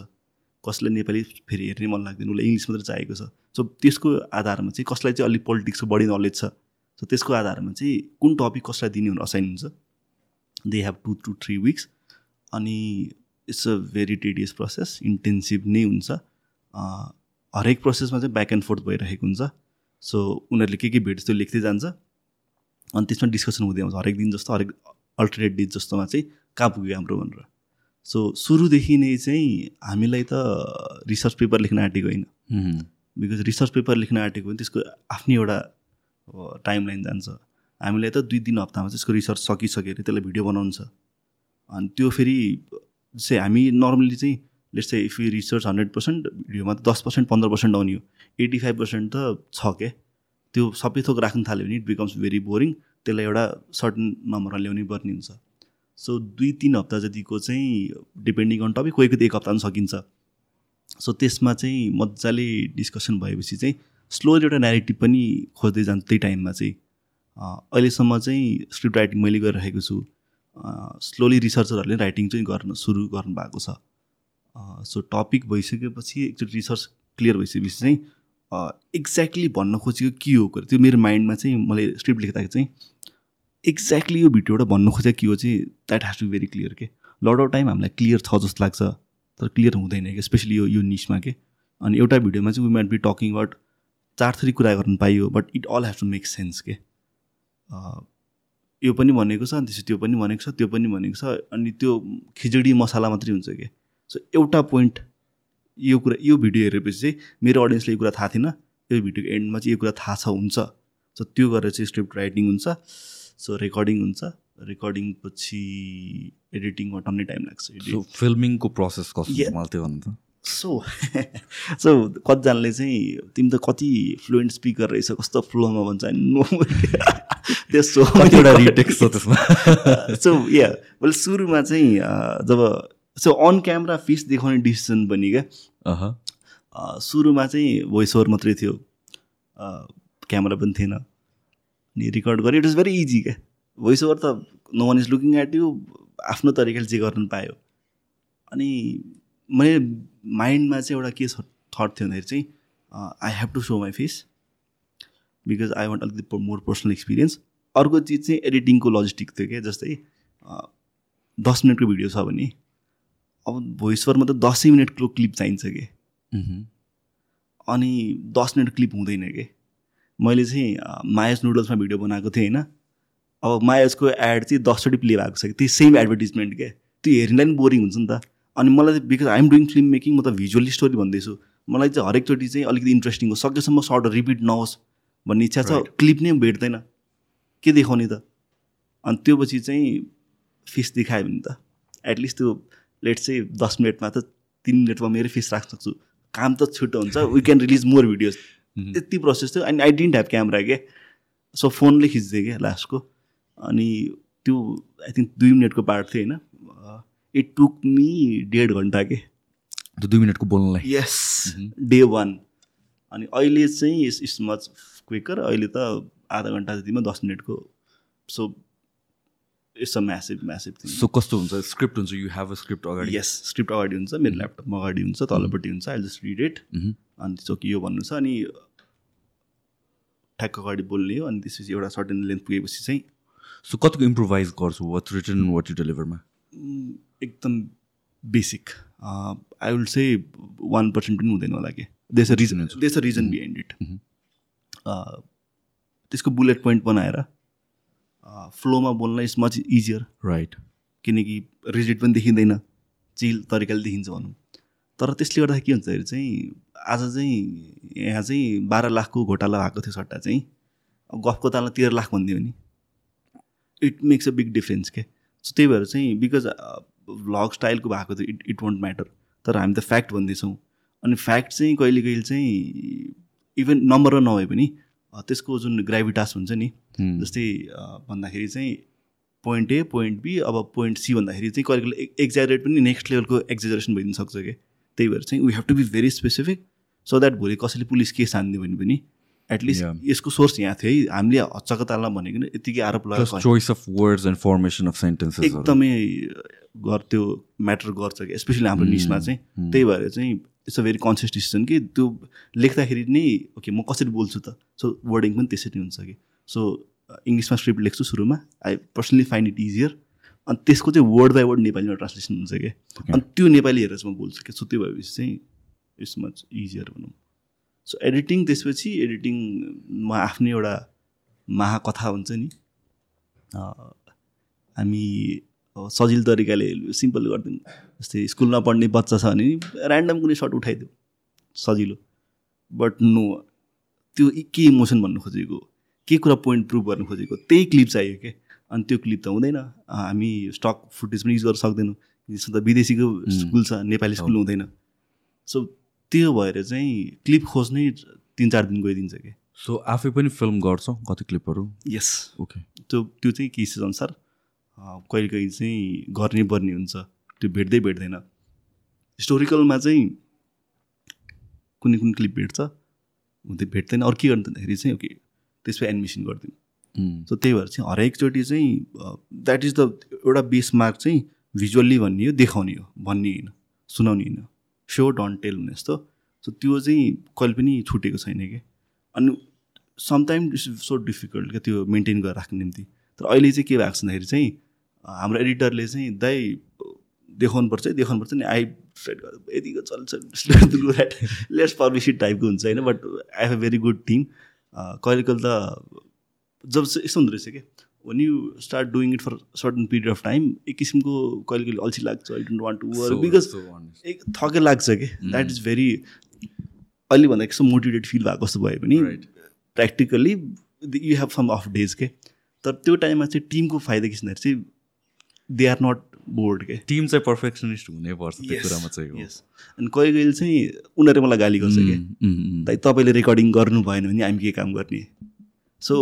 [0.63, 3.21] कसलाई नेपाली फेरि हेर्नै मन लाग्दैन। उसलाई इङ्ग्लिस मात्रै चाहिएको छ।
[3.57, 6.53] सो त्यसको आधारमा चाहिँ कसलाई चाहिँ अलिक पोलिटिक्सको बढी नलेज छ।
[7.01, 9.65] सो त्यसको आधारमा चाहिँ कुन टपिक कसलाई दिने भनेर असाइन हुन्छ?
[10.67, 11.87] They have to two three weeks
[12.53, 12.77] अनि
[13.47, 16.11] it's a very tedious process intensive नै हुन्छ।
[17.53, 19.49] हरेक प्रोसेसमा चाहिँ ब्याक एन्ड फोर्थ भइरहेको हुन्छ।
[20.03, 20.17] सो
[20.51, 21.85] उनीहरूले के के भेट्छ त्यो लेख्दै जान्छ।
[22.95, 24.71] अनि त्यसमा डिस्कसन हुँदै आउँछ। हरेक दिन जस्तो हरेक
[25.19, 26.25] अल्टरनेट डेज जस्तोमा चाहिँ
[26.57, 27.45] कहाँ पुग्यो हाम्रो भनेर।
[28.05, 29.47] सो सुरुदेखि नै चाहिँ
[29.83, 30.33] हामीलाई त
[31.07, 32.25] रिसर्च पेपर लेख्न आँटेको होइन।
[33.17, 34.79] बिकज रिसर्च पेपर लेख्न आँटेको भने त्यसको
[35.11, 35.57] आफ्नै एउटा
[36.65, 37.27] टाइम लाइन जान्छ।
[37.81, 40.81] हामीलाई त दुई तिन हप्तामा त्यसको रिसर्च सकिसक्यो अरे त्यसलाई भिडियो बनाउनु छ।
[41.69, 42.37] अनि त्यो फेरि
[43.15, 44.35] चाहिँ हामी नर्मली चाहिँ
[44.73, 48.01] लेट्स चाहिँ if you research hundred percent भिडियोमा त दस पर्सेन्ट पन्ध्र पर्सेन्ट आउने हो।
[48.39, 49.17] एट्टी फाइभ पर्सेन्ट त
[49.53, 49.89] छ क्या
[50.53, 52.73] त्यो सबै थोक राख्न थाल्यो भने इट बिकम्स भेरी बोरिङ
[53.05, 53.43] त्यसलाई एउटा
[53.79, 55.31] सर्टन नम्बरमा ल्याउनै पर्ने हुन्छ।
[55.97, 57.67] सो दुई तिन हप्ता जतिको चाहिँ
[58.25, 59.93] डिपेन्डिङ अन टपिक कोही कोही एक हप्ता पनि सकिन्छ।
[61.03, 63.75] सो त्यसमा चाहिँ मजाले डिस्कसन भएपछि चाहिँ
[64.11, 65.23] स्लोली एउटा नेरेटिभ पनि
[65.57, 66.73] खोज्दै जान्छ त्यही टाइममा चाहिँ।
[67.37, 69.97] अहिलेसम्म चाहिँ स्क्रिप्ट राइटिङ मैले गरिरहेको छु।
[71.03, 73.75] स्लोली रिसर्चरहरूले राइटिङ चाहिँ गर्न सुरु गर्नु भएको छ
[74.89, 77.97] सो टपिक भइसकेपछि एकचोटि रिसर्च क्लियर भइसकेपछि चाहिँ
[78.95, 82.67] एक्ज्याक्टली भन्न खोजेको के हो त्यो मेरो माइन्डमा चाहिँ मैले स्क्रिप्ट लेख्दाखेरि चाहिँ
[83.65, 86.89] एक्ज्याक्टली यो भिडियोबाट भन्नु खोजेको के हो चाहिँ that has to very clear के?
[87.21, 90.21] लड अफ टाइम हामीलाई क्लियर छ जस्तो लाग्छ। तर क्लियर हुँदैन कि?
[90.21, 91.35] स्पेसली यो यो निसमा के?
[91.81, 93.55] अनि एउटा भिडियोमा चाहिँ we might be talking about
[94.19, 96.73] चार थरी कुरा गर्नु पाइयो but it all has to make sense के?
[98.81, 101.71] यो पनि भनेको छ अनि त्यसपछि त्यो पनि भनेको छ त्यो पनि भनेको छ अनि
[101.81, 101.91] त्यो
[102.37, 103.67] खिचडी मसाला मात्रै हुन्छ कि?
[104.09, 104.99] सो एउटा पोइन्ट
[105.79, 108.45] यो कुरा यो भिडियो हेरेपछि चाहिँ मेरो अडियन्सले यो कुरा थाहा थिएन।
[108.91, 110.57] यो भिडियोको एन्डमा चाहिँ यो कुरा थाहा छ हुन्छ।
[111.17, 112.65] सो त्यो गरेर चाहिँ स्क्रिप्ट राइटिङ हुन्छ
[113.45, 114.21] सो रेकर्डिङ हुन्छ।
[114.69, 115.61] रेकर्डिङ पछि
[116.57, 117.65] एडिटिङमा टन्नै टाइम लाग्छ
[118.19, 120.07] फिल्मिङको प्रोसेस कस्तो मलाई त्यो भन्नु त।
[120.47, 120.71] सो
[121.83, 121.91] सो
[122.27, 123.89] कतिजनाले चाहिँ तिमी त कति
[124.25, 126.03] फ्लुएन्ट स्पिकर रहेछ कस्तो फ्लोमा भन्छ?
[126.13, 126.43] नो
[127.71, 129.35] त्यसो एउटा रिटेक्स छ त्यसमा?
[130.23, 130.67] सो या
[131.03, 131.89] मैले सुरुमा चाहिँ
[132.49, 132.59] जब
[133.17, 135.43] सो अन क्यामरा फेस देखाउने डिसिसन पनि क्या।
[137.01, 138.73] सुरुमा चाहिँ भोइस ओभर मात्रै थियो।
[140.29, 143.35] क्यामेरा पनि थिएन। अनि रेकर्ड गरेँ इट इज भेरी इजी क्या।
[143.77, 144.25] भोइस ओभर त
[144.75, 145.65] no one is looking at you
[146.29, 147.53] आफ्नो तरिकाले जे गर्नु पायो।
[148.53, 148.69] अनि
[149.49, 149.79] मैले
[150.37, 152.45] माइन्डमा चाहिँ एउटा के थट थियो भन्दाखेरि चाहिँ
[153.23, 154.23] I have to show my face
[155.45, 157.39] because I want अलिकति मोर पर्सनल एक्सपिरियन्स
[157.75, 159.97] अर्को चिज चाहिँ एडिटिङको लजिस्टिक थियो क्या जस्तै
[161.37, 162.51] दस मिनटको भिडियो छ भने
[163.45, 165.87] अब भोइस ओभरमा त दसै मिनटको क्लिप चाहिन्छ कि?
[167.67, 167.91] अनि
[168.37, 169.45] दस मिनट क्लिप हुँदैन कि?
[170.19, 170.77] मैले चाहिँ
[171.15, 172.63] मायस नुडल्समा भिडियो बनाएको थिएँ होइन।
[173.43, 175.53] अब मायसको एड चाहिँ दसचोटि प्ले भएको छ कि?
[175.53, 176.69] त्यही सेम एडभर्टिजमेन्ट क्या
[177.03, 178.19] त्यो हेर्नलाई पनि बोरिङ हुन्छ नि त।
[178.57, 181.37] अनि मलाई चाहिँ because I'm doing film making म त भिजुअली स्टोरी भन्दैछु।
[181.69, 184.77] मलाई चाहिँ हरेकचोटि चाहिँ अलिकति इन्ट्रेस्टिङ हो। सकेसम्म सर्ट रिपिट नहोस्
[185.27, 186.75] भन्ने इच्छा छ। क्लिप नै भेट्दैन।
[187.63, 188.21] के देखाउने त?
[189.05, 189.85] अनि त्यो पछि चाहिँ
[190.67, 191.55] फेस देखायो भने त।
[192.05, 192.49] एटलिस्ट त्यो
[193.03, 194.25] लेट चाहिँ दस मिनटमा त
[194.65, 195.91] तिन मिनटमा मेरै फेस राख्न सक्छु।
[196.33, 198.35] काम त छिटो हुन्छ। We can release more videos
[198.93, 200.77] त्यति प्रोसेस थियो। अनि आई डिन्ट ह्याभ क्यामरा के
[201.55, 202.97] सो फोनले खिच्दै क्या लास्टको
[203.57, 203.87] अनि
[204.45, 204.55] त्यो
[205.03, 206.39] आई थिङ्क दुई मिनटको पार्ट थियो होइन?
[207.35, 208.09] इट टुक मी
[208.51, 212.39] डेढ घन्टा के त्यो दुई मिनटको बोल्नलाई। यस डे वान
[213.11, 214.69] अनि अहिले चाहिँ इस इस मच
[215.07, 217.55] क्विकर अहिले त आधा घन्टा जतिमा दस मिनटको।
[218.29, 218.53] So
[219.75, 221.53] it's a massive massive thing so कस्तो हुन्छ?
[221.65, 225.23] स्क्रिप्ट हुन्छ। यु हेभ अ स्क्रिप्ट अगाडि यस स्क्रिप्ट अगाडि हुन्छ। मेरो ल्यापटपमा अगाडि हुन्छ।
[225.23, 228.33] तल्लोपट्टि हुन्छ। आई जस्ट रिड इट अनि त्यसो कि यो भन्नु छ अनि
[230.39, 233.01] ठ्याक्क अगाडि बोल्ने हो। अनि त्यसपछि एउटा सर्टेन लेन्थ पुगेपछि चाहिँ
[233.65, 234.85] सो कतिको इम्प्रोभाइज गर्छु?
[234.85, 236.17] वाट रिटर्न वाट यु डेलिभरमा
[237.21, 237.61] एकदम
[238.23, 238.69] basic
[239.03, 240.03] I will say
[240.61, 241.85] one percent पनि हुँदैन होला कि.
[242.15, 243.73] There's a reason there's a reason behind it
[246.11, 247.21] त्यसको बुलेट पोइन्ट बनाएर
[248.55, 250.55] फ्लोमा बोल्न इज मच इजियर राइट
[251.05, 251.35] किनकि
[251.75, 252.59] रिजिट पनि देखिँदैन.
[253.17, 254.33] चिल तरिकाले देखिन्छ भनौँ।
[254.99, 256.51] तर त्यसले गर्दा के हुन्छ चाहिँ
[256.87, 260.41] आज चाहिँ यहाँ चाहिँ बाह्र लाखको घोटाला भएको थियो सट्टा चाहिँ।
[261.25, 262.53] गफको तालमा तेह्र लाख भनिदियो भने
[263.81, 266.47] it makes a big difference के। सो त्यही भएर चाहिँ बिकज
[267.09, 269.05] भ्लग स्टाइलको भएको थियो इट इट वन्ट म्याटर
[269.45, 270.53] तर हामी त फ्याक्ट भन्दैछौँ।
[271.03, 273.15] अनि फ्याक्ट चाहिँ कहिले कहिले चाहिँ
[273.57, 274.67] इभन नम्बर नभए पनि
[275.27, 277.47] त्यसको जुन ग्राभिटास हुन्छ नि जस्तै
[278.09, 278.75] भन्दाखेरि चाहिँ
[279.43, 283.39] पोइन्ट ए पोइन्ट बी अब पोइन्ट सी भन्दाखेरि चाहिँ कहिले कहिले एक्जारेट पनि नेक्स्ट लेभलको
[283.51, 284.53] एक्जारेसन भइदिन सक्छ कि?
[284.97, 286.65] त्यही भएर चाहिँ we have to be very specific
[287.07, 288.99] so that भोलि कसैले पुलिस केस हानिदियो भने पनि
[289.51, 293.83] एटलिस्ट यसको सोर्स यहाँ थियो है। हामीले हच्चाको तालमा भनेको यतिकै आरोप लगाएको choice of
[293.99, 295.91] words and formation of sentence एकदमै
[297.11, 297.21] त्यो
[297.67, 300.33] म्याटर गर्छ कि स्पेसली हाम्रो निसमा चाहिँ। त्यही भएर चाहिँ
[300.67, 302.05] it's a very conscious decision कि त्यो
[302.57, 303.25] लेख्दाखेरि नै
[303.57, 304.59] ओके म कसरी बोल्छु त?
[304.77, 306.15] सो वर्डिङ पनि त्यसरी हुन्छ कि।
[306.47, 306.59] सो
[307.23, 308.37] इङ्ग्लिसमा स्क्रिप्ट लेख्छु सुरुमा।
[308.67, 309.91] I personally find it easier
[310.47, 312.71] अनि त्यसको चाहिँ वर्ड बाई वर्ड नेपालीमा ट्रान्सलेसन हुन्छ कि
[313.15, 315.33] अनि त्यो नेपाली हेरेर चाहिँ म बोल्छु कि सो त्यो भएपछि चाहिँ
[316.03, 317.11] इट्स मच इजियर भनौँ।
[317.87, 320.75] सो एडिटिङ त्यसपछि एडिटिङमा आफ्नै एउटा
[321.47, 322.47] महाकथा हुन्छ नि।
[324.77, 325.03] हामी
[325.97, 326.67] सजिलो तरिकाले
[326.99, 327.59] सिम्पल गरिदिउँ।
[328.01, 329.45] जस्तै स्कुलमा पढ्ने बच्चा छ भने
[329.87, 330.89] ऱ्यान्डम कुनै सर्ट उठाइदियो
[331.55, 331.95] सजिलो।
[332.71, 333.23] बट नो
[334.17, 335.57] त्यो के इमोसन भन्नु खोजेको?
[336.07, 337.35] के कुरा पोइन्ट प्रुभ गर्नु खोजेको?
[337.49, 338.31] त्यही क्लिप चाहियो क्या
[338.71, 339.57] अनि त्यो क्लिप त हुँदैन।
[339.87, 341.95] हामी स्टक फुटेज पनि युज गर्न सक्दैनौँ।
[342.29, 343.07] त्यसमा त विदेशीको
[343.39, 344.63] स्कुल छ नेपाली स्कुल हुँदैन।
[345.47, 345.57] सो
[346.11, 346.93] त्यो भएर चाहिँ
[347.25, 347.89] क्लिप खोज्नै
[348.37, 349.31] तिन चार दिन गइदिन्छ कि?
[349.59, 354.13] सो आफै पनि फिल्म गर्छौ कति क्लिपहरू यस ओके त्यो त्यो चाहिँ केसेस अनुसार
[355.11, 356.95] कहिले कहिले चाहिँ गर्नै पर्ने हुन्छ।
[357.41, 358.15] त्यो भेट्दै भेट्दैन।
[359.19, 360.03] हिस्टोरिकलमा चाहिँ
[361.81, 365.09] कुनै कुनै क्लिप भेट्छ हुँदै भेट्दैन। अरू के गर्नु भन्दाखेरि चाहिँ ओके
[365.65, 366.55] त्यसमा एनिमेसन गरिदिउँ।
[367.29, 368.69] सो त्यही भएर चाहिँ हरेकचोटि चाहिँ
[369.45, 369.81] द्याट इज द
[370.25, 371.19] एउटा बेस मार्क चाहिँ
[371.55, 373.49] भिजुअल्ली भन्ने हो देखाउने हो भन्ने होइन
[373.89, 374.45] सुनाउने होइन।
[374.89, 375.97] सो डन्ट टेल हुने जस्तो
[376.43, 378.61] सो त्यो चाहिँ कहिले पनि छुटेको छैन कि?
[379.15, 379.37] अनि
[379.99, 383.91] समटाइम इट्स सो डिफिकल्ट क्या त्यो मेन्टेन गरेर राख्ने निम्ति। तर अहिले चाहिँ के भएको
[383.91, 384.49] छ भन्दाखेरि चाहिँ
[385.05, 386.57] हाम्रो एडिटरले चाहिँ दाइ
[387.31, 390.15] देखाउनुपर्छ है देखाउनुपर्छ नि आई यतिको चल्छ?
[391.79, 393.01] पब्लिस इट टाइपको हुन्छ होइन but
[393.39, 394.25] I have a very good team
[394.77, 395.47] कहिले कहिले त
[396.65, 400.49] जब यस्तो हुँदो रहेछ क्या once you start doing it for certain period of time
[400.69, 401.13] एक किसिमको
[401.49, 403.45] कहिले कहिले अल्छी लाग्छ I don't want to work because
[404.13, 405.05] एक थकै लाग्छ कि?
[405.25, 405.89] द्याट इज भेरी
[407.11, 408.97] अहिले भन्दा यस्तो मोटिभेटेड फिल भएको जस्तो भए पनि
[409.75, 412.07] practically you have some of days के?
[412.63, 414.65] तर त्यो टाइममा चाहिँ टिमको फाइदा के छ भन्दाखेरि चाहिँ
[415.49, 415.97] दे आर नट
[416.37, 416.75] बोर्ड के?
[416.87, 419.41] टिम चाहिँ पर्फेक्सनिस्ट हुनैपर्छ त्यो कुरामा चाहिँ यस
[419.79, 420.55] अनि कहिले कहिले चाहिँ
[420.97, 421.97] उनीहरूले मलाई गाली गर्छ कि?
[422.67, 425.05] दाइ तपाईँले रेकर्डिङ गर्नु भएन भने हामी के काम गर्ने?
[425.81, 425.95] सो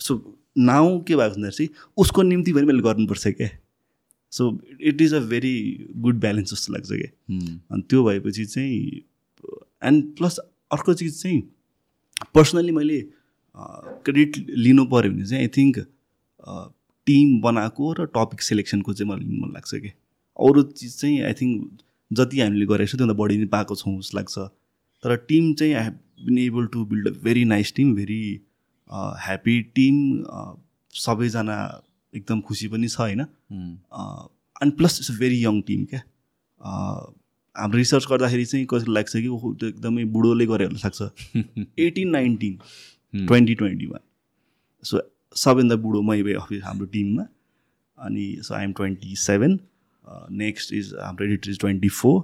[0.00, 0.16] सो
[0.58, 3.48] नाउ के भएको भन्दाखेरि चाहिँ उसको निम्ति पनि मैले गर्नुपर्छ क्या।
[4.32, 5.54] So it is a very
[5.96, 7.10] good balance जस्तो लाग्छ क्या।
[7.72, 8.78] अनि त्यो भएपछि चाहिँ
[9.84, 10.38] एन्ड प्लस
[10.72, 11.40] अर्को चिज चाहिँ
[12.34, 13.00] पर्सनल्ली मैले
[13.56, 15.78] क्रेडिट लिनु पऱ्यो भने चाहिँ आई थिङ्क
[17.06, 19.88] टिम बनाएको र टपिक सेलेक्सनको चाहिँ मलाई लिनु मन लाग्छ कि
[20.38, 21.78] अरू चिज चाहिँ आई थिङ्क
[22.10, 24.38] जति हामीले गरेको छ त्योभन्दा बढी नै पाएको छौँ जस्तो लाग्छ।
[25.04, 28.20] तर टिम चाहिँ I have been able to build a very nice team very
[28.90, 30.24] happy team
[30.94, 31.56] सबैजना
[32.12, 33.20] एकदम खुसी पनि छ होइन?
[34.62, 36.00] अनि plus it's a very young team क्या?
[37.56, 42.08] हाम्रो रिसर्च गर्दाखेरि चाहिँ कसरी लाग्छ कि ओहो त्यो एकदमै बुढोले गरे जस्तो लाग्छ। Eighteen
[42.10, 42.58] nineteen
[43.14, 44.00] twenty twenty one
[44.84, 45.00] so
[45.36, 47.26] सबैभन्दा बुढो मै भए अफिस हाम्रो टिममा
[47.98, 49.58] अनि so I'm twenty seven
[50.38, 52.20] next is हाम्रो एडिटर इज ट्वेन्टी फोर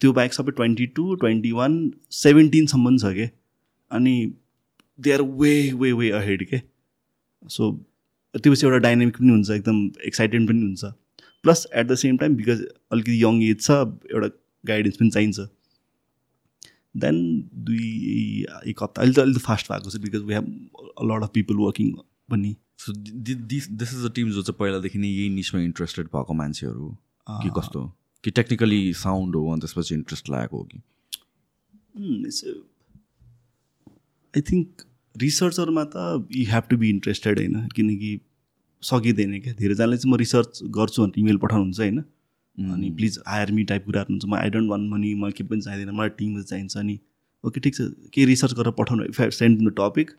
[0.00, 1.78] त्यो बाहेक सबै ट्वेन्टी टू ट्वेन्टी वान
[2.14, 3.28] सेभेन्टिनसम्म छ क्या?
[3.90, 4.16] अनि
[4.98, 6.60] they are way way way ahead के
[7.42, 7.70] सो
[8.34, 9.76] त्यो पछि एउटा डाइनामिक पनि हुन्छ एकदम
[10.06, 10.84] एक्साइटेड पनि हुन्छ.
[11.44, 14.28] Plus at the same time because अलिकति यङ एज छ एउटा
[14.64, 15.38] गाइडेन्स पनि चाहिन्छ.
[16.94, 17.16] देन
[17.64, 17.88] दुई
[18.66, 20.46] एक हप्ता अहिले त अहिले त फास्ट भएको छ because we have
[21.10, 21.92] lot of people working
[22.30, 22.56] पनि.
[22.78, 26.88] So this this is the team जो चाहिँ पहिलादेखि नै यही निसमा इन्ट्रेस्टेड भएको मान्छेहरू
[27.26, 27.80] कि कस्तो?
[28.24, 30.78] कि टेक्निकली साउन्ड हो अनि त्यसपछि इन्ट्रेस्ट लागेको हो कि?
[34.36, 34.82] आई थिङ्क
[35.22, 37.68] रिसर्चरमा त you have to be interested होइन?
[37.76, 38.20] किनकि
[38.82, 41.98] सकिँदैन क्या धेरैजनाले चाहिँ म रिसर्च गर्छु भने इमेल पठाउनुहुन्छ होइन?
[42.58, 45.60] अनि प्लिज हायर मी टाइप कुराहरू हुन्छ म आई डोन्ट वान मनी मलाई केही पनि
[45.60, 46.98] चाहिँदैन मलाई टिम चाहिन्छ अनि
[47.44, 47.80] ओके ठिक छ
[48.14, 50.10] के रिसर्च गरेर पठाउनु if I send the topic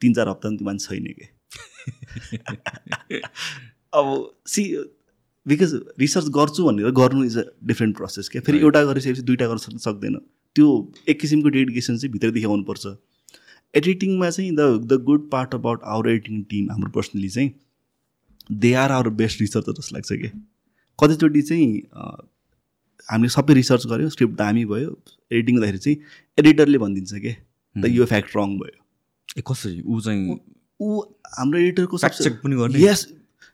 [0.00, 1.26] तिन चार हप्ता त्यो मान्छे छैन कि
[3.94, 4.62] अब सी
[5.46, 9.78] बिकज रिसर्च गर्छु भनेर गर्नु इज अ डिफ्रेन्ट प्रोसेस क्या। फेरि एउटा गरिसकेपछि दुइटा गर्न
[9.78, 10.14] सक्दैन।
[10.56, 12.86] त्यो एक किसिमको डेडिकेसन चाहिँ भित्रदेखि आउनुपर्छ।
[13.74, 17.52] एडिटिङमा चाहिँ the the good part about our editing team हाम्रो पर्सनली चाहिँ
[18.64, 20.30] they are our best researcher जस्तो लाग्छ क्या
[20.98, 21.82] कतिचोटि चाहिँ
[23.06, 24.90] हामीले सबै रिसर्च गऱ्यो स्क्रिप्ट दामी भयो
[25.30, 25.96] एडिटिङ गर्दाखेरि चाहिँ
[26.38, 27.34] एडिटरले भनिदिन्छ कि
[27.76, 28.78] द यो फ्याक्ट रङ भयो।
[29.38, 29.80] ए कसरी?
[29.86, 30.38] ऊ चाहिँ
[30.80, 31.00] ऊ
[31.38, 32.78] हाम्रो एडिटरको चेक पनि गर्ने?
[32.80, 33.06] यस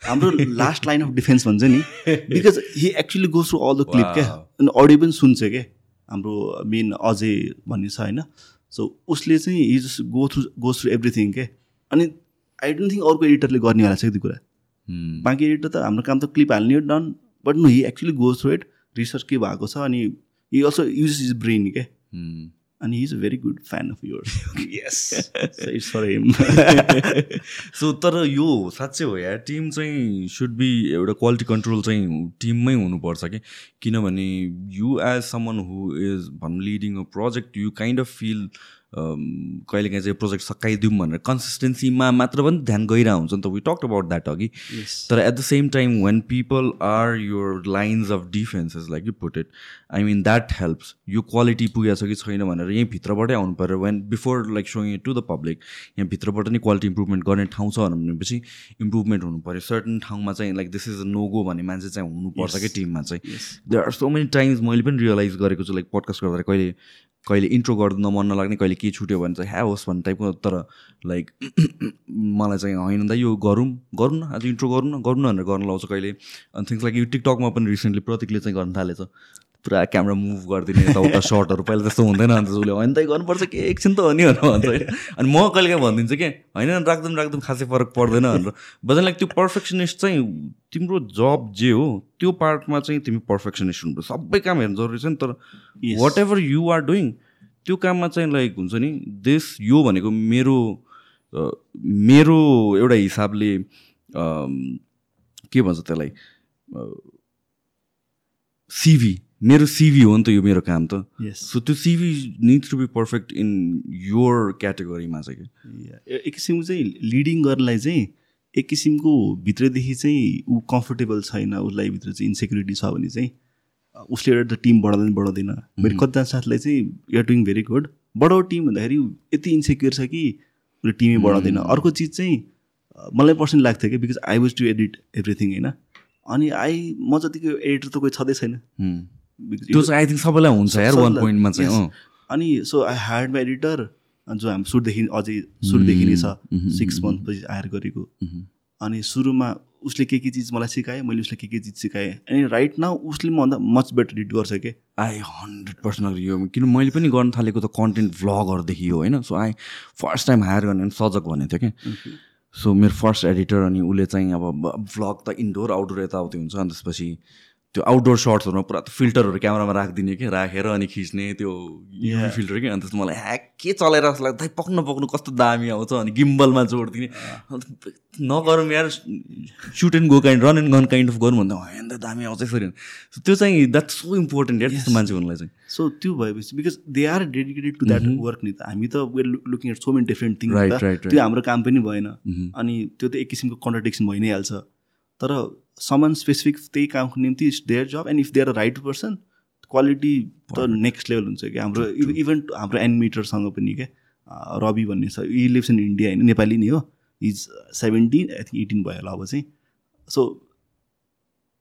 [0.03, 4.13] हाम्रो लास्ट लाइन अफ डिफेन्स भन्छ नि because he actually goes through all the clip
[4.15, 4.27] क्या
[4.61, 5.65] अनि अडियो पनि सुन्छ क्या
[6.09, 6.35] हाम्रो
[6.67, 7.35] मेन अजय
[7.69, 8.23] भन्ने छ होइन?
[8.73, 11.49] सो उसले चाहिँ he just go through goes through everything के
[11.91, 12.09] अनि
[12.65, 14.39] आई डोन्ट थिङ्क अर्को एडिटरले गर्नेवाला छ त्यो कुरा।
[15.25, 17.15] बाँकी एडिटर त हाम्रो काम त क्लिप हाल्ने हो done
[17.47, 18.65] but no he actually goes through it
[18.97, 20.05] research के भएको छ अनि
[20.53, 21.85] he also use is brain क्या
[22.83, 25.33] he is a very good fan of yours yes
[25.69, 26.33] it's for him
[27.75, 32.75] so तर यो साँच्चै हो या टिम चाहिँ सुड बी एउटा क्वालिटी कन्ट्रोल चाहिँ टिममै
[32.75, 33.41] हुनुपर्छ कि?
[33.83, 34.43] किनभने
[34.77, 38.51] you as someone who is भनौँ leading a project you kind of feel
[38.93, 43.85] कहिलेकाहीँ चाहिँ प्रोजेक्ट सकाइदिउँ भनेर कन्सिस्टेन्सीमा मात्र पनि ध्यान गइरहेको हुन्छ नि त। वी टक
[43.85, 44.49] अबाउट द्याट अघि।
[45.11, 49.37] तर at the same time when people are your lines of defences like you put
[49.39, 49.49] it
[49.95, 53.79] I mean that helps यो क्वालिटी पुगेको छ कि छैन भनेर यहीँ भित्रबाटै आउनु पऱ्यो।
[53.81, 55.61] When before like showing to the public
[55.99, 58.41] यहाँ भित्रबाट नै क्वालिटी इम्प्रुभमेन्ट गर्ने ठाउँ छ भनेपछि
[58.81, 62.09] इम्प्रुभमेन्ट हुनु पऱ्यो। सर्टन ठाउँमा चाहिँ like this is a no go भन्ने मान्छे चाहिँ
[62.11, 63.21] हुनुपर्छ कि टिममा चाहिँ।
[63.69, 66.73] There are so many times मैले पनि रियलाइज गरेको छु लाइक पडकास्ट गर्दा कहिले
[67.29, 70.55] कहिले इन्ट्रो गर्नु मन नलाग्ने कहिले के छुट्यो भने चाहिँ ह्या होस् भन्ने टाइपको तर
[71.07, 71.31] लाइक
[72.41, 73.67] मलाई चाहिँ होइन त यो गरौँ
[74.01, 76.11] गरौँ न आज इन्ट्रो गरौँ न गरौँ न भनेर गर्न लाउँछ कहिले।
[76.57, 79.01] अनि थिङ्स लाइक यो टिकटकमा पनि रिसेन्टली प्रतीकले चाहिँ गर्न थालेछ।
[79.65, 83.59] पुरा क्यामेरा मुभ गरिदिने यताउता सर्टहरू पहिला त्यस्तो हुँदैन अन्त उसले होइन त गर्नुपर्छ के?
[83.71, 84.87] एकछिन त हो नि भनेर भन्छ होइन?
[85.19, 86.29] अनि म कहिले काहीँ भनिदिन्छु कि?
[86.55, 88.53] होइन राख्दैन राख्दैन खासै फरक पर्दैन भनेर।
[88.87, 90.23] बजन लाइक त्यो पर्फेक्सनिस्ट चाहिँ
[90.73, 91.87] तिम्रो जब जे हो
[92.21, 95.35] त्यो पार्टमा चाहिँ तिमी पर्फेक्सनिस्ट हुनुपर्छ। सबै काम हेर्नु जरुरी छ नि तर
[96.03, 97.13] whatever you are doing
[97.67, 98.91] त्यो काममा चाहिँ लाइक हुन्छ नि
[99.27, 100.59] देश यो भनेको मेरो
[102.09, 102.39] मेरो
[102.79, 103.53] एउटा हिसाबले
[105.53, 106.11] के भन्छ त्यसलाई
[108.71, 111.05] सिभी मेरो सिभी हो नि त यो मेरो काम त.
[111.23, 112.11] सो त्यो CV
[112.43, 113.51] needs to be perfect in
[114.07, 118.07] your क्याटेगोरीमा चाहिँ कि एक किसिमको चाहिँ लिडिङ गर्नलाई चाहिँ
[118.55, 119.13] एक किसिमको
[119.45, 123.31] भित्रदेखि चाहिँ ऊ कम्फोर्टेबल छैन उसलाई भित्र चाहिँ इन्सेक्युरिटी छ भने चाहिँ
[124.11, 125.51] उसले एउटा त टिम बढाउँदैन। बढाउँदैन
[125.85, 126.81] मेरो कतिजना साथीलाई चाहिँ
[127.15, 128.97] युआर डुइङ भेरी गुड बढाउ टिम भन्दाखेरि
[129.35, 130.23] यति इन्सेक्युर छ कि
[130.85, 132.37] उसले टिमै बढाउँदैन। अर्को चिज चाहिँ
[133.15, 135.71] मलाई पर्सनली लाग्थ्यो कि because I was to edit everything होइन?
[136.27, 140.53] अनि आई म जतिको एडिटर त कोही छँदै छैन। Because त्यो चाहिँ आई थिङ्क सबैलाई
[140.57, 141.91] हुन्छ यार वान पोइन्टमा चाहिँ।
[142.31, 143.89] अनि so I hired my editor
[144.29, 145.41] जो हामी सुरुदेखि अझै
[145.71, 146.37] सुरुदेखि नै छ
[146.79, 148.03] सिक्स मन्थ पछि हायर गरेको।
[148.81, 149.55] अनि सुरुमा
[149.89, 152.95] उसले के के चिज मलाई सिकायो मैले उसले के के चिज सिकाएँ। अनि राइट नाउ
[153.11, 157.09] उसले मभन्दा मच बेटर एडिट गर्छ कि। आई हन्ड्रेड पर्सेन्ट अग्री यो किन मैले पनि
[157.09, 159.21] गर्न थालेको त कन्टेन्ट भ्लगहरूदेखि हो होइन?
[159.23, 159.53] So I
[160.03, 161.73] first time hire गर्ने सजक भनेको थियो क्या
[162.55, 164.45] सो मेरो फर्स्ट एडिटर अनि उसले चाहिँ अब
[164.97, 167.09] भ्लग त इन्डोर आउटडोर यताउति हुन्छ अनि त्यसपछि
[167.75, 170.27] त्यो आउटडोर सर्ट्सहरूमा पुरा त्यो फिल्टरहरू क्यामेरामा राखिदिने कि?
[170.27, 172.29] राखेर अनि खिच्ने त्यो Yeah.
[172.29, 172.67] फिल्टर कि?
[172.67, 174.47] अनि त्यसमा मलाई ह्याक के चलाएर जस्तो लाग्दा?
[174.47, 177.07] "दाइ, पक्नु पक्नु कस्तो दामी आउँछ अनि गिम्बलमा जोडिदिने।
[177.53, 177.67] अन्त
[178.21, 181.93] नगरौँ यार shoot and go kind run and gun kind of गरौँ भन्दा होइन त
[181.93, 182.69] दामी आउँछ यसरी
[183.21, 187.05] त्यो चाहिँ द्याट्स सो इम्पोर्टेन्ट यार त्यस्तो मान्छे हुनुलाई चाहिँ। सो त्यो भएपछि because they
[187.07, 190.43] are dedicated to that work नि त। हामी त were looking at so many different
[190.43, 190.51] thing.
[190.97, 192.61] त्यो हाम्रो काम पनि भएन। Mhm.
[192.61, 194.53] अनि त्यो त एक किसिमको कन्ट्रडिक्सन भइ नै हाल्छ।
[195.21, 199.17] तर सामान स्पेसिफिक त्यही कामको निम्ति it's their job and if there right person
[199.71, 200.13] quality
[200.57, 201.87] त नेक्स्ट लेभल हुन्छ कि हाम्रो
[202.23, 203.89] इभन हाम्रो एनिमेटरसँग पनि क्या।
[204.63, 206.81] रवि भन्ने छ। इ लिभ्स इन इन्डिया होइन नेपाली नै हो।
[207.23, 209.45] Is seventeen I think eighteen भयो होला अब चाहिँ।
[210.09, 210.25] सो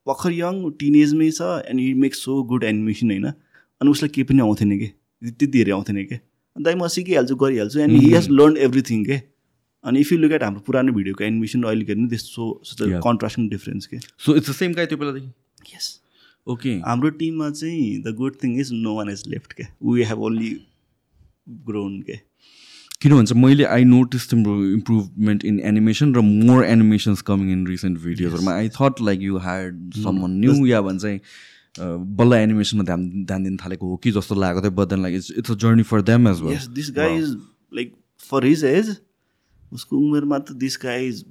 [0.08, 4.42] भर्खर यङ टिनेजमै छ and he makes so good animation होइन। अनि उसलाई केही पनि
[4.42, 4.88] आउँथेन कि?
[5.22, 6.20] त्यति धेरै आउँथेन कि?
[6.56, 9.18] दाइ म सिकिहाल्छु गरिहाल्छु। And he has learn everything के?
[9.88, 12.44] अनि इफ यु लुक एट हाम्रो पुरानो भिडियोको एनिमेसन अहिले हेर्नु त्यस्तो.
[13.08, 13.98] कन्ट्रास्टिङ डिफरेन्स के?
[14.20, 15.28] So it's the same guy त्यो बेलादेखि?
[15.76, 16.00] यस
[16.48, 19.64] ओके हाम्रो टिममा चाहिँ the good thing is no one is left के?
[19.84, 20.56] वी हेभ ओन्ली
[21.68, 22.20] ग्रोन के?
[23.02, 28.00] किन भन्छ मैले आई नोटिस तिम्रो इम्प्रुभमेन्ट इन एनिमेसन र more animations coming in recent
[28.06, 31.20] भिडियोजहरूमा I thought like you hired someone new या भन्छ
[32.22, 35.32] बल्ल एनिमेसनमा ध्यान ध्यान दिन थालेको हो कि जस्तो लागेको थियो but then like it's
[35.38, 37.36] it's a journey for them as well this guy is
[37.80, 37.94] like
[38.30, 38.90] for his age
[39.74, 41.24] उसको उमेरमा त this guy is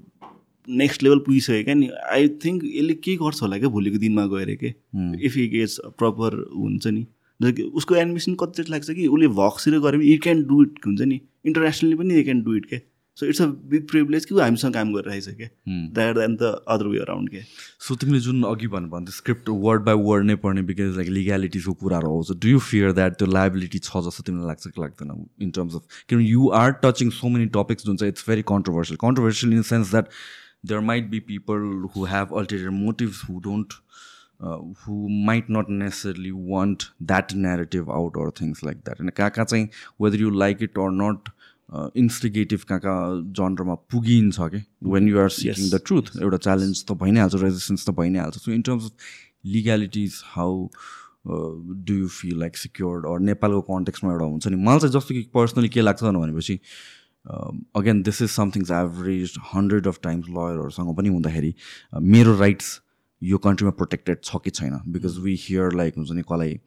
[0.68, 1.88] next level पुगिसक्यो क्या नि?
[2.12, 4.74] आई थिङ्क यसले के गर्छ होला क्या भोलिको दिनमा गएर के?
[5.26, 7.06] इफ हि गेट्स प्रपर हुन्छ नि।
[7.76, 11.20] उसको एनिमेसन कति लाग्छ कि उसले भक्सतिर गऱ्यो भने यु क्यान डु इट हुन्छ नि।
[11.46, 12.80] इन्टरनेसनली पनि यु क्यान डु इट के
[13.16, 15.48] so it's a big privilege कि हामीसँग काम गरिरहेछ क्या।
[15.94, 17.40] That then the other way around के
[17.86, 21.72] सो तिमीले जुन अघि भन्नु भन्थ्यो स्क्रिप्ट वर्ड बाई वर्ड नै पढ्ने बिकज लाइक लिग्यालिटिजको
[21.82, 25.50] कुराहरू आउँछ। डु यु फियर द्याट त्यो लाइबिलिटी छ जस्तो तिमीलाई लाग्छ कि लाग्दैन इन
[25.50, 29.52] टर्म्स अफ किनभने you are touching so many topics जुन चाहिँ it's very controversial controversial
[29.52, 30.08] in the sense that
[30.66, 33.80] there might be people who have ulterior motives who don't
[34.78, 34.94] who
[35.26, 39.68] might not necessarily want that narrative out or things like that होइन कहाँ कहाँ चाहिँ
[40.02, 41.30] whether you like it or not
[41.72, 44.62] instigative कहाँ कहाँ जनरमा पुगिन्छ कि?
[44.90, 48.08] When you are seeking the truth एउटा च्यालेन्ज त भइ नै हाल्छ रेजिस्टेन्स त भइ
[48.10, 48.92] नै हाल्छ so in terms of
[49.54, 50.68] लिग्यालिटिज how
[51.26, 55.22] do you feel like secured or नेपालको कन्टेक्समा एउटा हुन्छ नि। मलाई चाहिँ जस्तो कि
[55.34, 56.58] पर्सनली के लाग्छ भनेपछि
[57.76, 61.54] again this is something's average hundred of times लयरहरूसँग पनि हुँदाखेरि
[62.14, 62.68] मेरो राइट्स
[63.22, 64.78] यो कन्ट्रीमा प्रोटेक्टेड छ कि छैन?
[64.88, 66.60] बिकज वी हियर लाइक हुन्छ नि कसलाई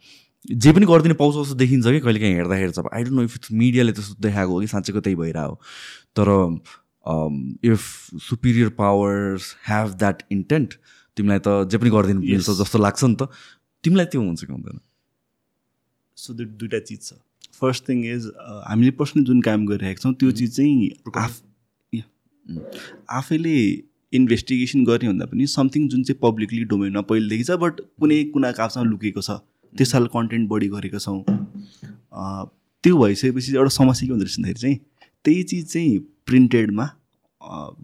[0.46, 3.36] जे पनि गरिदिने पाउँछ जस्तो देखिन्छ कि कहिले काहीँ हेर्दाखेरि चाहिँ I don't know if
[3.36, 5.56] it's मिडियाले त्यस्तो देखाएको हो कि साँच्चैको त्यही भइरहेको
[6.20, 6.28] तर
[7.72, 7.82] if
[8.28, 10.74] superior powers have that intent
[11.18, 13.28] तिमीलाई त जे पनि गरिदिनु मिल्छ जस्तो लाग्छ नि त
[13.84, 14.80] तिमीलाई त्यो हुन्छ कि हुँदैन?
[16.18, 17.14] सो त्यो दुइटा चिज छ।
[17.60, 18.32] फर्स्ट थिङ इज
[18.68, 21.42] हामीले पर्सनली जुन काम गरिरहेका छौँ त्यो चिज चाहिँ आफ।
[23.12, 23.56] आफैले
[24.14, 28.86] इन्भेस्टिगेसन गर्ने भन्दा पनि समथिङ जुन चाहिँ पब्लिकली डोमेनमा पहिलेदेखि छ बट कुनै कुना कापसँग
[28.86, 29.40] लुकेको छ।
[29.78, 31.24] त्यस साल कन्टेन्ट बढी गरेका छौँ।
[32.84, 34.78] त्यो भइसकेपछि एउटा समस्या के हुँदो रहेछ भन्दाखेरि चाहिँ
[35.26, 36.86] त्यही चिज चाहिँ प्रिन्टेडमा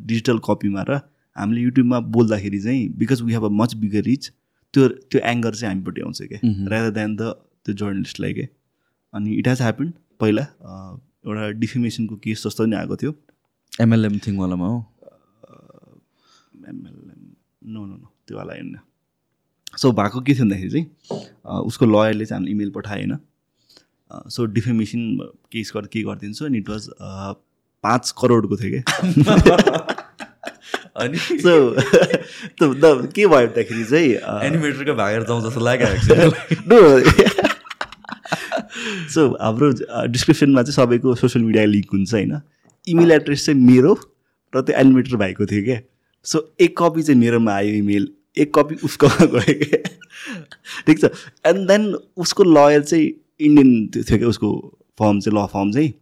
[0.08, 1.00] डिजिटल कपीमा र
[1.36, 4.32] हामीले युट्युबमा बोल्दाखेरि चाहिँ because we have a much bigger reach
[4.74, 6.40] त्यो त्यो एङ्गर चाहिँ हामीपट्टि आउँछ क्या।
[6.72, 7.22] रादर देन द
[7.66, 8.48] त्यो जर्नलिस्टलाई के
[9.14, 10.44] अनि इट हेज ह्यापन पहिला
[11.26, 13.12] एउटा डिफेमेसनको केस जस्तो नि आएको थियो।
[13.82, 14.80] एमएलएम थिङवालामा हो।
[16.70, 17.22] एमएलएम
[17.74, 18.76] नो नो नो त्यो वाला होइन।
[19.78, 20.86] सो भएको के थियो भन्दाखेरि चाहिँ
[21.66, 23.20] उसको लयरले चाहिँ हामीले इमेल पठायो होइन
[24.32, 25.18] सो डिफेमेसन
[25.52, 26.46] केस गर्दा के गरिदिन्छु?
[26.46, 26.88] अनि इट वाज
[27.84, 28.84] पाँच करोडको थियो क्या।
[31.02, 31.18] अनि?
[31.18, 31.76] सो
[32.62, 34.10] द के भयो भन्दाखेरि चाहिँ
[34.48, 35.88] एनिमेटरको भागेर जाउँ जस्तो लाग्यो
[39.14, 39.72] सो हाम्रो
[40.08, 42.40] डिस्क्रिप्सनमा चाहिँ सबैको सोसियल मिडिया लिङ्क हुन्छ होइन?
[42.88, 43.94] इमेल एड्रेस चाहिँ मेरो
[44.54, 45.80] र त्यो एनिमेटर भाइको थियो क्या।
[46.26, 48.08] सो एक कपी चाहिँ मेरोमा आयो इमेल
[48.38, 49.80] एक कपी उसकोमा गयो क्या
[50.88, 51.06] ठिक छ?
[51.46, 53.08] एन्ड देन उसको लयर चाहिँ
[53.40, 54.50] इन्डियन थियो क्या उसको
[55.00, 55.94] फर्म चाहिँ ल फर्म चाहिँ।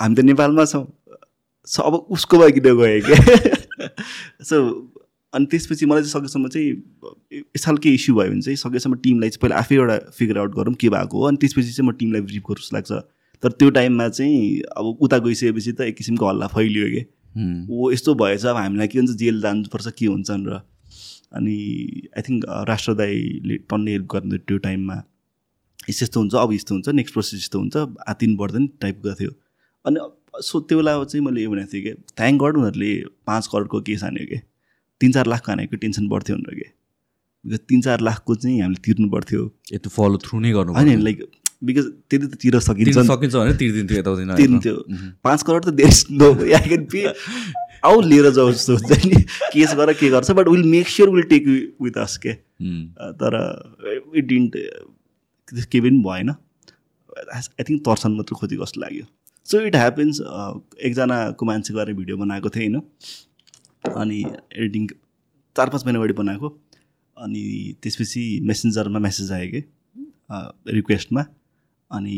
[0.00, 0.86] हामी त नेपालमा छौँ।
[1.66, 3.88] सो अब उसकोमा किन गयो क्या?
[4.48, 4.56] सो
[5.34, 6.70] अनि त्यसपछि मलाई चाहिँ सकेसम्म चाहिँ
[7.56, 10.74] यस खालको इस्यु भयो भने चाहिँ सकेसम्म टिमलाई चाहिँ पहिला आफै एउटा फिगर आउट गरौँ
[10.74, 12.92] के भएको हो। अनि त्यसपछि चाहिँ म टिमलाई ब्रिफ गरौँ जस्तो लाग्छ।
[13.42, 17.02] तर त्यो टाइममा चाहिँ अब उता गइसकेपछि त एक किसिमको हल्ला फैलियो कि
[17.70, 19.12] ओ यस्तो भएछ अब हामीलाई के हुन्छ?
[19.12, 20.60] जेल जानुपर्छ के हुन्छ भनेर
[21.32, 21.56] अनि
[22.16, 24.96] आई थिङ्क राष्ट्र दाईले टन्ने हेल्प गर्नु त्यो टाइममा।
[25.88, 27.76] यस्तो यस्तो हुन्छ अब यस्तो हुन्छ नेक्स्ट प्रोसेस यस्तो हुन्छ
[28.08, 29.32] आतिन बढ्दैन टाइपको थियो
[29.84, 29.98] अनि
[30.44, 32.92] सो त्यो बेला चाहिँ मैले यो भनेको थिएँ कि थ्याङ्क गड उनीहरूले
[33.26, 34.38] पाँच करोडको केस हान्यो कि।
[35.00, 36.68] तिन चार लाखको हानेको टेन्सन बढ्थ्यो भनेर कि।
[37.44, 41.18] बिकज तिन चार लाखको चाहिँ हामीले तिर्नु पर्थ्यो त्यो फलो थ्रु नै गर्नु होइन लाइक
[41.64, 44.74] बिकज त्यति त तिर सकिन्छ। सकिन्छ भने तिर्दिन्थ्यो यताउति तिर्न्थ्यो।
[45.24, 47.00] पाँच करोड त देश नो आई क्यान पे
[47.84, 49.20] आउ लिएर जाऊ जस्तो हुन्छ नि।
[49.52, 51.46] केस गर के गर्छ but will make sure will take
[51.82, 52.32] with us के
[53.22, 53.36] तर
[54.16, 54.56] इट डिन्ट
[55.48, 59.04] केही पनि भएन। आई थिङ्क तर्सन मात्र खोजेको जस्तो लाग्यो।
[59.46, 62.82] सो इट ह्यापन्स एकजनाको मान्छे गएर भिडियो बनाएको थिएँ होइन?
[63.96, 64.18] अनि
[64.56, 64.86] एडिटिङ
[65.56, 66.48] चार पाँच महिना अगाडि बनाएको।
[67.16, 67.42] अनि
[67.82, 69.60] त्यसपछि मेसेन्जरमा मेसेज आयो कि?
[70.74, 71.24] रिक्वेस्टमा
[71.90, 72.16] अनि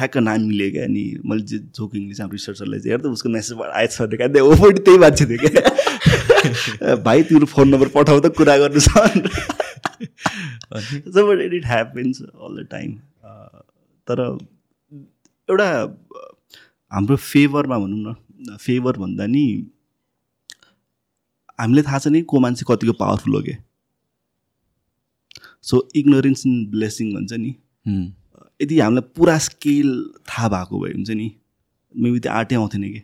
[0.00, 4.00] ठ्याक्क नाम मिल्यो क्या अनि मैले जे जोकिङले चाहिँ रिसर्चरलाई चाहिँ हेर्दा उसको मेसेजबाट आएछ
[4.02, 8.56] भने क्या ऊ पनि त्यही मान्छे थियो क्या। भाइ तिम्रो फोन नम्बर पठाउ त कुरा
[8.58, 8.88] गर्नु छ
[11.56, 12.90] it happens all the time
[14.06, 14.20] तर
[15.48, 15.68] एउटा
[16.92, 19.44] हाम्रो फेभरमा भनौँ न फेभर भन्दा नि
[21.60, 23.58] हामीले थाहा छ नि को मान्छे कतिको पावरफुल हो क्या।
[25.62, 27.50] सो इग्नोरेन्स इन ब्लेसिङ भन्छ नि।
[28.60, 29.92] यदि हामीलाई पुरा स्केल
[30.30, 31.30] थाहा भएको भए हुन्छ नि
[31.94, 33.00] मेबी त्यो आर्टै आउँथेन कि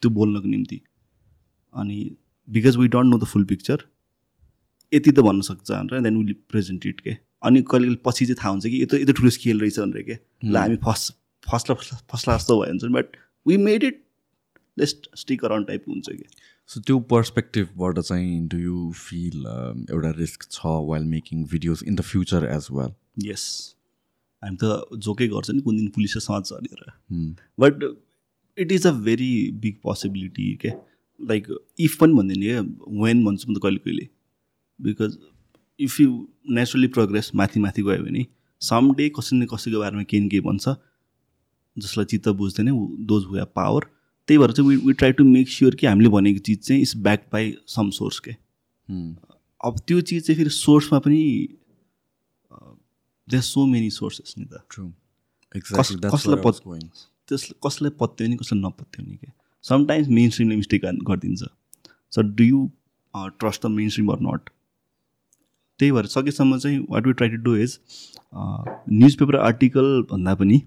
[0.00, 0.80] त्यो बोल्नको निम्ति।
[1.74, 1.98] अनि
[2.48, 3.84] because we don't know the full picture
[4.92, 8.36] यति त भन्न सक्छ भनेर देन विल प्रेजेन्ट इट के। अनि कहिले कहिले पछि चाहिँ
[8.42, 11.12] थाहा हुन्छ कि यत्रो यत्रो ठुलो स्केल रहेछ भनेर के। ल हामी फर्स्ट
[11.46, 13.16] फर्स्टलाई फर्स्टलाई जस्तो भयो हुन्छ but
[13.46, 14.02] we made it
[14.78, 16.24] least stick around टाइपको हुन्छ कि।
[16.66, 19.46] सो त्यो पर्सपेक्टिभबाट चाहिँ डु यु फिल
[19.90, 22.94] एउटा रिस्क छ while making videos in the future as well
[23.28, 23.73] yes
[24.44, 26.80] हामी त जोकै गर्छ नि कुन दिन पुलिसले समाज भनेर
[27.60, 27.84] but
[28.58, 29.30] it is a very
[29.62, 30.70] big possibility के?
[31.20, 31.46] लाइक
[31.80, 32.60] इफ पनि भन्दैन क्या
[33.02, 34.08] वेन भन्छु म त कहिले कहिले।
[34.78, 35.18] Because
[35.80, 36.10] if you
[36.56, 38.26] naturally progress माथि माथि गयो भने
[38.62, 40.74] सम डे कसै न कसैको बारेमा केही न केही भन्छ।
[41.76, 42.68] जसलाई चित्त बुझ्दैन
[43.06, 43.84] दोज हुया पावर
[44.28, 46.92] त्यही भएर चाहिँ we we try to make sure कि हामीले भनेको चिज चाहिँ is
[47.02, 48.32] back by some source के?
[49.60, 51.20] अब त्यो चिज चाहिँ फेरि सोर्समा पनि
[53.28, 54.54] देयर सो मेनी सोर्सेस नि त
[55.54, 59.32] कसलाई कसलाई पत्यो नि कसलाई नपत्यो नि क्या
[59.64, 61.42] समटाइम्स मेन स्ट्रिमले मिस्टेक गरिदिन्छ।
[62.12, 62.68] So do you
[63.14, 64.50] trust the mainstream or not
[65.80, 67.78] त्यही भएर सकेसम्म चाहिँ what we try to do is
[69.18, 70.58] newspaper article भन्दा पनि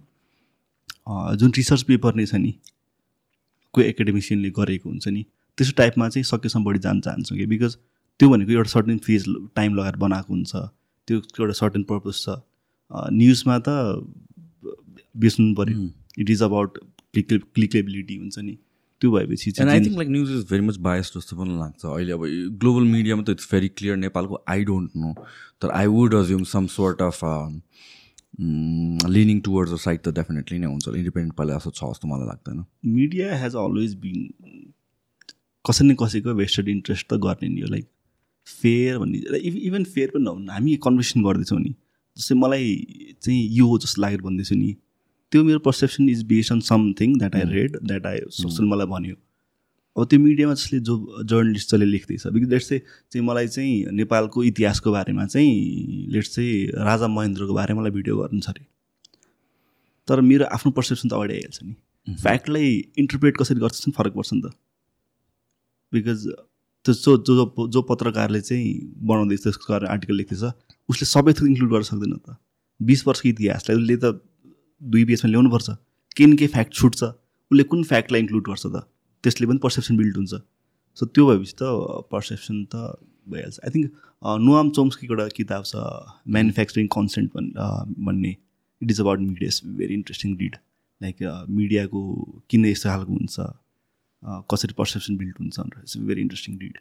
[1.08, 2.54] अ, जुन रिसर्च पेपर नै छ नि
[3.74, 5.24] कोही एकाडेमिसियनले गरेको हुन्छ नि
[5.58, 7.46] त्यस्तो टाइपमा चाहिँ सकेसम्म बढी जान चाहन्छौँ कि?
[7.46, 7.78] बिकज
[8.20, 9.26] त्यो भनेको एउटा सर्टेन फेज
[9.56, 10.52] टाइम लगाएर बनाएको हुन्छ
[11.08, 12.30] त्यो एउटा सर्टेन पर्पज छ।
[12.92, 13.70] न्युजमा त
[15.16, 15.90] बेच्नु पऱ्यो
[16.20, 16.78] it is about
[17.14, 18.56] click clickability हुन्छ नि।
[19.02, 21.86] त्यो भएपछि एन्ड आई चाहिँ think like news is very much bias जस्तो पनि लाग्छ।
[21.86, 22.24] अहिले अब
[22.62, 25.14] ग्लोबल मिडियामा त इट्स भेरी क्लियर नेपालको आई डोन्ट नो
[25.62, 27.20] तर I would assume some sort of
[29.10, 32.64] leaning towards the side त डेफिनेटली नै हुन्छ। इन्डिपेन्डेन्ट पहिला जस्तो छ जस्तो मलाई लाग्दैन।
[32.96, 34.18] मिडिया हेज अलवेज बिन
[35.66, 37.86] कसै न कसैको वेस्टेड इन्ट्रेस्ट त गर्ने नि हो। लाइक
[38.48, 41.74] फेयर भन्ने इभ इभन फेयर पनि नहुनु हामी कन्भर्सेसन गर्दैछौँ नि।
[42.18, 42.68] जस्तै मलाई
[43.22, 44.74] चाहिँ यो हो जस्तो लागेर भन्दैछु नि
[45.32, 49.16] त्यो मेरो perception is based on something that I read that I social मलाई भन्यो।
[49.96, 52.82] अब त्यो मिडियामा जसले जो जर्नलिस्ट जसले लेख्दैछ बिकज लेट्स चाहिँ
[53.12, 58.42] चाहिँ मलाई चाहिँ नेपालको इतिहासको बारेमा चाहिँ लेट्स चाहिँ राजा महेन्द्रको बारेमा मलाई भिडियो गर्नु
[58.42, 58.66] छ अरे।
[60.08, 61.74] तर मेरो आफ्नो पर्सेप्सन त अगाडि आइहाल्छ नि।
[62.08, 64.54] फ्याक्टलाई इन्टरप्रेट कसरी गर्छ फरक पर्छ नि त।
[65.92, 66.28] बिकज
[66.94, 70.54] त्यो जो जो जो- जो पत्रकारले चाहिँ बनाउँदैछ त्यसको बारेमा आर्टिकल लेख्दैछ
[70.90, 72.38] उसले सबै थोक इन्क्लुड गर्न सक्दैन त।
[72.82, 74.22] बिस वर्षको इतिहासलाई उसले त
[74.84, 75.70] दुई पेजमा ल्याउनुपर्छ
[76.18, 78.88] केही न केही फ्याक्ट छुट्छ। उसले कुन फ्याक्टलाई इन्क्लुड गर्छ त?
[79.24, 80.30] त्यसले पनि पर्सेप्सन बिल्ड हुन्छ।
[80.96, 81.58] सो त्यो भएपछि त
[82.12, 82.76] पर्सेप्सन त
[83.30, 83.92] भइहाल्छ। आई थिङ्क
[84.26, 85.76] नोआम चोम्सकीको एउटा किताब छ
[86.30, 87.32] म्यानुफ्याक्चरिङ कन्सेन्ट
[88.00, 88.36] भन्ने।
[88.84, 90.56] It is about media is very interesting read
[91.04, 93.36] like मिडियाको किन यस्तो खालको हुन्छ?
[94.24, 95.82] कसरी पर्सेप्सन बिल्ड हुन्छ भनेर.
[95.84, 96.78] It's very interesting read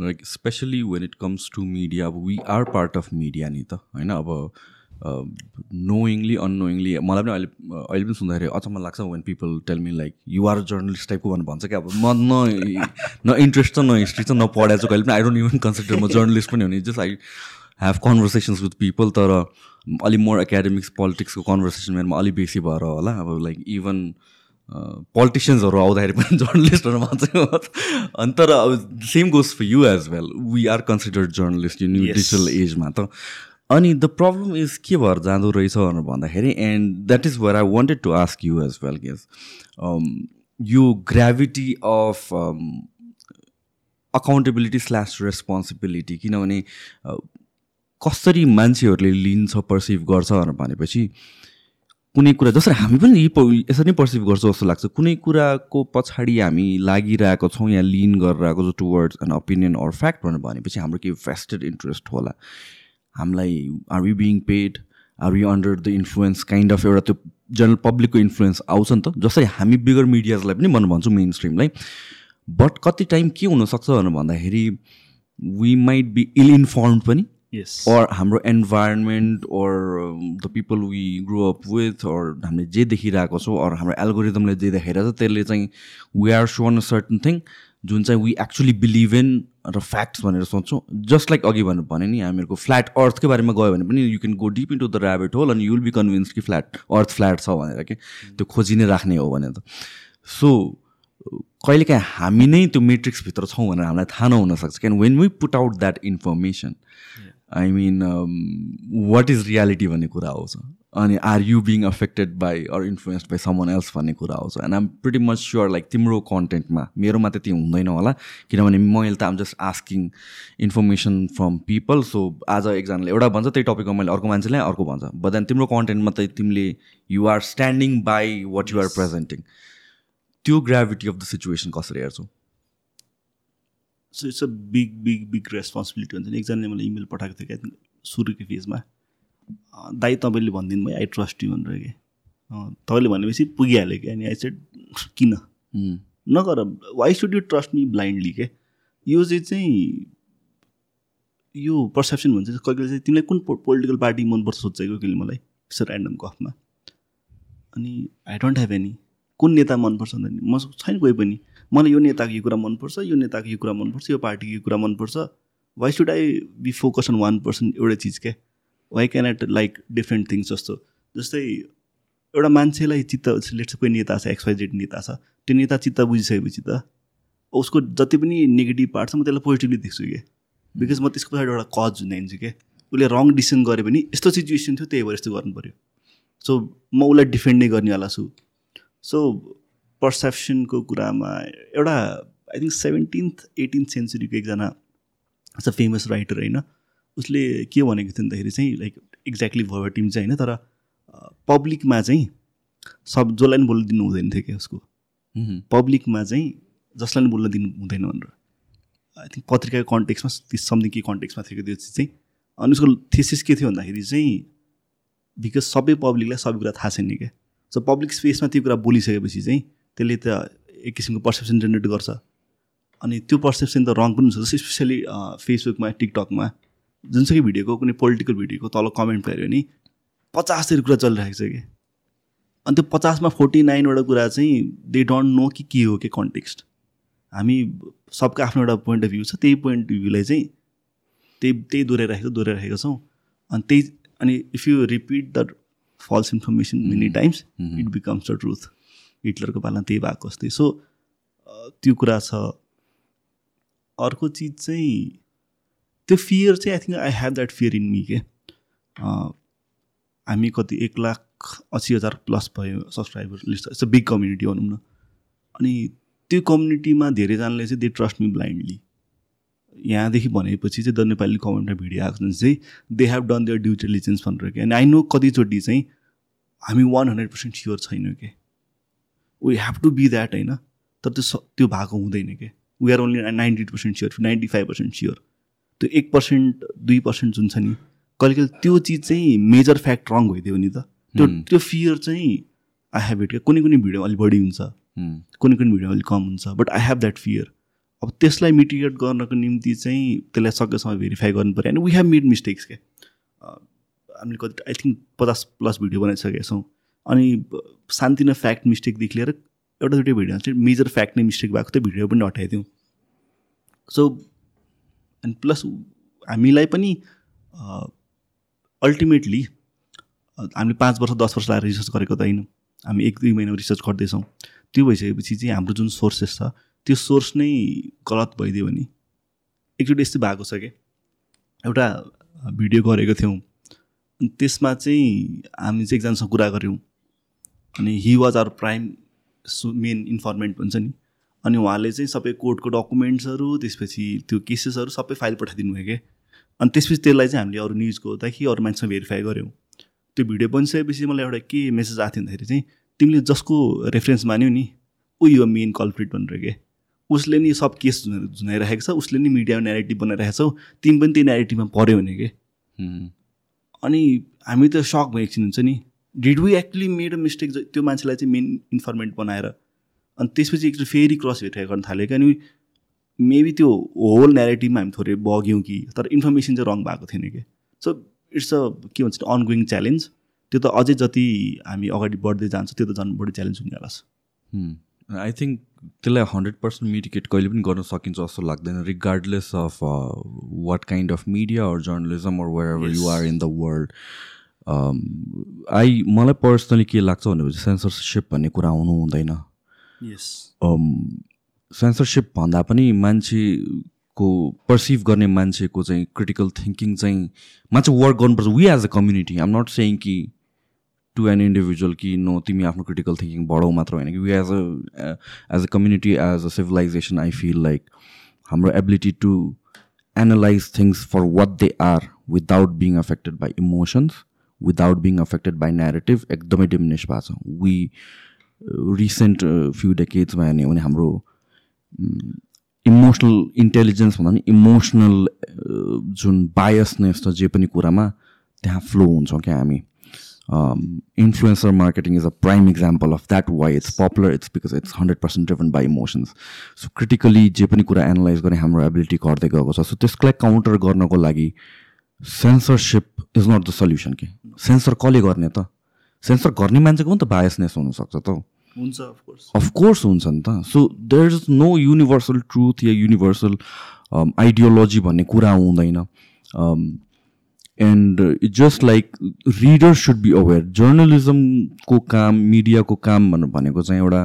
[0.00, 3.74] like especially when it comes to media अब we are part of media नि त
[3.74, 4.52] होइन अब
[5.90, 7.46] नोइङली अननोइङली मलाई पनि अहिले
[7.78, 11.44] अहिले पनि सुन्दाखेरि अचम्म लाग्छ when people tell me like you are journalist टाइपको भनेर
[11.46, 11.78] भन्छ क्या?
[11.78, 12.86] अब म न
[13.26, 16.00] न इन्ट्रेस्ट छ न हिस्ट्री छ न पढाएको छ कहिले पनि आई डोन्ट इभन कन्सिडर
[16.00, 16.80] म जर्नलिस्ट पनि हुने.
[16.80, 17.16] Just I
[17.80, 19.30] have conversations with people तर
[20.04, 23.12] अलिक मोर एकाडेमिक्स पोलिटिक्सको कन्भर्सेसन मेरोमा अलिक बेसी भएर होला.
[23.20, 23.98] अब लाइक इभन
[24.70, 30.66] पोलिटिसियन्सहरू आउँदाखेरि पनि जर्नलिस्टहरू भन्छ अनि तर अब same goes for you as well we
[30.66, 32.04] are considered journalist यो न्यू.
[32.04, 33.08] डिजिटल एजमा त
[33.70, 37.68] अनि द प्रब्लम इज के भएर जाँदो रहेछ भनेर भन्दाखेरि and that is where I
[37.68, 39.26] wanted to ask you as well guess
[40.60, 42.32] यो gravity of
[44.14, 46.62] accountability slash responsibility किनभने
[48.02, 51.08] कसरी मान्छेहरूले लिन्छ पर्सिभ गर्छ भनेर भनेपछि
[52.14, 53.22] कुनै कुरा जसरी हामी पनि
[53.70, 58.44] यसरी नै पर्सिभ गर्छौँ जस्तो लाग्छ। कुनै कुराको पछाडि हामी लागिरहेको छौँ या लिन गरेर
[58.46, 62.32] आएको छ towards an opinion or fact भनेर भनेपछि हाम्रो केही भेस्टेड इन्ट्रेस्ट होला।
[63.14, 63.56] हामीलाई
[63.90, 64.78] are you being paid
[65.18, 67.16] are you under the influence kind of एउटा त्यो
[67.58, 71.70] जनरल पब्लिकको इन्फ्लुएन्स आउँछ नि त। जसरी हामी बिगर मिडियाजलाई पनि भन्नु भन्छु मेन स्ट्रिमलाई
[72.48, 74.64] बट कति टाइम के हुनसक्छ भनेर भन्दाखेरि
[75.60, 77.26] we might be ill inform पनि।
[77.88, 79.70] Or हाम्रो environment or
[80.42, 84.70] the people we grow up with or हामीले जे देखिरहेको छौँ or हाम्रो एल्गोरिदमले जे
[84.70, 85.68] देखाइरहेको छ त्यसले चाहिँ
[86.16, 87.40] we are shown a certain thing
[87.84, 89.32] जुन चाहिँ वी एक्चुली बिलिभ इन
[89.74, 93.72] र फ्याक्ट्स भनेर सोच्छौँ। जस्ट लाइक अघि भनेर भने नि हामीहरूको फ्ल्याट अर्थकै बारेमा गयो
[93.72, 96.40] भने पनि you can go deep into the rabbit hole अनि युल बी कन्भिन्स कि
[96.40, 99.62] फ्ल्याट अर्थ फ्ल्याट छ भनेर कि त्यो खोजी नै राख्ने हो भने त।
[100.40, 100.50] सो
[101.66, 105.78] कहिलेकाहीँ हामी नै त्यो मेट्रिक्सभित्र छौँ भनेर हामीलाई थाहा नहुनसक्छ can when we put out
[105.78, 106.74] that information
[107.56, 108.02] I mean
[109.10, 110.56] what is reality भन्ने कुरा आउँछ
[111.02, 114.74] अनि are you being affected by or influenced by someone else भन्ने कुरा आउँछ and
[114.74, 118.12] um pretty much sure like तिम्रो कन्टेन्टमा मेरोमा त्यति हुँदैन होला
[118.50, 120.08] किनभने मैले त आम just asking
[120.66, 122.22] information from people so
[122.56, 126.10] आज एकजनाले एउटा भन्छ त्यही टपिकमा मैले अर्को मान्छेलाई अर्को भन्छ। बट देन तिम्रो कन्टेन्टमा
[126.10, 126.66] त तिमीले
[127.10, 129.42] you are standing by what you are presenting
[130.44, 132.24] त्यो ग्राभिटी अफ द सिचुएसन कसरी हेर्छौ?
[134.14, 137.70] So it's a big big big responsibility हुन्छ नि। एकजनाले मलाई इमेल पठाएको थियो क्या
[138.04, 138.82] सुरुको फेजमा
[140.00, 141.92] दाइ तपाईँले भनिदिनु भयो आई ट्रस्ट यु भनेर कि।
[142.50, 144.60] अँ, तपाईँले भनेपछि पुगिहाल्यो कि। अनि आई सेड
[145.18, 145.32] किन?
[146.26, 146.62] नगर
[146.96, 148.48] why should you trust me blindly के।
[149.06, 150.06] यो चाहिँ चाहिँ
[151.54, 155.36] यो पर्सेप्सन भन्छ कहिले चाहिँ तिमीलाई कुन पोलिटिकल पार्टी मनपर्छ सोध्छ कि कहिले मलाई?
[155.36, 156.52] यसो ऱ्यान्डम गफमा
[157.76, 158.96] अनि आई डोन्ट हेभ एनी
[159.40, 161.38] कुन नेता मनपर्छ भन्दा नि म छैन कोही पनि।
[161.72, 164.76] मलाई यो नेताको यो कुरा मनपर्छ यो नेताको यो कुरा मनपर्छ यो पार्टीको यो कुरा
[164.86, 165.16] मनपर्छ।
[165.76, 168.34] Why should I be focus on one person एउटै चिज क्या
[168.92, 170.76] why can at like different things जस्तो?
[171.14, 171.40] जस्तै
[172.34, 175.16] एउटा मान्छेलाई चित्त लेट्स कोही नेता छ एक्सवाइजेड नेता छ
[175.48, 176.82] त्यो नेता चित्त बुझिसकेपछि त
[177.52, 180.22] उसको जति पनि नेगेटिभ पार्ट छ म त्यसलाई पोजिटिभली देख्छु क्या
[180.74, 182.52] बिकज म त्यसको पछाडि एउटा कज हुँदैछु क्या
[182.92, 185.72] उसले रङ डिसिसन गर्यो भने यस्तो सिचुएसन थियो त्यही भएर यस्तो गर्नु पऱ्यो
[186.44, 186.58] सो
[186.94, 188.24] म उसलाई डिफेन्ड नै गर्नेवाला छु।
[189.10, 189.18] सो
[190.04, 191.32] पर्सेप्सनको कुरामा
[191.76, 191.96] एउटा
[192.54, 194.66] आई थिङ्क सेभेन्टिन्थ एटिन्थ सेन्चुरीको एकजना
[195.56, 196.62] अ फेमस राइटर होइन?
[197.16, 198.94] उसले के भनेको थियो भन्दाखेरि चाहिँ लाइक
[199.28, 200.36] एक्ज्याक्टली भर्टिम चाहिँ होइन?
[200.36, 200.56] तर
[201.48, 202.26] पब्लिकमा चाहिँ
[203.06, 204.78] सब जसलाई पनि बोल्न दिनु हुँदैन थियो क्या उसको।
[205.70, 206.46] पब्लिकमा चाहिँ
[206.96, 208.32] जसलाई पनि बोल्न दिनु हुँदैन भनेर।
[209.16, 210.30] आई थिङ्क पत्रिकाको कन्टेक्समा
[210.62, 212.08] समथिङ के कन्टेक्समा थियो त्यो चिज चाहिँ
[212.58, 212.86] अनि उसको
[213.16, 214.34] थेसिस के थियो भन्दाखेरि चाहिँ
[215.36, 217.30] बिकज सबै पब्लिकलाई सबै कुरा थाहा छैन क्या।
[217.72, 219.62] सो पब्लिक स्पेसमा त्यो कुरा बोलिसकेपछि चाहिँ
[219.98, 220.26] त्यसले त
[220.86, 222.10] एक किसिमको पर्सेप्सन जेनेरेट गर्छ।
[223.02, 224.98] अनि त्यो पर्सेप्सन त रङ पनि हुन्छ। जस्तै स्पेसली
[225.44, 226.50] फेसबुकमा टिकटकमा
[227.04, 229.60] जुनसुकै भिडियोको कुनै पोलिटिकल भिडियोको तल कमेन्ट हेऱ्यो भने
[230.34, 231.60] पचासहरू कुरा चलिरहेको छ कि।
[232.66, 234.52] अनि त्यो पचासमा फोर्टी नाइनवटा कुरा चाहिँ
[234.92, 236.64] दे डोन्ट नो कि के हो कि कन्टेक्स्ट
[237.32, 237.56] हामी
[238.18, 240.44] सबको आफ्नो एउटा पोइन्ट अफ भ्यू छ त्यही पोइन्ट अफ भ्यूलाई चाहिँ
[241.42, 242.96] त्यही त्यही दोहोऱ्याइराखेको दोहोऱ्याइराखेको छौँ।
[243.50, 243.82] अनि त्यही
[244.20, 245.46] अनि if you repeat the
[246.00, 248.68] false information many times it becomes the truth
[249.24, 250.70] हिटलरको पालमा त्यही भएको जस्तै। सो
[251.82, 252.34] त्यो कुरा छ।
[253.98, 255.18] अर्को चिज चाहिँ
[256.08, 258.16] त्यो फियर चाहिँ I think I have that fear in me के।
[260.26, 261.20] हामी कति एक लाख
[261.74, 264.78] असी हजार प्लस भयो subscriber list it's a big community भनौँ न।
[265.54, 265.72] अनि
[266.30, 268.80] त्यो कम्युनिटीमा धेरैजनाले चाहिँ दे ट्रस्ट मी ब्लाइन्डली
[269.76, 272.56] यहाँदेखि भनेपछि चाहिँ द नेपाली कमेन्टमा भिडियो आएको छ चाहिँ
[272.92, 275.84] they have done their due diligence भनेर कि। अनि आई नो कतिचोटि चाहिँ
[276.62, 278.30] हामी वान हन्ड्रेड पर्सेन्ट स्योर छैनौँ कि।
[279.44, 280.54] We have to be that होइन
[281.04, 282.50] तर त्यो त्यो भएको हुँदैन कि
[282.80, 285.20] we are only ninety percent sure ninety five percent sure
[285.80, 287.74] त्यो एक पर्सेन्ट दुई पर्सेन्ट जुन छ नि
[288.20, 290.84] कहिले कहिले त्यो चिज चाहिँ मेजर फ्याक्ट रङ भइदियो नि त
[291.14, 291.26] त्यो.
[291.42, 292.30] त्यो फियर चाहिँ
[292.92, 294.60] आई हेभ इट क्या कुनै कुनै भिडियो अलिक बढी हुन्छ
[295.40, 297.52] कुनै कुनै भिडियो अलिक कम हुन्छ but I have that fear
[298.02, 302.24] अब त्यसलाई मिटिगेट गर्नको निम्ति चाहिँ त्यसलाई सकेसम्म भेरिफाई गर्नु पऱ्यो अनि वी हेभ मेड
[302.26, 302.78] मिस्टेक्स क्या
[303.42, 306.62] हामीले कति आई थिङ्क पचास प्लस भिडियो बनाइसकेका छौँ
[307.06, 307.44] अनि
[307.92, 311.82] शान्ति न फ्याक्ट मिस्टेकदेखि लिएर एउटा दुइटै भिडियो चाहिँ मेजर फ्याक्ट नै मिस्टेक भएको थियो
[311.84, 312.64] भिडियो पनि हटाइदिउँ
[313.88, 314.08] सो
[315.24, 315.62] अनि प्लस
[316.28, 316.90] हामीलाई पनि
[318.82, 319.42] अल्टिमेटली
[320.38, 322.46] हामीले पाँच वर्ष दस वर्ष लगाएर रिसर्च गरेको त होइन।
[322.84, 324.22] हामी एक दुई महिना रिसर्च गर्दैछौँ।
[324.74, 326.50] त्यो भइसकेपछि चाहिँ हाम्रो जुन सोर्सेस छ
[326.86, 327.50] त्यो सोर्स नै
[328.08, 328.86] गलत भइदियो भने
[329.80, 330.70] एकचोटि यस्तै भएको छ क्या
[331.64, 331.86] एउटा
[332.52, 333.36] भिडियो गरेको थियौँ।
[334.20, 336.76] त्यसमा चाहिँ हामी चाहिँ एकजनासँग कुरा गऱ्यौँ।
[337.78, 338.82] अनि he was our prime
[339.82, 340.92] main informant भन्छ नि.
[341.44, 345.98] अनि उहाँले चाहिँ सबै कोर्टको डकुमेन्ट्सहरू त्यसपछि त्यो केसेसहरू सबै फाइल पठाइदिनु भयो क्या।
[346.60, 349.50] अनि त्यसपछि त्यसलाई चाहिँ हामीले अरू न्युजको कि अरू मान्छेसँग भेरिफाई गऱ्यौँ।
[350.16, 352.62] त्यो भिडियो बनिसकेपछि मलाई एउटा के मेसेज आएको थियो भन्दाखेरि चाहिँ
[353.00, 353.56] तिमीले जसको
[353.94, 354.68] रेफरेन्स मान्यौ नि
[355.20, 356.54] ऊ यो मेन कल्प्रिट भनेर के
[357.10, 360.50] उसले नि सब केस झुनाइरहेको छ उसले नि मिडियामा नेरेटिभ बनाइरहेको छौ
[360.82, 362.28] तिमी पनि त्यो नेरेटिभमा पऱ्यो भने के
[363.82, 364.02] अनि
[364.46, 365.74] हामी त सक भयो एकछिन हुन्छ नि
[366.14, 370.90] did we actually made a mistake त्यो मान्छेलाई चाहिँ मेन इन्फर्मेन्ट बनाएर अनि त्यसपछि एकचोटि
[370.90, 372.34] फेरि क्रस भेरिफाई गर्न थाल्यो कि अनि
[373.18, 377.44] मेबी त्यो होल नेरेटिभमा हामी थोरै बग्यौँ कि तर इन्फर्मेसन चाहिँ रङ भएको थिएन कि।
[377.82, 377.92] सो
[378.32, 378.62] इट्स अ
[378.96, 380.08] के भन्छ अनगोइङ च्यालेन्ज
[380.52, 381.26] त्यो त अझै जति
[381.66, 385.60] हामी अगाडि बढ्दै जान्छ त्यो त झन् बढी च्यालेन्ज हुनेवाला छ आई थिङ्क
[386.02, 389.78] त्यसलाई हन्ड्रेड पर्सेन्ट मिडिकेट कहिले पनि गर्न सकिन्छ जस्तो लाग्दैन regardless of
[390.68, 393.92] what kind of media or journalism or wherever you are in the world world
[394.66, 399.30] I मलाई पर्सनली के लाग्छ भनेपछि सेन्सरसिप भन्ने कुरा आउनु हुँदैन।
[400.12, 400.26] यस
[401.72, 404.28] सेन्सरसिप भन्दा पनि मान्छेको
[404.68, 407.30] पर्सिभ गर्ने मान्छेको चाहिँ क्रिटिकल थिङ्किङ चाहिँ
[407.72, 410.16] मा चाहिँ वर्क गर्नुपर्छ। We as a community um not saying कि
[411.16, 414.52] टु एन इन्डिभिजुअल कि नो तिमी आफ्नो क्रिटिकल थिङ्किङ बढाउ मात्र होइन कि। We as
[414.52, 415.16] a
[415.56, 417.90] as a community as a civilization I feel like
[418.50, 419.32] हाम्रो ability to
[420.16, 424.12] analyse things for what they are without being affected by emotions
[424.66, 427.76] without being affected by narrative एकदमै diminish भएको छ। We
[428.98, 429.44] recent
[429.78, 431.08] few डेकेड्समा हेर्ने हो भने हाम्रो
[432.86, 435.26] emotional intelligence भन्दा पनि इमोसनल
[436.22, 438.08] जुन बायसनेस छ जे पनि कुरामा
[438.64, 439.82] त्यहाँ फ्लो हुन्छौँ क्या हामी।
[441.18, 445.18] Influencer marketing is a prime example of that why it's popular it's because it's hundred
[445.18, 446.34] percent driven by emotions
[446.82, 450.76] so critically जे पनि कुरा एनालाइज गर्ने हाम्रो एबिलिटी घट्दै गएको छ। सो त्यसलाई काउन्टर
[450.84, 451.48] गर्नको लागि
[452.20, 453.04] censorship
[453.36, 454.26] is not the solution के
[454.66, 455.66] सेन्सर कसले गर्ने त?
[456.24, 458.42] सेन्सर गर्ने मान्छेको पनि त बायसनेस हुनसक्छ त
[458.76, 459.00] हुन्छ
[459.56, 463.56] अफकोर्स हुन्छ नि त। So there is no universal truth yeah universal
[464.14, 465.98] ideology भन्ने कुरा हुँदैन।
[467.80, 469.16] And it's just like
[469.60, 474.22] reader should be aware जर्नलिजमको काम मिडियाको काम भन्नु भनेको चाहिँ एउटा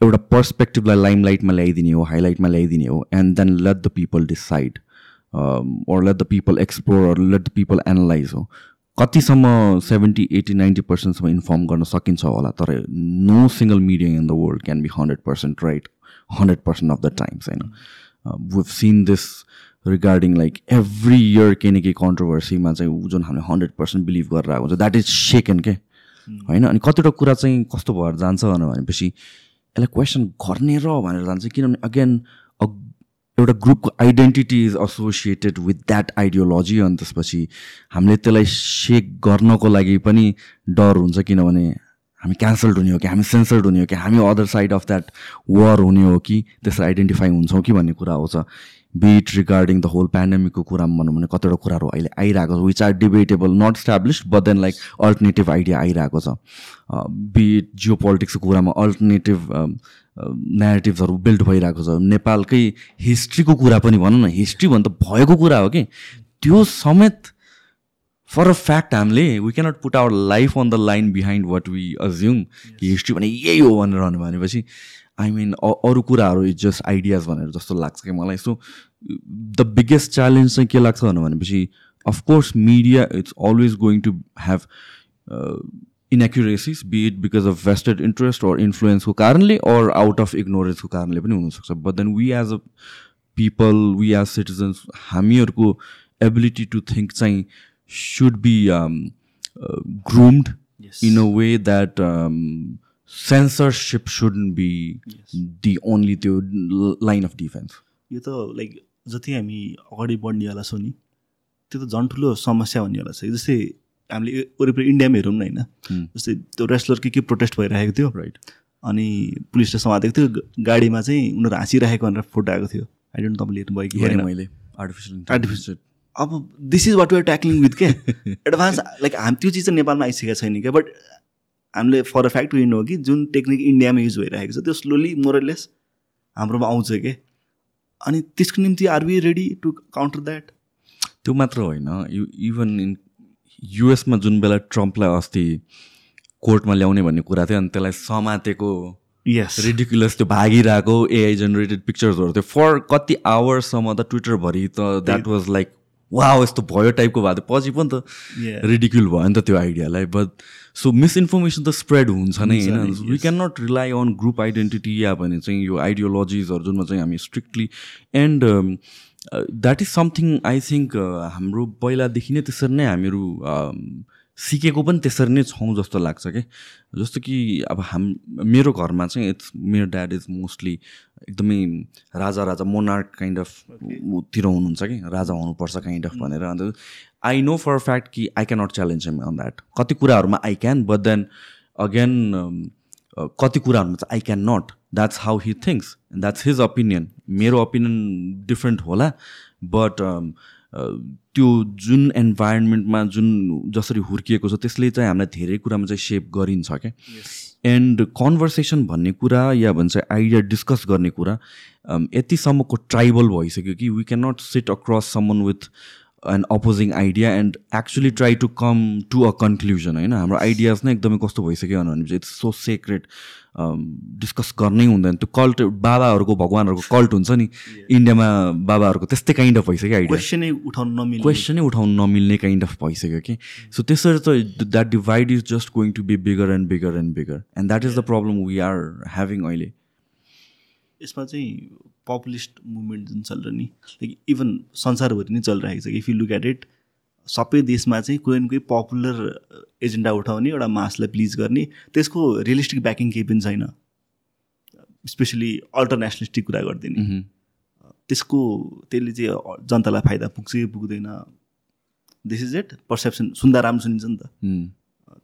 [0.00, 4.78] एउटा पर्सपेक्टिभलाई लाइमलाइटमा ल्याइदिने हो हाइलाइटमा ल्याइदिने हो and then let the people decide
[5.32, 8.46] or let the people explore or let the people analyze हो
[8.98, 12.72] कतिसम्म सेभेन्टी एट्टी नाइन्टी पर्सेन्टसम्म इन्फर्म गर्न सकिन्छ होला तर
[13.28, 15.88] no single media in the world can be hundred percent right
[16.38, 17.62] hundred percent of the times होइन
[18.56, 19.24] we've seen this
[19.86, 24.52] regarding like every year केही न केही कन्ट्रोभर्सीमा चाहिँ जुन हामीले हन्ड्रेड पर्सेन्ट बिलिभ गरेर
[24.52, 25.70] आएको हुन्छ द्याट इज सेकेन्ड के?
[26.48, 26.64] होइन?
[26.64, 31.78] अनि कतिवटा कुरा चाहिँ कस्तो भएर जान्छ भनेपछि यसलाई क्वेसन गर्ने र भनेर जान्छ किनभने
[31.84, 32.20] अगेन
[33.38, 37.46] एउटा ग्रुपको identity is associated with that ideology अनि त्यसपछि
[37.94, 40.34] हामीले त्यसलाई सेक गर्नको लागि पनि
[40.70, 41.64] डर हुन्छ किनभने
[42.20, 45.10] हामी क्यान्सल्ड हुने हो कि हामी सेन्सर्ड हुने हो कि हामी other side of that
[45.50, 48.36] war हुने हो कि त्यसलाई आइडेन्टिफाई हुन्छौँ कि भन्ने कुरा आउँछ
[49.02, 52.92] बिट रिगार्डिङ द होल पेन्डेमिकको कुरामा भनौँ भने कतिवटा कुराहरू अहिले आइरहेको छ which are
[53.00, 56.36] debatable not established but then like alternative idea आइरहेको छ।
[57.36, 59.48] बिट जियो पोलिटिक्सको कुरामा अल्टरनेटिभ
[60.16, 65.68] नेरेटिभ्सहरू बिल्ड भइरहेको छ। नेपालकै हिस्ट्रीको कुरा पनि भनौँ न हिस्ट्री भन्दा भएको कुरा हो
[65.70, 65.82] कि?
[66.42, 67.32] त्यो समेत
[68.30, 71.92] फर अ फ्याक्ट हामीले we cannot put our life on the line behind what we
[72.00, 72.42] assume
[72.80, 74.64] कि हिस्ट्री भने यही हो भनेर भनेपछि
[75.20, 78.58] आई मिन अरू कुराहरू इज जस्ट आइडियाज भनेर जस्तो लाग्छ कि मलाई। सो
[79.58, 81.68] द बिगेस्ट च्यालेन्ज चाहिँ के लाग्छ भनेपछि
[82.06, 84.60] of course media it's always going to have
[86.12, 91.20] inaccuracies be it because of vested interest or इन्फ्लुएन्सको कारणले अर आउट अफ इग्नोरेन्सको कारणले
[91.20, 91.72] पनि हुनसक्छ.
[91.72, 92.58] But then we as a
[93.36, 95.78] people we as citizens हामीहरूको
[96.22, 97.44] एबिलिटी टु थिङ्क चाहिँ
[97.90, 98.56] should be
[100.10, 100.48] groomed
[101.04, 102.00] in a way that
[103.12, 104.70] censorship should be
[105.64, 106.40] the only त्यो
[107.06, 107.80] line of defence
[108.10, 109.60] यो त लाइक जति हामी
[109.92, 110.92] अगाडि बढ्नेवाला छौँ नि
[111.72, 113.56] त्यो त झन् ठुलो समस्या हुनेवाला छ जस्तै
[114.12, 115.58] हामीले वरिपरि इन्डियामा हेरौँ न होइन।
[116.16, 118.38] जस्तै त्यो रेस्लर के के प्रोटेस्ट भइरहेको थियो। राइट
[118.82, 119.06] अनि
[119.52, 123.88] पुलिसले समातेको थियो। गाडीमा चाहिँ उनीहरू हाँसिरहेको भनेर फोटो आएको थियो। आई डोन्ट तपाईँले हेर्नुभयो
[123.88, 124.48] कि मैले।
[124.80, 125.76] आर्टिफिसियल आर्टिफिसियल
[126.16, 126.30] अब
[126.70, 127.84] this is what you're tackling with के
[128.46, 130.88] एडभान्स लाइक हाम त्यो चिज चाहिँ नेपालमा आइसकेको छैन क्या। बट
[131.74, 135.14] हामीले फर अ फ्याक्ट विन हो कि जुन टेक्निक इन्डियामा युज भइरहेको छ त्यो स्लोली
[135.24, 135.68] मोरलेस
[136.36, 137.14] हाम्रोमा आउँछ कि।
[138.00, 140.50] अनि त्यसको निम्ति are we ready to counter that
[141.24, 142.96] त्यो मात्र होइन। यु इभन इन
[143.62, 145.44] युएसमा जुन बेला ट्रम्पलाई अस्ति
[146.42, 148.70] कोर्टमा ल्याउने भन्ने कुरा थियो अनि त्यसलाई समातेको
[149.26, 155.26] यस रिडिकुलस त्यो भागिरहेको एआई जेनेरेटेड पिक्चर्सहरू थियो। फर कति आवर्ससम्म त ट्विटरभरि त द्याट
[155.28, 155.68] वाज लाइक
[156.12, 158.02] वा यस्तो भयो टाइपको भएको थियो। पछि पनि त.
[158.64, 160.42] रिडिक्युल भयो नि त त्यो आइडियालाई बट
[160.74, 162.92] सो मिसइन्फर्मेसन त स्प्रेड हुन्छ नै होइन?
[163.10, 163.18] We.
[163.18, 167.68] Can not rely on group identity या भने चाहिँ यो आइडियोलोजिजहरू जुनमा चाहिँ हामी strictly
[168.14, 168.44] and
[169.30, 170.96] that is something I think
[171.32, 173.22] हाम्रो पहिलादेखि नै त्यसरी नै हामीहरू
[174.38, 176.42] सिकेको पनि त्यसरी नै छौँ जस्तो लाग्छ कि।
[176.98, 177.36] जस्तो कि
[177.70, 178.02] अब हाम
[178.54, 180.72] मेरो घरमा चाहिँ इट्स मेरो ड्याड इज मोस्टली
[181.28, 181.58] एकदमै
[182.16, 183.50] राजा राजा मोनार्क काइन्ड अफ
[184.32, 186.74] तिर हुनुहुन्छ कि राजा हुनुपर्छ काइन्ड अफ भनेर। अन्त
[187.24, 190.84] आई नो फर फ्याक्ट कि I cannot challenge him on that कति कुराहरूमा I can
[190.84, 191.26] but then
[191.78, 192.12] again
[193.16, 197.08] कति कुराहरूमा चाहिँ I can not that's how he thinks that's his opinion
[197.40, 199.12] मेरो ओपिनियन डिफ्रेन्ट होला
[199.70, 200.00] बट
[200.74, 201.48] त्यो
[201.78, 203.28] जुन इन्भाइरोमेन्टमा जुन
[203.70, 206.92] जसरी हुर्किएको छ त्यसले चाहिँ हामीलाई धेरै कुरामा चाहिँ सेप गरिन्छ क्या
[207.64, 211.38] एन्ड कन्भर्सेसन भन्ने कुरा या भन्छ आइडिया डिस्कस गर्ने कुरा
[211.88, 215.70] um, यतिसम्मको ट्राइबल भइसक्यो कि we can not sit across someone with
[216.30, 218.80] an opposing idea and actually try to come
[219.10, 220.12] to a conclusion होइन?
[220.12, 223.06] हाम्रो आइडियाज नै एकदमै कस्तो भइसक्यो भनेपछि इट्स सो सेक्रेट
[224.22, 227.48] डिस्कस गर्नै हुँदैन। त्यो कल्ट बाबाहरूको भगवान्हरूको कल्ट हुन्छ नि।
[227.90, 228.28] इन्डियामा
[228.70, 233.20] बाबाहरूको त्यस्तै काइन्ड अफ भइसक्यो आइडिया क्वेसनै उठाउन नमिल्ने। क्वेसनै उठाउनु नमिल्ने काइन्ड अफ भइसक्यो
[233.26, 233.36] कि।
[233.76, 237.42] सो त्यसरी त that divide is just going to be bigger and bigger and bigger
[237.58, 238.76] and that is the problem we are
[239.14, 239.72] having अहिले।
[241.00, 241.50] यसमा चाहिँ
[242.06, 243.64] पपुलिस्ट मुभमेन्ट जुन चल्छ नि
[244.02, 244.48] लाइक इभन
[244.84, 246.64] संसारभरि नै चलिरहेको छ if you look at it
[247.28, 249.16] सबै देशमा चाहिँ कोही न कोही पपुलर
[249.82, 251.64] एजेन्डा उठाउने एउटा मासलाई प्लिज गर्ने
[251.94, 253.62] त्यसको रियलिस्टिक ब्याकिङ केही पनि छैन।
[255.04, 257.20] स्पेसली अल्टरनेसनलिस्टिक कुरा गरिदिने.
[258.08, 258.38] त्यसको
[258.90, 261.08] त्यसले चाहिँ जनतालाई फाइदा पुग्छ कि पुग्दैन।
[262.24, 264.22] दिस इज इट पर्सेप्सन सुन्दा राम्रो सुनिन्छ नि त.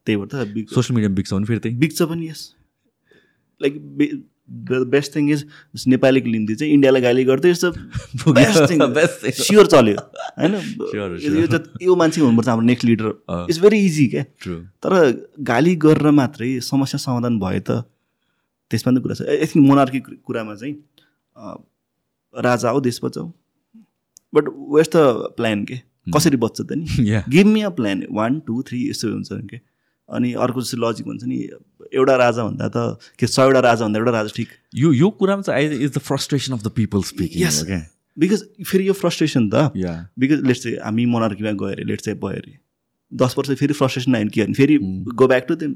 [0.06, 2.40] त्यही भएर त सोसियल मिडियामा बिग्छ भने फेरि त्यही। बिग्छ पनि yes
[3.60, 3.74] like
[4.50, 5.44] the best thing is
[5.88, 7.70] नेपालीको निम्ति चाहिँ इन्डियालाई गाली गर्दै यस्तो.
[9.42, 9.96] स्योर चल्यो।
[10.38, 10.54] होइन?
[11.82, 13.06] यो- मान्छे हुनुपर्छ हाम्रो next leader.
[13.50, 14.22] It's very easy क्या?
[14.84, 14.92] तर
[15.50, 17.84] गाली गरेर मात्रै समस्या समाधान भयो त
[18.70, 20.74] त्यसमा पनि कुरा छ। आई थिङ्क मोनार्की कुरामा चाहिँ
[22.34, 23.30] राजा हो देश बचाऊ
[24.34, 25.76] बट वेस्ट द प्लान के?
[26.14, 26.86] कसरी बच्छ त नि?
[27.28, 29.60] Give me a plan one two three यस्तो हुन्छ के?
[30.08, 31.36] अनि अर्को जस्तो लजिक हुन्छ नि
[31.94, 35.68] एउटा राजा भन्दा त के सयवटा राजा भन्दा एउटा राजा ठिक। यो यो कुरामा चाहिँ
[35.68, 37.42] I is the frustration of the people speaking.
[37.64, 37.80] क्या
[38.16, 39.72] बिकज फेरि यो फ्रस्ट्रेसन त
[40.18, 42.58] बिकज लेट्स चाहिँ हामी मोनार्कीमा गयो अरे लेट्स चाहिँ भयो अरे
[43.12, 44.78] दस वर्ष फेरि फ्रस्ट्रेसन आयो भने के भने फेरि.
[45.14, 45.72] गो ब्याक टु देम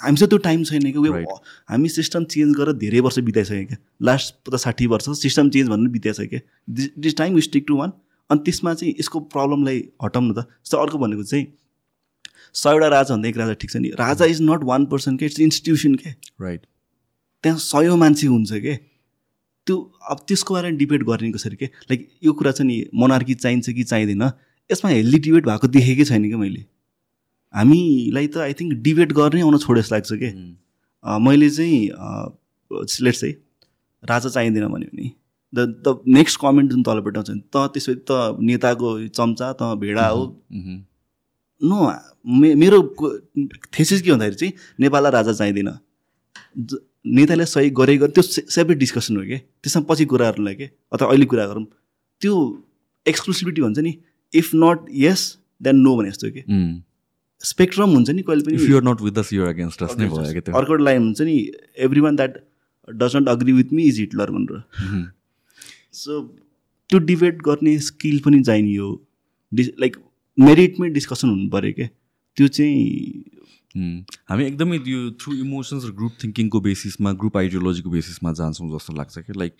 [0.00, 1.26] हामीसँग त्यो टाइम छैन कि Right.
[1.68, 5.90] हामी सिस्टम चेन्ज गरेर धेरै वर्ष बिताइसक्यो क्या। लास्ट पचास साठी वर्ष सिस्टम चेन्ज भन्नु
[5.90, 6.40] बिताइसक्यो क्या।
[7.00, 7.92] This time stick to one
[8.30, 11.46] अनि त्यसमा चाहिँ यसको प्रब्लमलाई हटाउनु त जस्तो अर्को भनेको चाहिँ
[12.56, 15.40] सयवटा राजा भन्दा एक राजा ठिक छ नि। राजा इज नट वान पर्सन के इट्स
[15.40, 16.10] इन्स्टिट्युसन के।
[16.40, 16.66] राइट
[17.44, 18.74] त्यहाँ सयौँ मान्छे हुन्छ के?
[19.66, 19.76] त्यो
[20.10, 21.66] अब त्यसको बारेमा डिबेट गर्ने कसरी के?
[21.90, 24.22] लाइक यो कुरा चाहिँ नि मोनार्की चाहिन्छ कि चाहिँदैन?
[24.70, 26.64] यसमा हेल्दी डिबेट भएको देखेकै छैन कि मैले?
[27.54, 30.30] हामीलाई त आई थिङ्क डिबेट गर्नै आउन छोडे जस्तो लाग्छ कि?
[31.04, 31.80] मैले चाहिँ
[33.02, 33.34] लेट्स चाहिँ
[34.02, 35.10] राजा चाहिँदैन भन्यो भने
[35.52, 38.10] द द नेक्स्ट कमेन्ट जुन तलबाट आउँछ नि, त त्यसो भए त
[38.40, 40.24] नेताको चम्चा त भेडा हो।
[41.60, 41.92] नो
[42.40, 42.82] मे मेरो
[43.78, 45.68] थेसिस के भन्दाखेरि चाहिँ नेपाललाई राजा चाहिँदैन।
[47.06, 49.38] नेताले सही गरे गरे त्यो सेपरेट डिस्कसन हो कि?
[49.62, 50.70] त्यसमा पछि कुराहरूलाई के?
[50.92, 51.64] अथवा अहिले कुरा गरौँ।
[52.22, 52.34] त्यो
[53.06, 53.94] एक्सक्लुसिभिटी भन्छ नि
[54.32, 55.22] if not yes
[55.62, 56.42] then no भने जस्तो कि?
[57.40, 60.76] स्पेक्ट्रम हुन्छ नि कहिले पनि। You're not with you're against us नै भयो त्यो। अर्को
[60.76, 61.36] लाइन हुन्छ नि
[61.86, 62.38] every one that
[62.88, 64.62] does not agree with me is Hitler भनेर.
[65.92, 66.20] सो
[66.90, 68.90] त्यो डिबेट गर्ने स्किल पनि चाहियो
[69.52, 69.96] डिस लाइक
[70.38, 71.88] मेरिटमै डिस्कसन हुनु पऱ्यो क्या
[72.36, 73.24] त्यो चाहिँ.
[74.30, 79.18] हामी एकदमै यो थ्रु इमोसन्स र ग्रुप थिङ्किङको बेसिसमा ग्रुप आइडियोलोजीको बेसिसमा जान्छौँ जस्तो लाग्छ
[79.18, 79.32] कि?
[79.36, 79.52] Like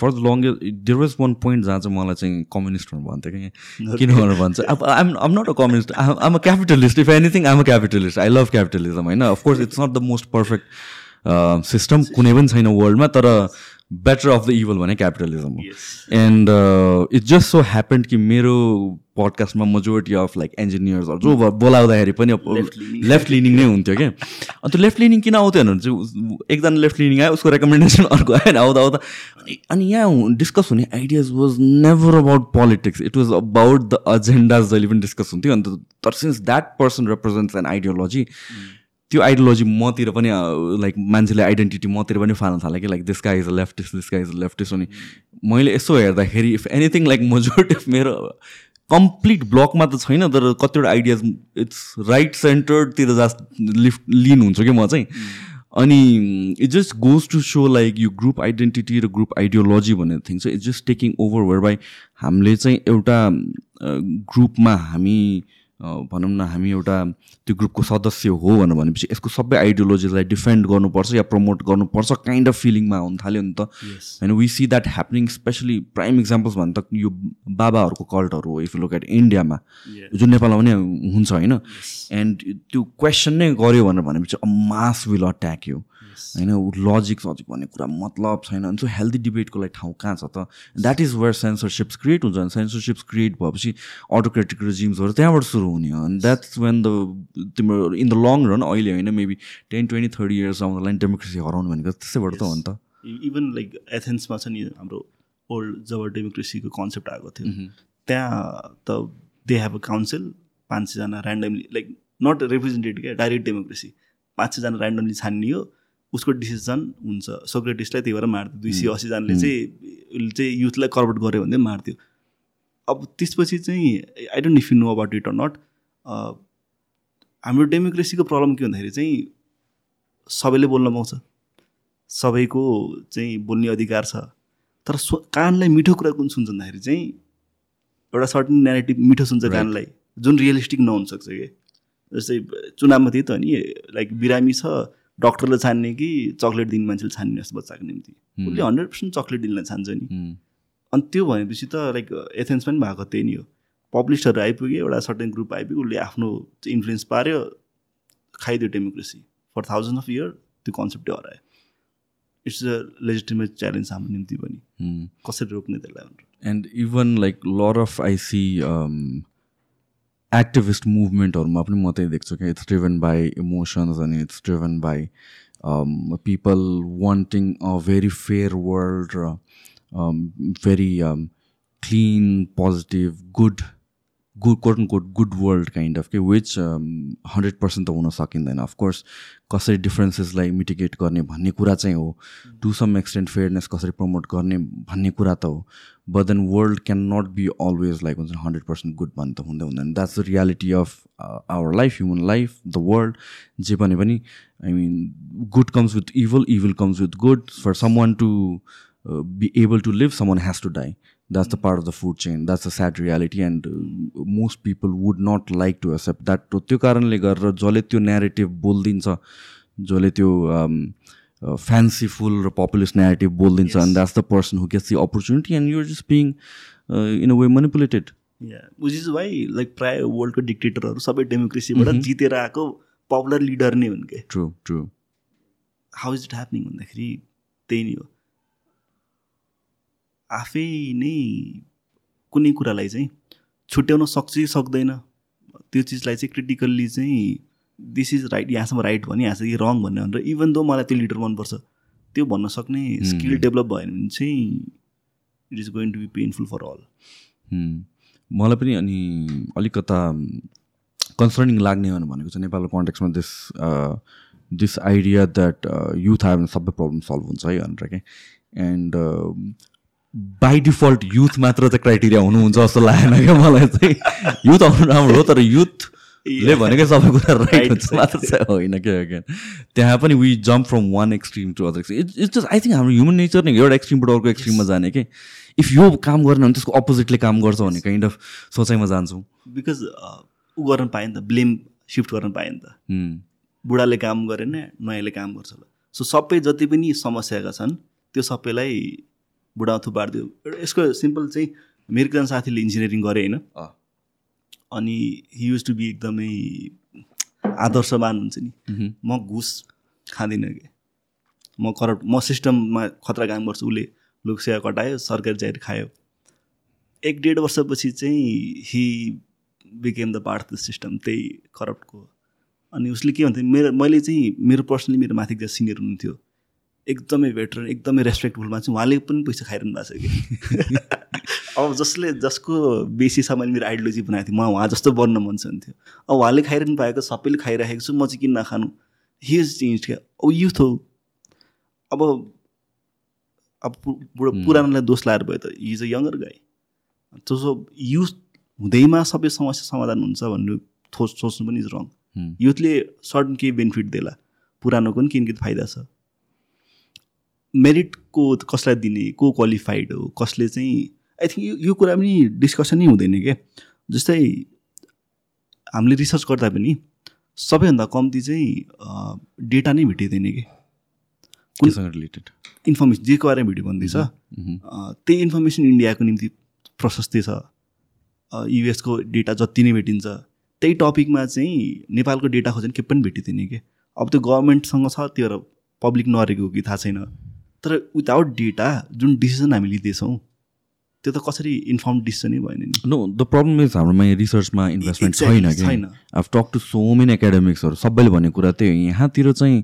[0.00, 0.42] for the long
[0.86, 3.50] there was one point जहाँ चाहिँ मलाई चाहिँ कम्युनिस्टहरू भन्थ्यो कि?
[3.98, 7.60] किन भनेर भन्छ अब I'm am not a communist am a capitalist if anything am
[7.60, 9.22] a capitalist I love capitalism होइन?
[9.28, 10.64] Of course it's not the most perfect
[11.66, 13.26] system कुनै पनि छैन वर्ल्डमा तर
[13.92, 15.62] बेटर अफ द इभल भने क्यापिटलिजम हो.
[16.16, 16.50] And
[17.12, 18.56] it just so happened कि मेरो
[19.16, 22.32] पडकास्टमा मेजोरिटी अफ लाइक इन्जिनियर्सहरू जो बोलाउँदाखेरि पनि.
[23.08, 24.08] लेफ्ट लिनिङ नै हुन्थ्यो क्या?
[24.64, 28.58] अन्त लेफ्ट लिनिङ किन आउँथ्यो भने चाहिँ एकजना लेफ्ट लिनिङ आयो उसको रेकमेन्डेसन अर्को आयो
[28.58, 28.98] आउँदा आउँदा।
[29.42, 34.70] अनि अनि यहाँ डिस्कस हुने ideas was never about politics it was about the agendas
[34.70, 35.68] जहिले पनि डिस्कस हुन्थ्यो। अन्त
[36.04, 38.26] तर since that person represents an ideology
[39.10, 40.28] त्यो आइडियोलोजी मतिर पनि
[40.82, 44.10] लाइक मान्छेले आइडेन्टिटी मतिर पनि फाल्न थाल्यो कि like this guy is a leftist this
[44.12, 44.86] guy is a leftist अनि
[45.52, 48.14] मैले यसो हेर्दाखेरि इफ एनिथिङ लाइक मेजोरिटी मेरो
[48.90, 51.20] कम्प्लिट ब्लकमा त छैन तर कतिवटा आइडियाज
[51.64, 53.28] इट्स राइट सेन्टरतिर जा
[53.60, 55.06] लिफ्ट लिन हुन्छ कि म चाहिँ।
[55.78, 55.98] अनि
[56.60, 60.56] it just goes to so like यो ग्रुप आइडेन्टिटी र ग्रुप आइडियोलोजी भन्ने थिङ चाहिँ
[60.56, 61.78] it's just taking over where by
[62.22, 63.18] हामीले चाहिँ एउटा
[64.34, 65.20] ग्रुपमा हामी
[65.80, 66.96] भनौँ न हामी एउटा
[67.46, 72.48] त्यो ग्रुपको सदस्य हो भनेर भनेपछि यसको सबै आइडियोलोजीलाई डिफेन्ड गर्नुपर्छ या प्रमोट गर्नुपर्छ काइन्ड
[72.48, 73.60] अफ फिलिङमा हुन थाल्यो नि त.
[74.20, 77.10] होइन we see that happening specially prime examples भने त यो
[77.62, 79.58] बाबाहरूको कल्टहरू हो इफ यु लुक एट इन्डियामा.
[80.14, 80.72] जुन नेपालमा पनि
[81.14, 81.58] हुन्छ होइन
[82.12, 85.82] एन्ड त्यो क्वेसन नै गऱ्यो भनेर भनेपछि a mass will attack you
[86.36, 86.50] होइन
[86.86, 90.46] लजिक सजिक भन्ने कुरा मतलब छैन। अनि सो हेल्दी डिबेटको लागि ठाउँ कहाँ छ त?
[90.76, 93.74] That is where censorships create हुन्छ। अनि सेन्सरसिप्स क्रिएट भएपछि
[94.18, 96.88] अटोक्रेटिक रिजिम्सहरू त्यहाँबाट सुरु हुने हो। अनि द्याट्स वेन द
[97.56, 99.36] तिम्रो इन द लङ रन अहिले होइन maybe
[99.70, 102.78] ten twenty thirty years आउन लाइन डेमोक्रेसी हराउनु भनेको त्यसैबाट त हो नि त।
[103.26, 104.98] इभन लाइक एथेन्समा छ नि हाम्रो
[105.50, 107.68] ओल्ड जब डेमोक्रेसीको कन्सेप्ट आएको थियो।
[108.08, 108.90] त्यहाँ त
[109.46, 110.22] दे हेभ अ काउन्सिल
[110.70, 113.88] पाँच सयजना ऱ्यान्डमली लाइक नट रिप्रेजेन्टेड क्या डाइरेक्ट डेमोक्रेसी
[114.38, 115.58] पाँच सयजना ऱ्यान्डमली छानियो।
[116.12, 119.60] उसको डिसिजन हुन्छ। सोक्रेटिसलाई त्यही भएर मार्थ्यो। दुई सय असीजनाले चाहिँ
[120.16, 121.94] उसले चाहिँ युथलाई करप्ट गऱ्यो भने मार्थ्यो।
[122.88, 123.90] अब त्यसपछि चाहिँ
[124.34, 125.52] I don't if you know about it or not
[127.44, 129.16] हाम्रो डेमोक्रेसीको प्रब्लम के भन्दाखेरि चाहिँ
[130.30, 131.14] सबैले बोल्न पाउँछ।
[132.10, 132.62] सबैको
[133.12, 134.16] चाहिँ बोल्ने अधिकार छ।
[134.86, 137.02] तर सो कानलाई मिठो कुरा कुन सुन्छ भन्दाखेरि चाहिँ
[138.12, 139.44] एउटा सर्टन नेगेटिभ मिठो सुन्छ.
[139.46, 139.86] कानलाई
[140.18, 141.46] जुन रियलिस्टिक नहुन सक्छ कि?
[142.12, 142.38] जस्तै
[142.78, 143.50] चुनावमा त्यही त नि
[143.94, 144.66] लाइक बिरामी छ
[145.24, 146.08] डक्टरले छान्ने कि
[146.40, 148.12] चक्लेट दिने मान्छेले छान्ने जस्तो बच्चाको निम्ति?
[148.48, 150.36] उसले हन्ड्रेड पर्सेन्ट चक्लेट दिनलाई छान्छ नि.
[150.92, 152.06] अनि त्यो भनेपछि त लाइक
[152.44, 153.44] एथेन्स पनि भएको त्यही नि हो।
[153.92, 156.28] पब्लिस्टहरू आइपुग्यो एउटा सर्टेन ग्रुप आइपुग्यो उसले आफ्नो
[156.74, 157.38] इन्फ्लुएन्स पार्यो
[158.42, 159.18] खाइदियो democracy
[159.56, 160.28] for thousand of year
[160.64, 161.40] त्यो कन्सेप्टै हरायो।
[162.46, 162.76] इट्स अ
[163.06, 164.58] लेजिटिमेट च्यालेन्ज हाम्रो निम्ति पनि.
[165.28, 168.42] कसरी रोक्ने त्यसलाई भनेर। And even like lot of I see
[170.32, 175.08] activist मुभमेन्टहरूमा पनि म त्यही देख्छु क्या। इट्स ड्रिभन बाई इमोसन्स अनि it's driven by
[176.24, 176.60] people
[177.00, 179.32] wanting a very fair world र
[180.64, 180.92] very
[181.82, 183.60] clean positive good
[184.36, 189.04] good quote quote good world kind of के which hundred percent त हुन सकिँदैन। अफकोर्स
[189.52, 192.16] कसरी डिफ्रेन्सेसलाई मिटिगेट गर्ने भन्ने कुरा चाहिँ हो।
[192.62, 195.66] टु सम एक्सटेन्ट फेयरनेस कसरी प्रमोट गर्ने भन्ने कुरा त हो।
[196.10, 199.64] But then world can not be always like हुन्छ हन्ड्रेड पर्सेन्ट गुड भन्ने त हुँदै
[199.64, 203.16] हुँदैन। That's the reality of our life human life the world
[203.60, 204.20] जे भने पनि
[204.64, 208.28] I mean good comes with evil evil comes with good for someone to
[209.06, 210.94] be able to live someone has to die
[211.36, 212.38] that's the part of the food chain.
[212.46, 213.42] That's a sad reality.
[213.48, 216.50] And uh, most people would not like to accept that.
[216.52, 219.16] त्यो कारणले गरेर जसले त्यो narrative बोलिदिन्छ
[219.90, 220.30] जसले त्यो
[221.42, 225.84] fanciful र populist narrative बोलिदिन्छ and that's the person who gets the opportunity and you're
[225.92, 226.32] just being
[227.24, 228.10] in a way manipulated
[228.84, 232.68] which is why like प्रायः वर्ल्डको डिक्टेटरहरू सबै डेमोक्रेसीबाट जितेर आएको
[233.10, 234.84] पपुलर लिडर नै हुन् क्या true true
[235.92, 237.08] how is it happening भन्दाखेरि
[237.68, 238.04] त्यही नै हो।
[240.30, 241.14] आफै नै
[242.32, 243.08] कुनै कुरालाई चाहिँ
[243.68, 244.90] छुट्याउन सक्छ कि सक्दैन।
[245.72, 247.38] त्यो चिजलाई चाहिँ क्रिटिकल्ली चाहिँ
[247.78, 250.98] दिस इज राइट यहाँसम्म राइट भने यहाँ चाहिँ रङ भन्ने भनेर। इभन दो मलाई त्यो
[250.98, 251.54] लिडर मनपर्छ
[252.14, 254.40] त्यो भन्न सक्ने स्किल डेभलप भयो भने चाहिँ
[255.50, 256.80] it is going to be painful for all
[258.30, 258.98] मलाई पनि अनि
[259.56, 260.00] अलिकता
[261.20, 263.30] कन्सर्निङ लाग्ने भनेको चाहिँ नेपालको कन्टेक्समा this
[264.50, 265.66] this idea that
[266.04, 268.00] youth आयो भने सबै प्रब्लम सल्भ हुन्छ है भनेर क्या
[268.68, 268.96] एन्ड
[270.14, 273.94] बाई डिफल्ट युथ मात्र चाहिँ क्राइटेरिया हुनुहुन्छ जस्तो लागेन क्या मलाई चाहिँ।
[274.46, 279.04] युथ आउनु राम्रो हो तर युथले भनेकै सबै कुरा राइट हुन्छ मात्र चाहिँ होइन क्या
[279.04, 279.20] क्या।
[279.74, 282.92] त्यहाँ पनि we jump from one extreme to other extreme it's just I think हाम्रो
[282.92, 285.04] ह्युमन नेचर नै एउटा एक्सट्रिमबाट अर्को एक्सट्रिममा जाने कि।
[285.58, 288.18] इफ यो काम गरेन भने त्यसको अपोजिटले काम गर्छ भन्ने काइन्ड अफ
[288.56, 289.22] सोचाइमा जान्छौँ।
[289.54, 289.78] बिकज
[290.58, 291.58] ऊ गर्न पायो नि त ब्लेम
[291.88, 292.66] सिफ्ट गर्न पायो नि त
[293.64, 297.74] बुढाले काम गरेन नयाँले काम गर्छ होला। सो सबै जति पनि समस्याका छन्
[298.14, 298.74] त्यो सबैलाई
[299.56, 301.48] बुढा थुपारिदियो एउटा यसको सिम्पल चाहिँ
[301.88, 303.36] मेरो एकजना साथीले इन्जिनियरिङ गरे होइन।
[304.72, 304.96] अनि
[305.36, 306.32] हि युज टु बी एकदमै
[307.58, 309.48] आदर्शवान हुन्छ नि। म घुस
[310.06, 310.68] खाँदिनँ कि?
[311.60, 313.88] म करप्ट म सिस्टममा खतरा काम गर्छु उसले
[314.24, 315.88] लोकसेवा कटायो सरकारी जागिर खायो।
[317.02, 318.84] एक डेढ वर्षपछि चाहिँ he
[319.66, 322.08] became the part of the system त्यही करप्टको।
[322.72, 326.12] अनि उसले के भन्थ्यो मेरो मैले चाहिँ मेरो पर्सनली मेरो माथि एकजना सिनियर हुनुहुन्थ्यो।
[326.88, 330.76] एकदमै बेटर एकदमै रेस्पेक्टफुलमा चाहिँ उहाँले पनि पैसा खाइरहनु भएको छ कि?
[331.58, 335.46] अब जसले जसको बेसिसमा मैले मेरो आइडियोलोजी बनाएको थिएँ म उहाँ जस्तो बन्न मन छ
[335.46, 335.74] थियो।
[336.08, 338.70] अब उहाँले खाइरहनु पाएको सबैले खाइराखेको छु म चाहिँ किन नखानु?
[339.22, 339.96] हि इज चेन्ज क्या?
[339.96, 340.68] अब युथ हो।
[341.92, 342.32] अब
[343.64, 344.32] अब बुढो.
[344.44, 346.40] पुरानोलाई दोष लाएर भयो त। इज अ यङ्गर गाई
[347.28, 348.14] जसो युथ
[348.60, 350.56] हुँदैमा सबै समस्या समाधान हुन्छ भन्ने
[350.92, 351.84] थोच सोच्नु पनि इज रङ.
[352.40, 354.16] युथले सर्टन केही बेनिफिट देला।
[354.62, 355.86] पुरानोको पनि किन किन फाइदा छ।
[357.54, 360.74] मेरिटको कसलाई दिने को क्वालिफाइड हो कसले चाहिँ
[361.18, 362.12] आई थिङ्क यो यो कुरा पनि
[362.44, 363.34] डिस्कसनै हुँदैन क्या
[363.90, 364.18] जस्तै
[365.74, 366.76] हामीले रिसर्च गर्दा पनि
[367.38, 368.48] सबैभन्दा कम्ती चाहिँ
[369.52, 370.42] डेटा नै भेटिँदैन कि?
[371.60, 372.30] कुन- केसँग रिलेटेड
[372.68, 373.96] इन्फर्मेसन जेको बारेमा भिडियो भन्दैछ
[375.06, 376.28] त्यही इन्फर्मेसन इन्डियाको निम्ति
[376.80, 377.30] प्रशस्तै छ।
[378.32, 383.60] युएसको डेटा जति नै भेटिन्छ त्यही टपिकमा चाहिँ नेपालको डेटा खोजेर के पनि भेटिँदैन कि?
[383.96, 385.38] अब त्यो गभर्मेन्टसँग छ त्यो
[385.82, 386.98] पब्लिक नरहेको हो कि थाहा छैन।
[387.64, 390.16] तर विदाउट डेटा जुन डिसिजन हामी लिँदैछौँ
[391.04, 395.16] त्यो त कसरी इन्फर्म डिसिजनै भएन नि। नो द प्रब्लम इज हाम्रोमा यहाँ रिसर्चमा इन्भेस्टमेन्ट
[395.16, 399.32] छैन कि। छैन। I've talk to so many एकाडेमिक्सहरू सबैले भनेको कुरा त्यही हो। यहाँतिर
[399.32, 399.58] चाहिँ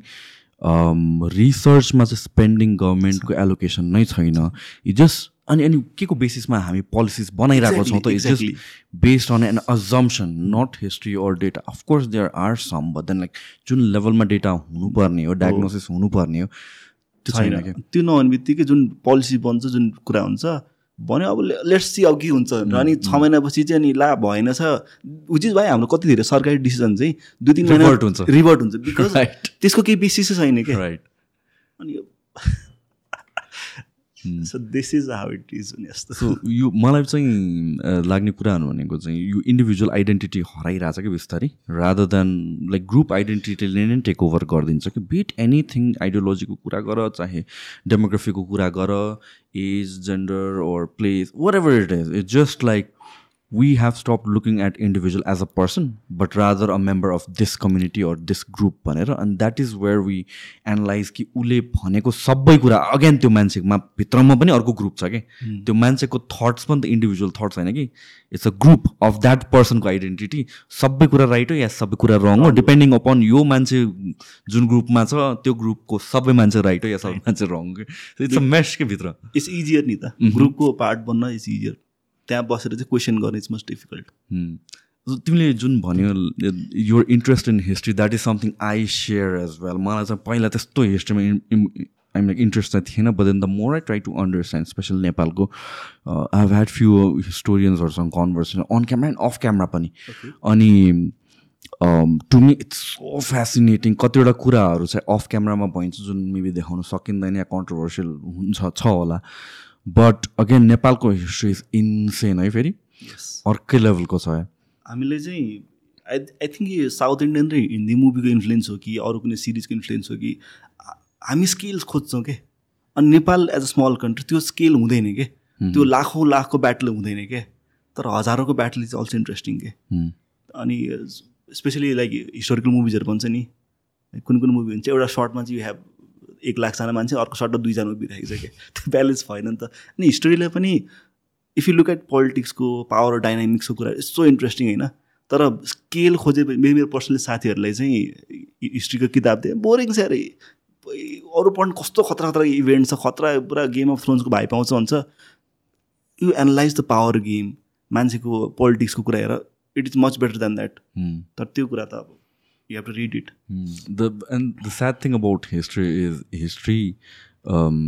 [1.36, 4.50] रिसर्चमा चाहिँ स्पेन्डिङ गभर्मेन्टको एलोकेसन नै छैन।
[4.96, 8.08] जस्ट अनि अनि के को बेसिसमा हामी पोलिसिज बनाइरहेको छौँ त?
[8.08, 8.44] It's just
[9.04, 13.30] based on an assumption not history or data of course there are some but then like
[13.68, 16.48] जुन लेभलमा डेटा हुनुपर्ने हो डायग्नोसिस हुनुपर्ने हो
[17.32, 20.44] छैन। त्यो नहुने बित्तिकै जुन पोलिसी बन्छ जुन कुरा हुन्छ
[20.98, 24.52] भन्यो अब लेट्स सी अब के हुन्छ। भनेर अनि छ महिनापछि चाहिँ अनि ला भएन
[24.52, 24.80] छ।
[25.28, 27.84] उचित भयो हाम्रो कति धेरै सरकारी डिसिजन चाहिँ दुई तिन महिना।
[28.28, 29.16] रिभर्ट हुन्छ। बिकज
[29.60, 31.00] त्यसको केही बेसिसै छैन क्या। राइट
[31.80, 31.92] अनि
[34.50, 39.20] so this is how it is जस्तो सो यो मलाई चाहिँ लाग्ने कुराहरू भनेको चाहिँ
[39.30, 41.50] यो इन्डिभिजुअल आइडेन्टिटी हराइरहेछ कि बिस्तारै?
[41.70, 42.34] रादर देन
[42.72, 45.00] लाइक ग्रुप आइडेन्टिटीले नै टेक ओभर गरिदिन्छ कि?
[45.14, 47.44] बिट एनिथिङ आइडियोलोजीको कुरा गर चाहे
[47.88, 48.92] डेमोग्राफीको कुरा गर
[49.56, 52.90] age gender or place whatever it is it's just like
[53.52, 57.54] we have stopped looking at individual as a person but rather a member of this
[57.56, 60.26] community or this group भनेर। And that is where we
[60.66, 65.20] analyze कि उसले भनेको सबै कुरा again त्यो मान्छेमा भित्रमा पनि अर्को ग्रुप छ कि?
[65.64, 67.88] त्यो मान्छेको थट्स पनि त इन्डिभिजुअल थट्स होइन कि?
[68.32, 70.46] It's a group of that पर्सनको identity
[70.80, 72.50] सबै कुरा राइट हो या सबै कुरा रङ हो?
[72.58, 73.84] डिपेन्डिङ अपन यो मान्छे
[74.50, 78.40] जुन ग्रुपमा छ त्यो ग्रुपको सबै मान्छे राइट हो या सबै मान्छे रङ इट्स अ
[78.52, 81.76] मेस के भित्र। इट्स इजियर नि त। ग्रुपको पार्ट बन्न इट्स इजियर
[82.28, 84.06] त्यहाँ बसेर चाहिँ क्वेसन गर्ने इट्स मस्ट डिफिकल्ट
[85.26, 86.12] तिमीले जुन भन्यो
[86.84, 90.82] your interest in history that is something I share as well मलाई चाहिँ पहिला त्यस्तो
[90.94, 91.20] हिस्ट्रीमा
[92.16, 95.50] आइम लाइक इन्ट्रेस्ट चाहिँ थिएन but then the more I try to understand specially नेपालको
[96.08, 96.88] I have had few
[97.26, 99.90] हिस्टोरियन्सहरूसँग conversation on camera and off camera पनि.
[100.44, 101.12] अनि
[101.82, 107.36] to me it's so fascinating कतिवटा कुराहरू चाहिँ अफ क्यामरामा भइन्छ जुन मेबी देखाउन सकिँदैन
[107.36, 109.20] या कन्ट्रोभर्सियल हुन्छ छ होला.
[109.86, 112.74] बट अगेन नेपालको हिस्ट्री इज इन्सेन है फेरि?
[113.46, 114.28] अर्कै लेभलको छ
[114.86, 115.44] हामीले चाहिँ
[116.06, 119.74] आई आई थिङ्क यो साउथ इन्डियन र हिन्दी मुभीको इन्फ्लुएन्स हो कि अरू कुनै सिरिजको
[119.74, 120.36] इन्फ्लुएन्स हो कि
[121.28, 122.32] हामी स्केल्स खोज्छौँ के?
[122.96, 125.24] अनि Nepal as a small country त्यो स्केल हुँदैन के?
[125.60, 127.40] त्यो लाखौँ लाखको ब्याटल हुँदैन के?
[127.96, 129.70] तर हजारौँको ब्याटल इज अल्सो इन्ट्रेस्टिङ के.
[130.54, 130.76] अनि
[131.54, 133.46] स्पेसली लाइक हिस्टोरिकल मुभिजहरू भन्छ नि।
[134.26, 135.78] कुन कुन मुभी हुन्छ एउटा सर्टमा चाहिँ यु हेभ
[136.46, 140.06] एक लाखजना मान्छे अर्को सर्टमा दुईजना उभिरहेको छ क्या। त्यो ब्यालेन्स भएन नि त। अनि
[140.06, 140.72] हिस्टोरीलाई पनि
[141.56, 144.86] इफ यु लुक एट पोलिटिक्सको पावर डाइनामिक्सको कुरा सो इन्ट्रेस्टिङ होइन।
[145.30, 148.00] तर स्केल खोजे मेरो मेरो पर्सनली साथीहरूलाई चाहिँ
[148.74, 150.20] हिस्ट्रीको किताब दिएँ। बोरिङ छ अरे।
[150.86, 154.92] अरू पढ्नु कस्तो खतरा खतरा इभेन्ट छ। खतरा पुरा गेम अफ थ्रोन्सको भाइ पाउँछ भन्छ।
[156.22, 157.52] You analyse the power game
[157.90, 159.32] मान्छेको पोलिटिक्सको कुरा हेर।
[159.76, 160.78] It is much better than that.
[161.38, 162.14] तर त्यो कुरा त अब
[162.70, 163.96] you have to read it Hmm.
[163.98, 166.80] The and the sad thing about history is history.
[167.56, 167.80] Um,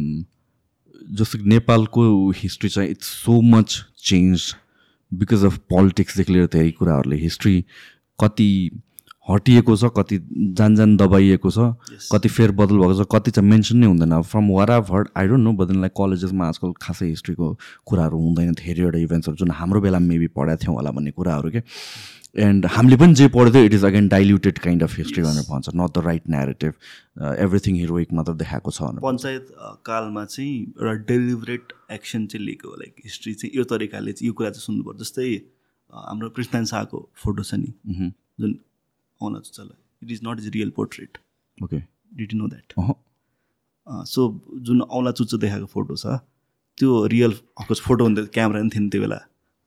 [1.21, 2.03] like नेपालको
[2.37, 3.79] हिस्ट्री चाहिँ it's so much
[4.09, 4.55] change
[5.13, 7.55] because of पोलिटिक्सदेखि लिएर धेरै कुराहरूले हिस्ट्री
[8.19, 8.49] कति
[9.31, 10.19] हटिएको छ कति
[10.59, 11.59] जान जान दबाइएको छ.
[12.13, 15.45] कति फेरबदल भएको छ कति चाहिँ मेन्सन नै हुँदैन from where I've heard I don't
[15.45, 17.49] know but like कलेजेसमा आजकल खासै हिस्ट्रीको
[17.87, 21.63] कुराहरू हुँदैन धेरैवटा इभेन्ट्सहरू जुन हाम्रो बेलामा मेबी पढाएको थियौँ होला भन्ने कुराहरू के
[22.37, 25.69] एन्ड हामीले पनि जे पढ्यो थियो it is again diluted kind of history भनेर भन्छ.
[25.75, 26.73] Not the right narrative
[27.45, 29.49] everything heroic मात्र देखाएको छ पञ्चायत
[29.87, 34.51] कालमा चाहिँ एउटा डेलिभरेट एक्सन चाहिँ लिएको लाइक हिस्ट्री चाहिँ यो तरिकाले चाहिँ यो कुरा
[34.51, 37.73] चाहिँ सुन्नुपर्छ जस्तै अ, हाम्रो पृथ्वीनारायण शाहको फोटो छ नि.
[38.41, 38.59] जुन
[39.21, 39.71] आउन चल
[40.03, 41.19] it is not is real portrait
[41.59, 41.79] okay
[42.13, 42.75] did know that
[44.15, 44.29] so
[44.69, 46.19] जुन औँला चुच्चो देखाएको फोटो छ
[46.79, 49.19] त्यो रियल अफकोर्स फोटो हुँदा क्यामेरा पनि थिएन त्यो बेला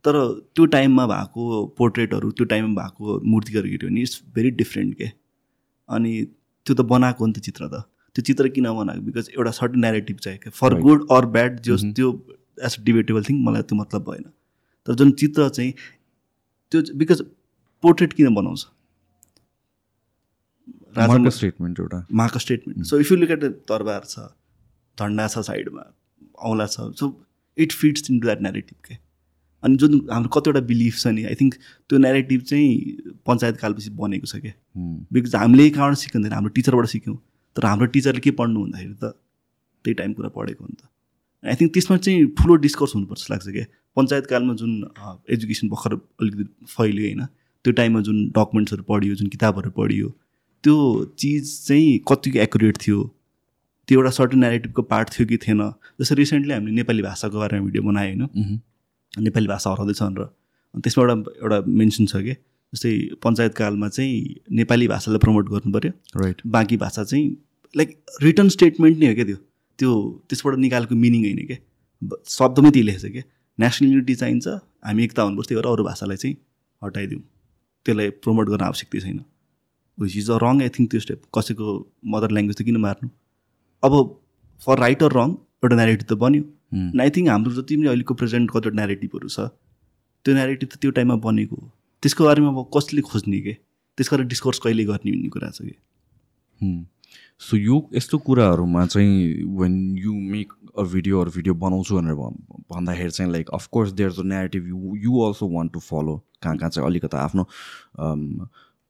[0.05, 0.17] तर
[0.55, 5.11] त्यो टाइममा भएको पोर्ट्रेटहरू त्यो टाइममा भएको मूर्तिहरू हेऱ्यो भने इट्स भेरी डिफ्रेन्ट के?
[5.89, 6.25] अनि
[6.65, 7.83] त्यो त बनाएको हो नि त चित्र त।
[8.15, 9.01] त्यो चित्र किन बनाएको?
[9.01, 10.83] बिकज एउटा सर्टन नेरेटिभ चाहियो for Right.
[10.83, 11.93] Good or bad जो Mhm.
[11.95, 12.09] त्यो
[12.65, 14.23] एज अ डिबेटेबल थिङ मलाई त्यो मतलब भएन।
[14.87, 15.73] तर जुन चित्र चाहिँ
[16.71, 17.21] त्यो बिकज
[17.83, 18.65] पोर्ट्रेट किन बनाउँछ?
[20.97, 24.19] राजा मार्क स्टेटमेन्ट एउटा। Mark statement so if you look at तरबार छ
[24.97, 25.83] झन्डा छ साइडमा
[26.49, 27.13] औँला छ so
[27.57, 29.10] it fits into that narrative के
[29.63, 31.55] अनि जुन हाम्रो कतिवटा बिलिफ छ नि आई थिङ्क
[31.89, 32.69] त्यो नेरेटिभ चाहिँ
[33.27, 34.53] पञ्चायत कालपछि बनेको छ क्या.
[35.13, 37.17] बिकज हामीले कहाँबाट सिकिँदैन हाम्रो टिचरबाट सिक्यौँ।
[37.55, 39.13] तर हाम्रो टिचरले के पढ्नु भन्दाखेरि त
[39.85, 40.89] त्यही टाइम कुरा पढेको हो नि त।
[41.43, 43.65] आई थिङ्क त्यसमा चाहिँ ठुलो डिस्कर्स हुनुपर्छ लाग्छ क्या।
[43.97, 44.71] पञ्चायत कालमा जुन
[45.35, 46.43] एजुकेसन भर्खर अलिकति
[46.73, 47.25] फैल्यो होइन
[47.65, 50.07] त्यो टाइममा जुन डकुमेन्ट्सहरू पढियो जुन किताबहरू पढियो
[50.63, 50.75] त्यो
[51.19, 52.99] चिज चाहिँ कतिको एकुरेट थियो।
[53.87, 55.61] त्यो एउटा सर्टन नेरेटिभको पार्ट थियो कि थिएन।
[56.01, 58.59] जस्तो रिसेन्टली हामीले नेपाली भाषाको बारेमा भिडियो बनायो होइन.
[59.19, 62.33] नेपाली भाषा हराउँदैछ भनेर अनि त्यसमा एउटा एउटा मेन्सन छ कि
[62.73, 62.91] जस्तै
[63.23, 67.25] पञ्चायत कालमा चाहिँ नेपाली भाषालाई प्रमोट गर्नु पऱ्यो राइट बाँकी भाषा चाहिँ
[67.75, 67.89] लाइक
[68.23, 69.37] रिटर्न स्टेटमेन्ट नै हो क्या त्यो।
[69.79, 69.91] त्यो
[70.29, 71.57] त्यसबाट निकालेको मिनिङ होइन क्या
[72.37, 73.23] शब्दमै त्यही लेखेको छ क्या
[73.59, 74.47] नेसनल युनिटी चाहिन्छ
[74.87, 76.35] हामी एकता हुनुपर्छ त्यही भएर अरू भाषालाई चाहिँ
[76.81, 77.21] हटाइदिउँ।
[77.85, 79.19] त्यसलाई प्रमोट गर्न आवश्यकता छैन।
[79.97, 81.67] Which is a wrong I think त्यो स्टेप कसैको
[82.13, 83.09] मदर ल्याङ्ग्वेज त किन मार्नु?
[83.83, 83.93] अब
[84.61, 85.29] फर राइट अर रङ
[85.63, 86.43] एउटा नेरेटिभ त बन्यो.
[87.01, 89.47] आई थिङ्क हाम्रो जति पनि अहिलेको प्रेजेन्ट कतिवटा नेरेटिभहरू छ
[90.25, 91.71] त्यो नेरेटिभ त त्यो टाइममा बनेको हो।
[92.03, 93.53] त्यसको बारेमा अब कसले खोज्ने के?
[93.97, 95.75] त्यसको बारेमा डिस्कोर्स कहिले गर्ने भन्ने कुरा छ कि?
[97.41, 102.61] सो यो यस्तो कुराहरूमा चाहिँ when you make a video अरू भिडियो बनाउँछु भनेर भन्-
[102.71, 106.69] भन्दाखेरि चाहिँ like of course there a narrative you you also want to follow कहाँ कहाँ
[106.69, 107.43] चाहिँ अलिकति आफ्नो
[107.99, 108.21] अम,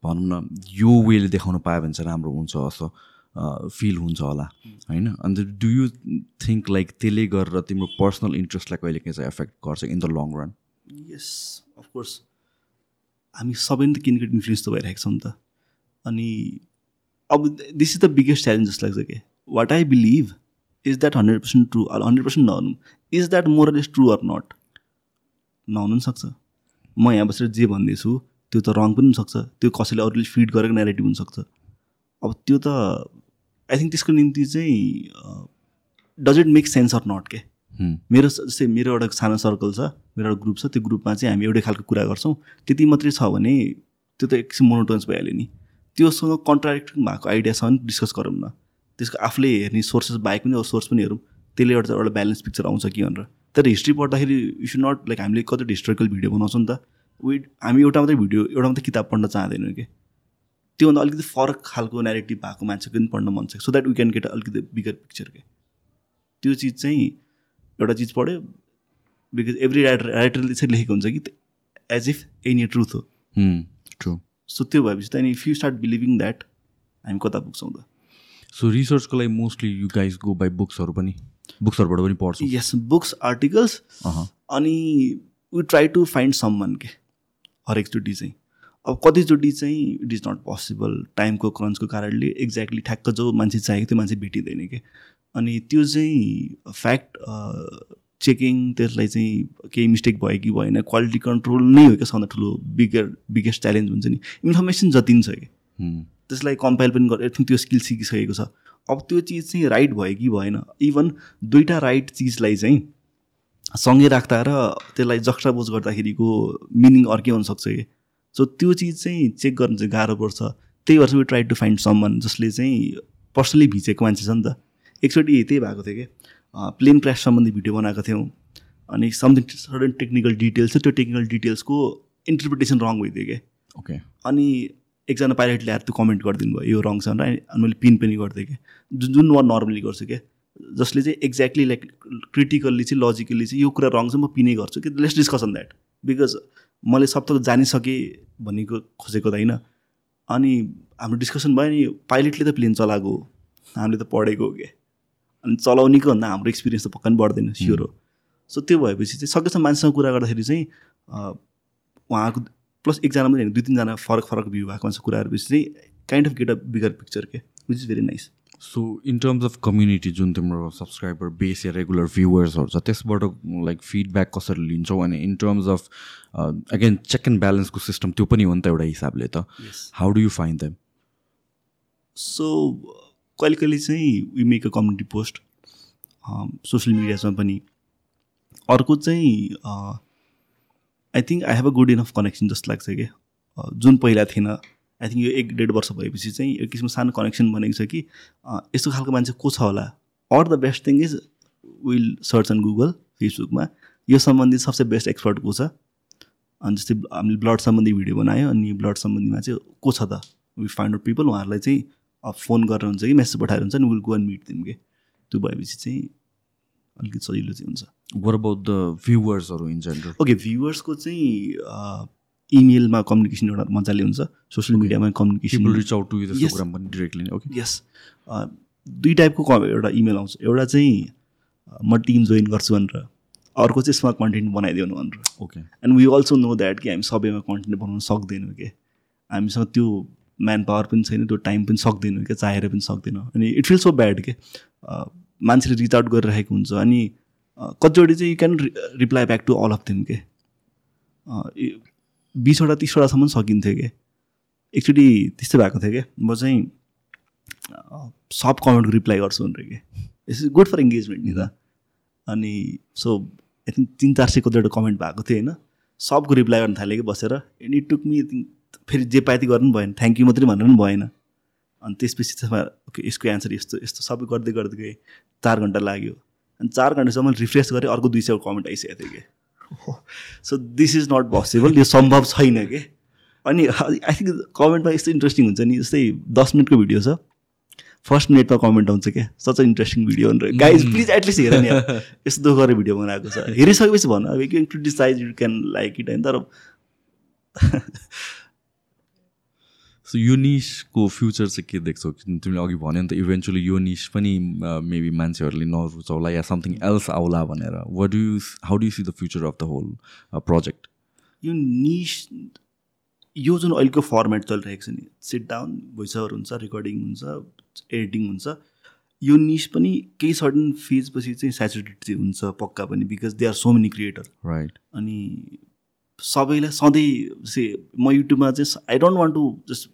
[0.04, 0.48] भनौँ न
[0.82, 2.88] यो वेले देखाउन पायो भने चाहिँ राम्रो हुन्छ जस्तो
[3.36, 4.44] फिल हुन्छ होला
[4.90, 5.08] होइन?
[5.24, 5.88] अन्त डु यु
[6.46, 10.36] थिङ्क लाइक त्यसले गरेर तिम्रो पर्सनल इन्ट्रेस्टलाई कहिले काहीँ चाहिँ एफेक्ट गर्छ in the long
[10.40, 10.52] run
[11.14, 11.28] yes
[11.78, 12.20] of course
[13.36, 15.34] हामी सबै नै त किनकि इन्फ्लुएन्स त भइरहेको छौँ नि त।
[16.06, 16.28] अनि
[17.30, 17.48] अब
[17.84, 19.22] this is the biggest challenge जस्तो लाग्छ कि?
[19.50, 20.34] What I believe
[20.86, 22.74] is that hundred percent true hundred percent नहुनु
[23.14, 24.54] is that moral is true or not
[25.68, 26.22] नहुनु पनि सक्छ।
[26.98, 28.12] म यहाँ बसेर जे भन्दैछु
[28.52, 31.40] त्यो त रङ पनि हुनसक्छ। त्यो कसैले अरूले फिड गरेको नेरेटिभ हुनसक्छ।
[32.24, 32.68] अब त्यो त
[33.72, 34.78] आई थिङ्क त्यसको निम्ति चाहिँ
[36.20, 37.38] does it make sense or not के?
[38.12, 39.80] मेरो स- जस्तै मेरो एउटा सानो सर्कल छ
[40.18, 42.36] मेरो एउटा ग्रुप छ त्यो ग्रुपमा चाहिँ हामी एउटै खालको कुरा गर्छौँ।
[42.68, 43.54] त्यति मात्रै छ भने
[44.20, 45.48] त्यो त एकछिन मोनोटोन्स भइहाल्यो नि।
[45.98, 48.52] त्योसँग कन्ट्राडिक्टिङ भएको आइडिया छ भने डिस्कस गरौँ न।
[49.00, 51.18] त्यसको आफूले हेर्ने सोर्सेस बाहेक पनि सोर्स पनि हेरौँ।
[51.58, 53.26] त्यसले एउटा एउटा ब्यालेन्स पिक्चर आउँछ कि भनेर।
[53.56, 56.80] तर हिस्ट्री पढ्दाखेरि यु सुड नट लाइक हामीले कति हिस्टोरिकल भिडियो बनाउँछौँ नि त।
[57.24, 59.86] वी हामी एउटा मात्रै भिडियो एउटा मात्रै किताब पढ्न चाहँदैनौँ कि?
[60.82, 64.12] त्योभन्दा अलिकति फरक खालको नेरेटिभ भएको मान्छेको पनि पढ्न मन छ। So that we can
[64.12, 65.44] get अलिकति बिगर पिक्चर के।
[66.44, 67.06] त्यो चिज चाहिँ
[67.80, 68.40] एउटा चिज पढ्यो
[69.34, 71.22] बिकज एभ्री राइटर राइटरले चाहिँ लेखेको हुन्छ कि
[71.90, 73.02] एज इफ एनी ट्रुथ हो।
[74.00, 76.44] ट्रु सो त्यो भएपछि त if you start believing that
[77.06, 77.86] हामी कता पुग्छौँ त
[78.54, 81.14] सो रिसर्चको लागि mostly you guys go by बुक्सहरू पनि
[81.64, 84.76] बुक्सहरूबाट पनि पढ्छौँ। यस बुक्स आर्टिकल्स अनि
[85.54, 86.88] we try to find someone के
[87.70, 88.34] हरेकचोटि चाहिँ।
[88.86, 93.90] अब कतिचोटि चाहिँ इट इज नट पोसिबल टाइमको क्रन्चको कारणले एक्ज्याक्टली ठ्याक्क जो मान्छे चाहिएको
[93.90, 94.82] त्यो मान्छे भेटिँदैन कि।
[95.36, 97.18] अनि त्यो चाहिँ फ्याक्ट
[98.22, 102.50] चेकिङ त्यसलाई चाहिँ केही मिस्टेक भयो कि भएन क्वालिटी कन्ट्रोल नै हो क्या सबभन्दा ठुलो
[102.80, 105.48] बिगर बिगेस्ट च्यालेन्ज हुन्छ नि। इन्फर्मेसन जति पनि छ कि.
[106.30, 108.50] त्यसलाई कम्पाइल पनि गरेर त्यो स्किल सिकिसकेको छ।
[108.90, 111.12] अब त्यो चिज चाहिँ राइट भयो कि भएन इभन
[111.44, 112.82] दुईवटा राइट चिजलाई चाहिँ
[113.78, 114.60] सँगै राख्दा र
[114.96, 116.28] त्यसलाई जक्टाबोज गर्दाखेरिको
[116.76, 117.86] मिनिङ अर्कै हुनसक्छ कि।
[118.36, 120.42] सो त्यो चिज चाहिँ चेक गर्नु चाहिँ गाह्रो पर्छ।
[120.88, 122.76] त्यही भएर चाहिँ ट्राई टु फाइन्ड समन जसले चाहिँ
[123.36, 124.56] पर्सनली भिजेको मान्छे छ नि त।
[125.04, 126.06] एकचोटि त्यही भएको थियो कि?
[126.80, 128.24] प्लेन क्रास सम्बन्धी भिडियो बनाएको थियौँ।
[128.90, 131.76] अनि समथिङ सर्टन टेक्निकल डिटेल्स छ त्यो टेक्निकल डिटेल्सको
[132.28, 133.40] इन्टरप्रिटेसन रङ भइदियो क्या
[133.80, 133.94] ओके
[134.30, 134.48] अनि
[135.08, 138.16] एकजना पाइलटले आएर त्यो कमेन्ट गरिदिनु भयो। यो रङ छ भनेर। अनि मैले पिन पनि
[138.24, 138.58] गरिदिएँ क्या
[138.92, 140.20] जुन जुन म नर्मली गर्छु क्या
[140.80, 141.86] जसले चाहिँ एक्ज्याक्टली लाइक
[142.34, 144.90] क्रिटिकल्ली चाहिँ लजिकल्ली चाहिँ यो कुरा रङ चाहिँ म पिनै गर्छु कि?
[145.02, 146.36] Let's discuss on that because
[146.84, 148.00] मैले सब त जानिसकेँ
[148.42, 149.52] भनेको खोजेको त होइन।
[150.30, 150.52] अनि
[151.02, 153.28] हाम्रो डिस्कसन भयो नि पाइलटले त प्लेन चलाएको हो।
[153.76, 154.70] हामीले त पढेको हो क्या
[155.46, 157.90] अनि चलाउनेको भन्दा हाम्रो एक्सपिरियन्स त पक्का पनि बढ्दैन स्योर हो।
[158.52, 160.66] सो त्यो भएपछि चाहिँ सकेसम्म मान्छेसँग कुरा गर्दाखेरि चाहिँ
[162.10, 162.42] उहाँको
[162.86, 165.64] प्लस एकजना पनि होइन दुई तिनजना फरक फरक भ्यू भएको मान्छे कुरा गरेपछि चाहिँ
[166.10, 167.38] kind of get a bigger picture के?
[167.70, 168.30] Which is very nice
[168.62, 173.24] so in terms of community जुन तिम्रो सब्सक्राइबर बेस या रेगुलर भ्युवर्सहरू छ त्यसबाट
[173.68, 175.00] लाइक फिडब्याक कसरी लिन्छौ?
[175.04, 175.90] अनि in terms of
[176.74, 179.46] again check and ब्यालेन्सको system त्यो पनि हो नि त एउटा हिसाबले त।
[179.94, 180.76] How do you find them
[182.18, 182.48] so
[183.42, 185.42] कहिले कहिले चाहिँ we make a community post
[186.70, 187.60] social मिडियामा पनि।
[188.70, 189.32] अर्को चाहिँ
[191.16, 193.08] I think I have a good enough connection जस्तो लाग्छ कि?
[193.58, 194.48] अ, जुन पहिला थिएन।
[195.02, 198.04] आई थिङ्क यो एक डेढ वर्ष भएपछि चाहिँ एक किसिमको सानो कनेक्सन बनेको छ कि
[198.76, 199.86] यस्तो खालको मान्छे को छ होला?
[200.32, 201.20] Or the best thing is
[201.86, 203.68] will search on Google फेसबुकमा
[204.08, 205.70] यो सम्बन्धी सबसे बेस्ट एक्सपर्ट को छ?
[206.62, 210.22] अनि जस्तै हामीले ब्लड सम्बन्धी भिडियो बनायो अनि ब्लड सम्बन्धीमा चाहिँ को छ त?
[210.58, 211.84] वी फाइन्ड आउट पिपल उहाँहरूलाई चाहिँ
[212.24, 214.74] अ, फोन गरेर हुन्छ कि मेसेज पठाएर हुन्छ नि विल गो एन्ड मिट दिम के
[215.32, 216.02] त्यो भएपछि चाहिँ
[216.98, 217.84] अलिकति सजिलो चाहिँ हुन्छ।
[218.26, 218.70] वर अबाउट द
[219.06, 221.56] भ्युवर्सहरू इन जेनरल ओके भ्युवर्सको चाहिँ
[222.52, 226.18] इमेलमा कम्युनिकेसन एउटा मजाले हुन्छ सोसियल मिडियामा communication reach out to.
[226.48, 227.84] Program पनि डिरेक्टली ओके यस
[228.90, 231.10] दुई टाइपको क- एउटा इमेल आउँछ। एउटा चाहिँ
[231.86, 233.08] म टिम जोइन गर्छु भनेर।
[233.58, 237.40] अर्को चाहिँ यसमा कन्टेन्ट बनाइदिनु भनेर। Okay and we also know that कि हामी सबैमा
[237.40, 238.72] कन्टेन्ट बनाउन सक्दैनौँ कि।
[239.32, 240.08] हामीसँग त्यो
[240.42, 243.78] म्यान पावर पनि छैन त्यो टाइम पनि सक्दैनौँ क्या चाहेर पनि सक्दैनौँ। अनि इट फिल
[243.78, 244.36] सो ब्याड के।
[245.44, 247.12] मान्छेले रिच आउट गरिरहेको हुन्छ अनि
[247.60, 248.58] अ, कतिचोटि चाहिँ you can
[248.96, 250.16] reply back to all of them के।
[252.36, 253.90] बिसवटा तिसवटासम्म सकिन्थ्यो कि?
[254.74, 256.04] एकचोटि त्यस्तै भएको थियो कि?
[256.22, 256.60] म चाहिँ
[258.32, 259.78] सब कमेन्टको रिप्लाई गर्छु भनेर कि?
[260.30, 261.50] इट्स गुड फर इङ्गेजमेन्ट नि त।
[262.28, 262.54] अनि
[262.96, 263.18] सो
[263.68, 265.56] आई थिङ्क तिन चार सय कतिवटा कमेन्ट भएको थियो होइन?
[266.00, 268.48] सबको रिप्लाई गर्न थालेँ कि बसेर and it took me think
[268.90, 271.02] फेरि जे पाए त्यही गर्नु पनि भएन। थ्याङ्क यू मात्रै भन्नु पनि भएन।
[271.82, 274.96] अनि त्यसपछि त्यसमा ओके यसको एन्सर यस्तो यस्तो सबै गर्दै गर्दै गएँ।
[275.44, 276.14] चार घन्टा लाग्यो।
[276.62, 279.22] अनि चार घन्टासम्म रिफ्रेस गरेँ अर्को दुई सयको कमेन्ट आइसकेको थियो कि?
[280.44, 282.82] So this is not possible यो सम्भव छैन कि?
[283.46, 286.02] अनि आई थिङ्क कमेन्टमा यस्तो इन्ट्रेस्टिङ हुन्छ नि जस्तै
[286.40, 287.18] दस मिनटको भिडियो छ।
[288.06, 291.70] फर्स्ट मिनटमा कमेन्ट आउँछ क्या सच इन्ट्रेस्टिङ भिडियो भनेर गाइज प्लिज एटलिस्ट हेर नि।
[292.28, 296.22] यस्तो दुःख गरेर भिडियो बनाएको छ। हेरिसकेपछि भन अब criticise you can like it होइन
[296.22, 296.40] तर
[300.12, 302.12] सो यो निसको फ्युचर चाहिँ के देख्छौ?
[302.12, 304.32] किन तिमीले अघि भन्यो नि त इभेन्चुली यो निस पनि
[304.84, 309.04] मेबी मान्छेहरूले नरुचाउला या समथिङ एल्स आउला भनेर। What do you how do you see
[309.04, 309.88] the future of the whole
[310.50, 310.88] project
[311.44, 312.28] यो निस
[313.36, 317.24] यो जुन अहिलेको फर्मेट चलिरहेको छ नि सिट डाउन भोइस ओभर हुन्छ रेकर्डिङ हुन्छ
[317.94, 318.58] एडिटिङ हुन्छ
[319.22, 323.58] यो निस पनि केही सर्टन फेजपछि चाहिँ सेचुरेटेड चाहिँ हुन्छ पक्का पनि because they are
[323.64, 325.18] so many creator right अनि
[326.20, 327.10] सबैलाई सधैँ
[327.56, 327.66] से
[328.00, 329.90] म युट्युबमा चाहिँ I don't want to just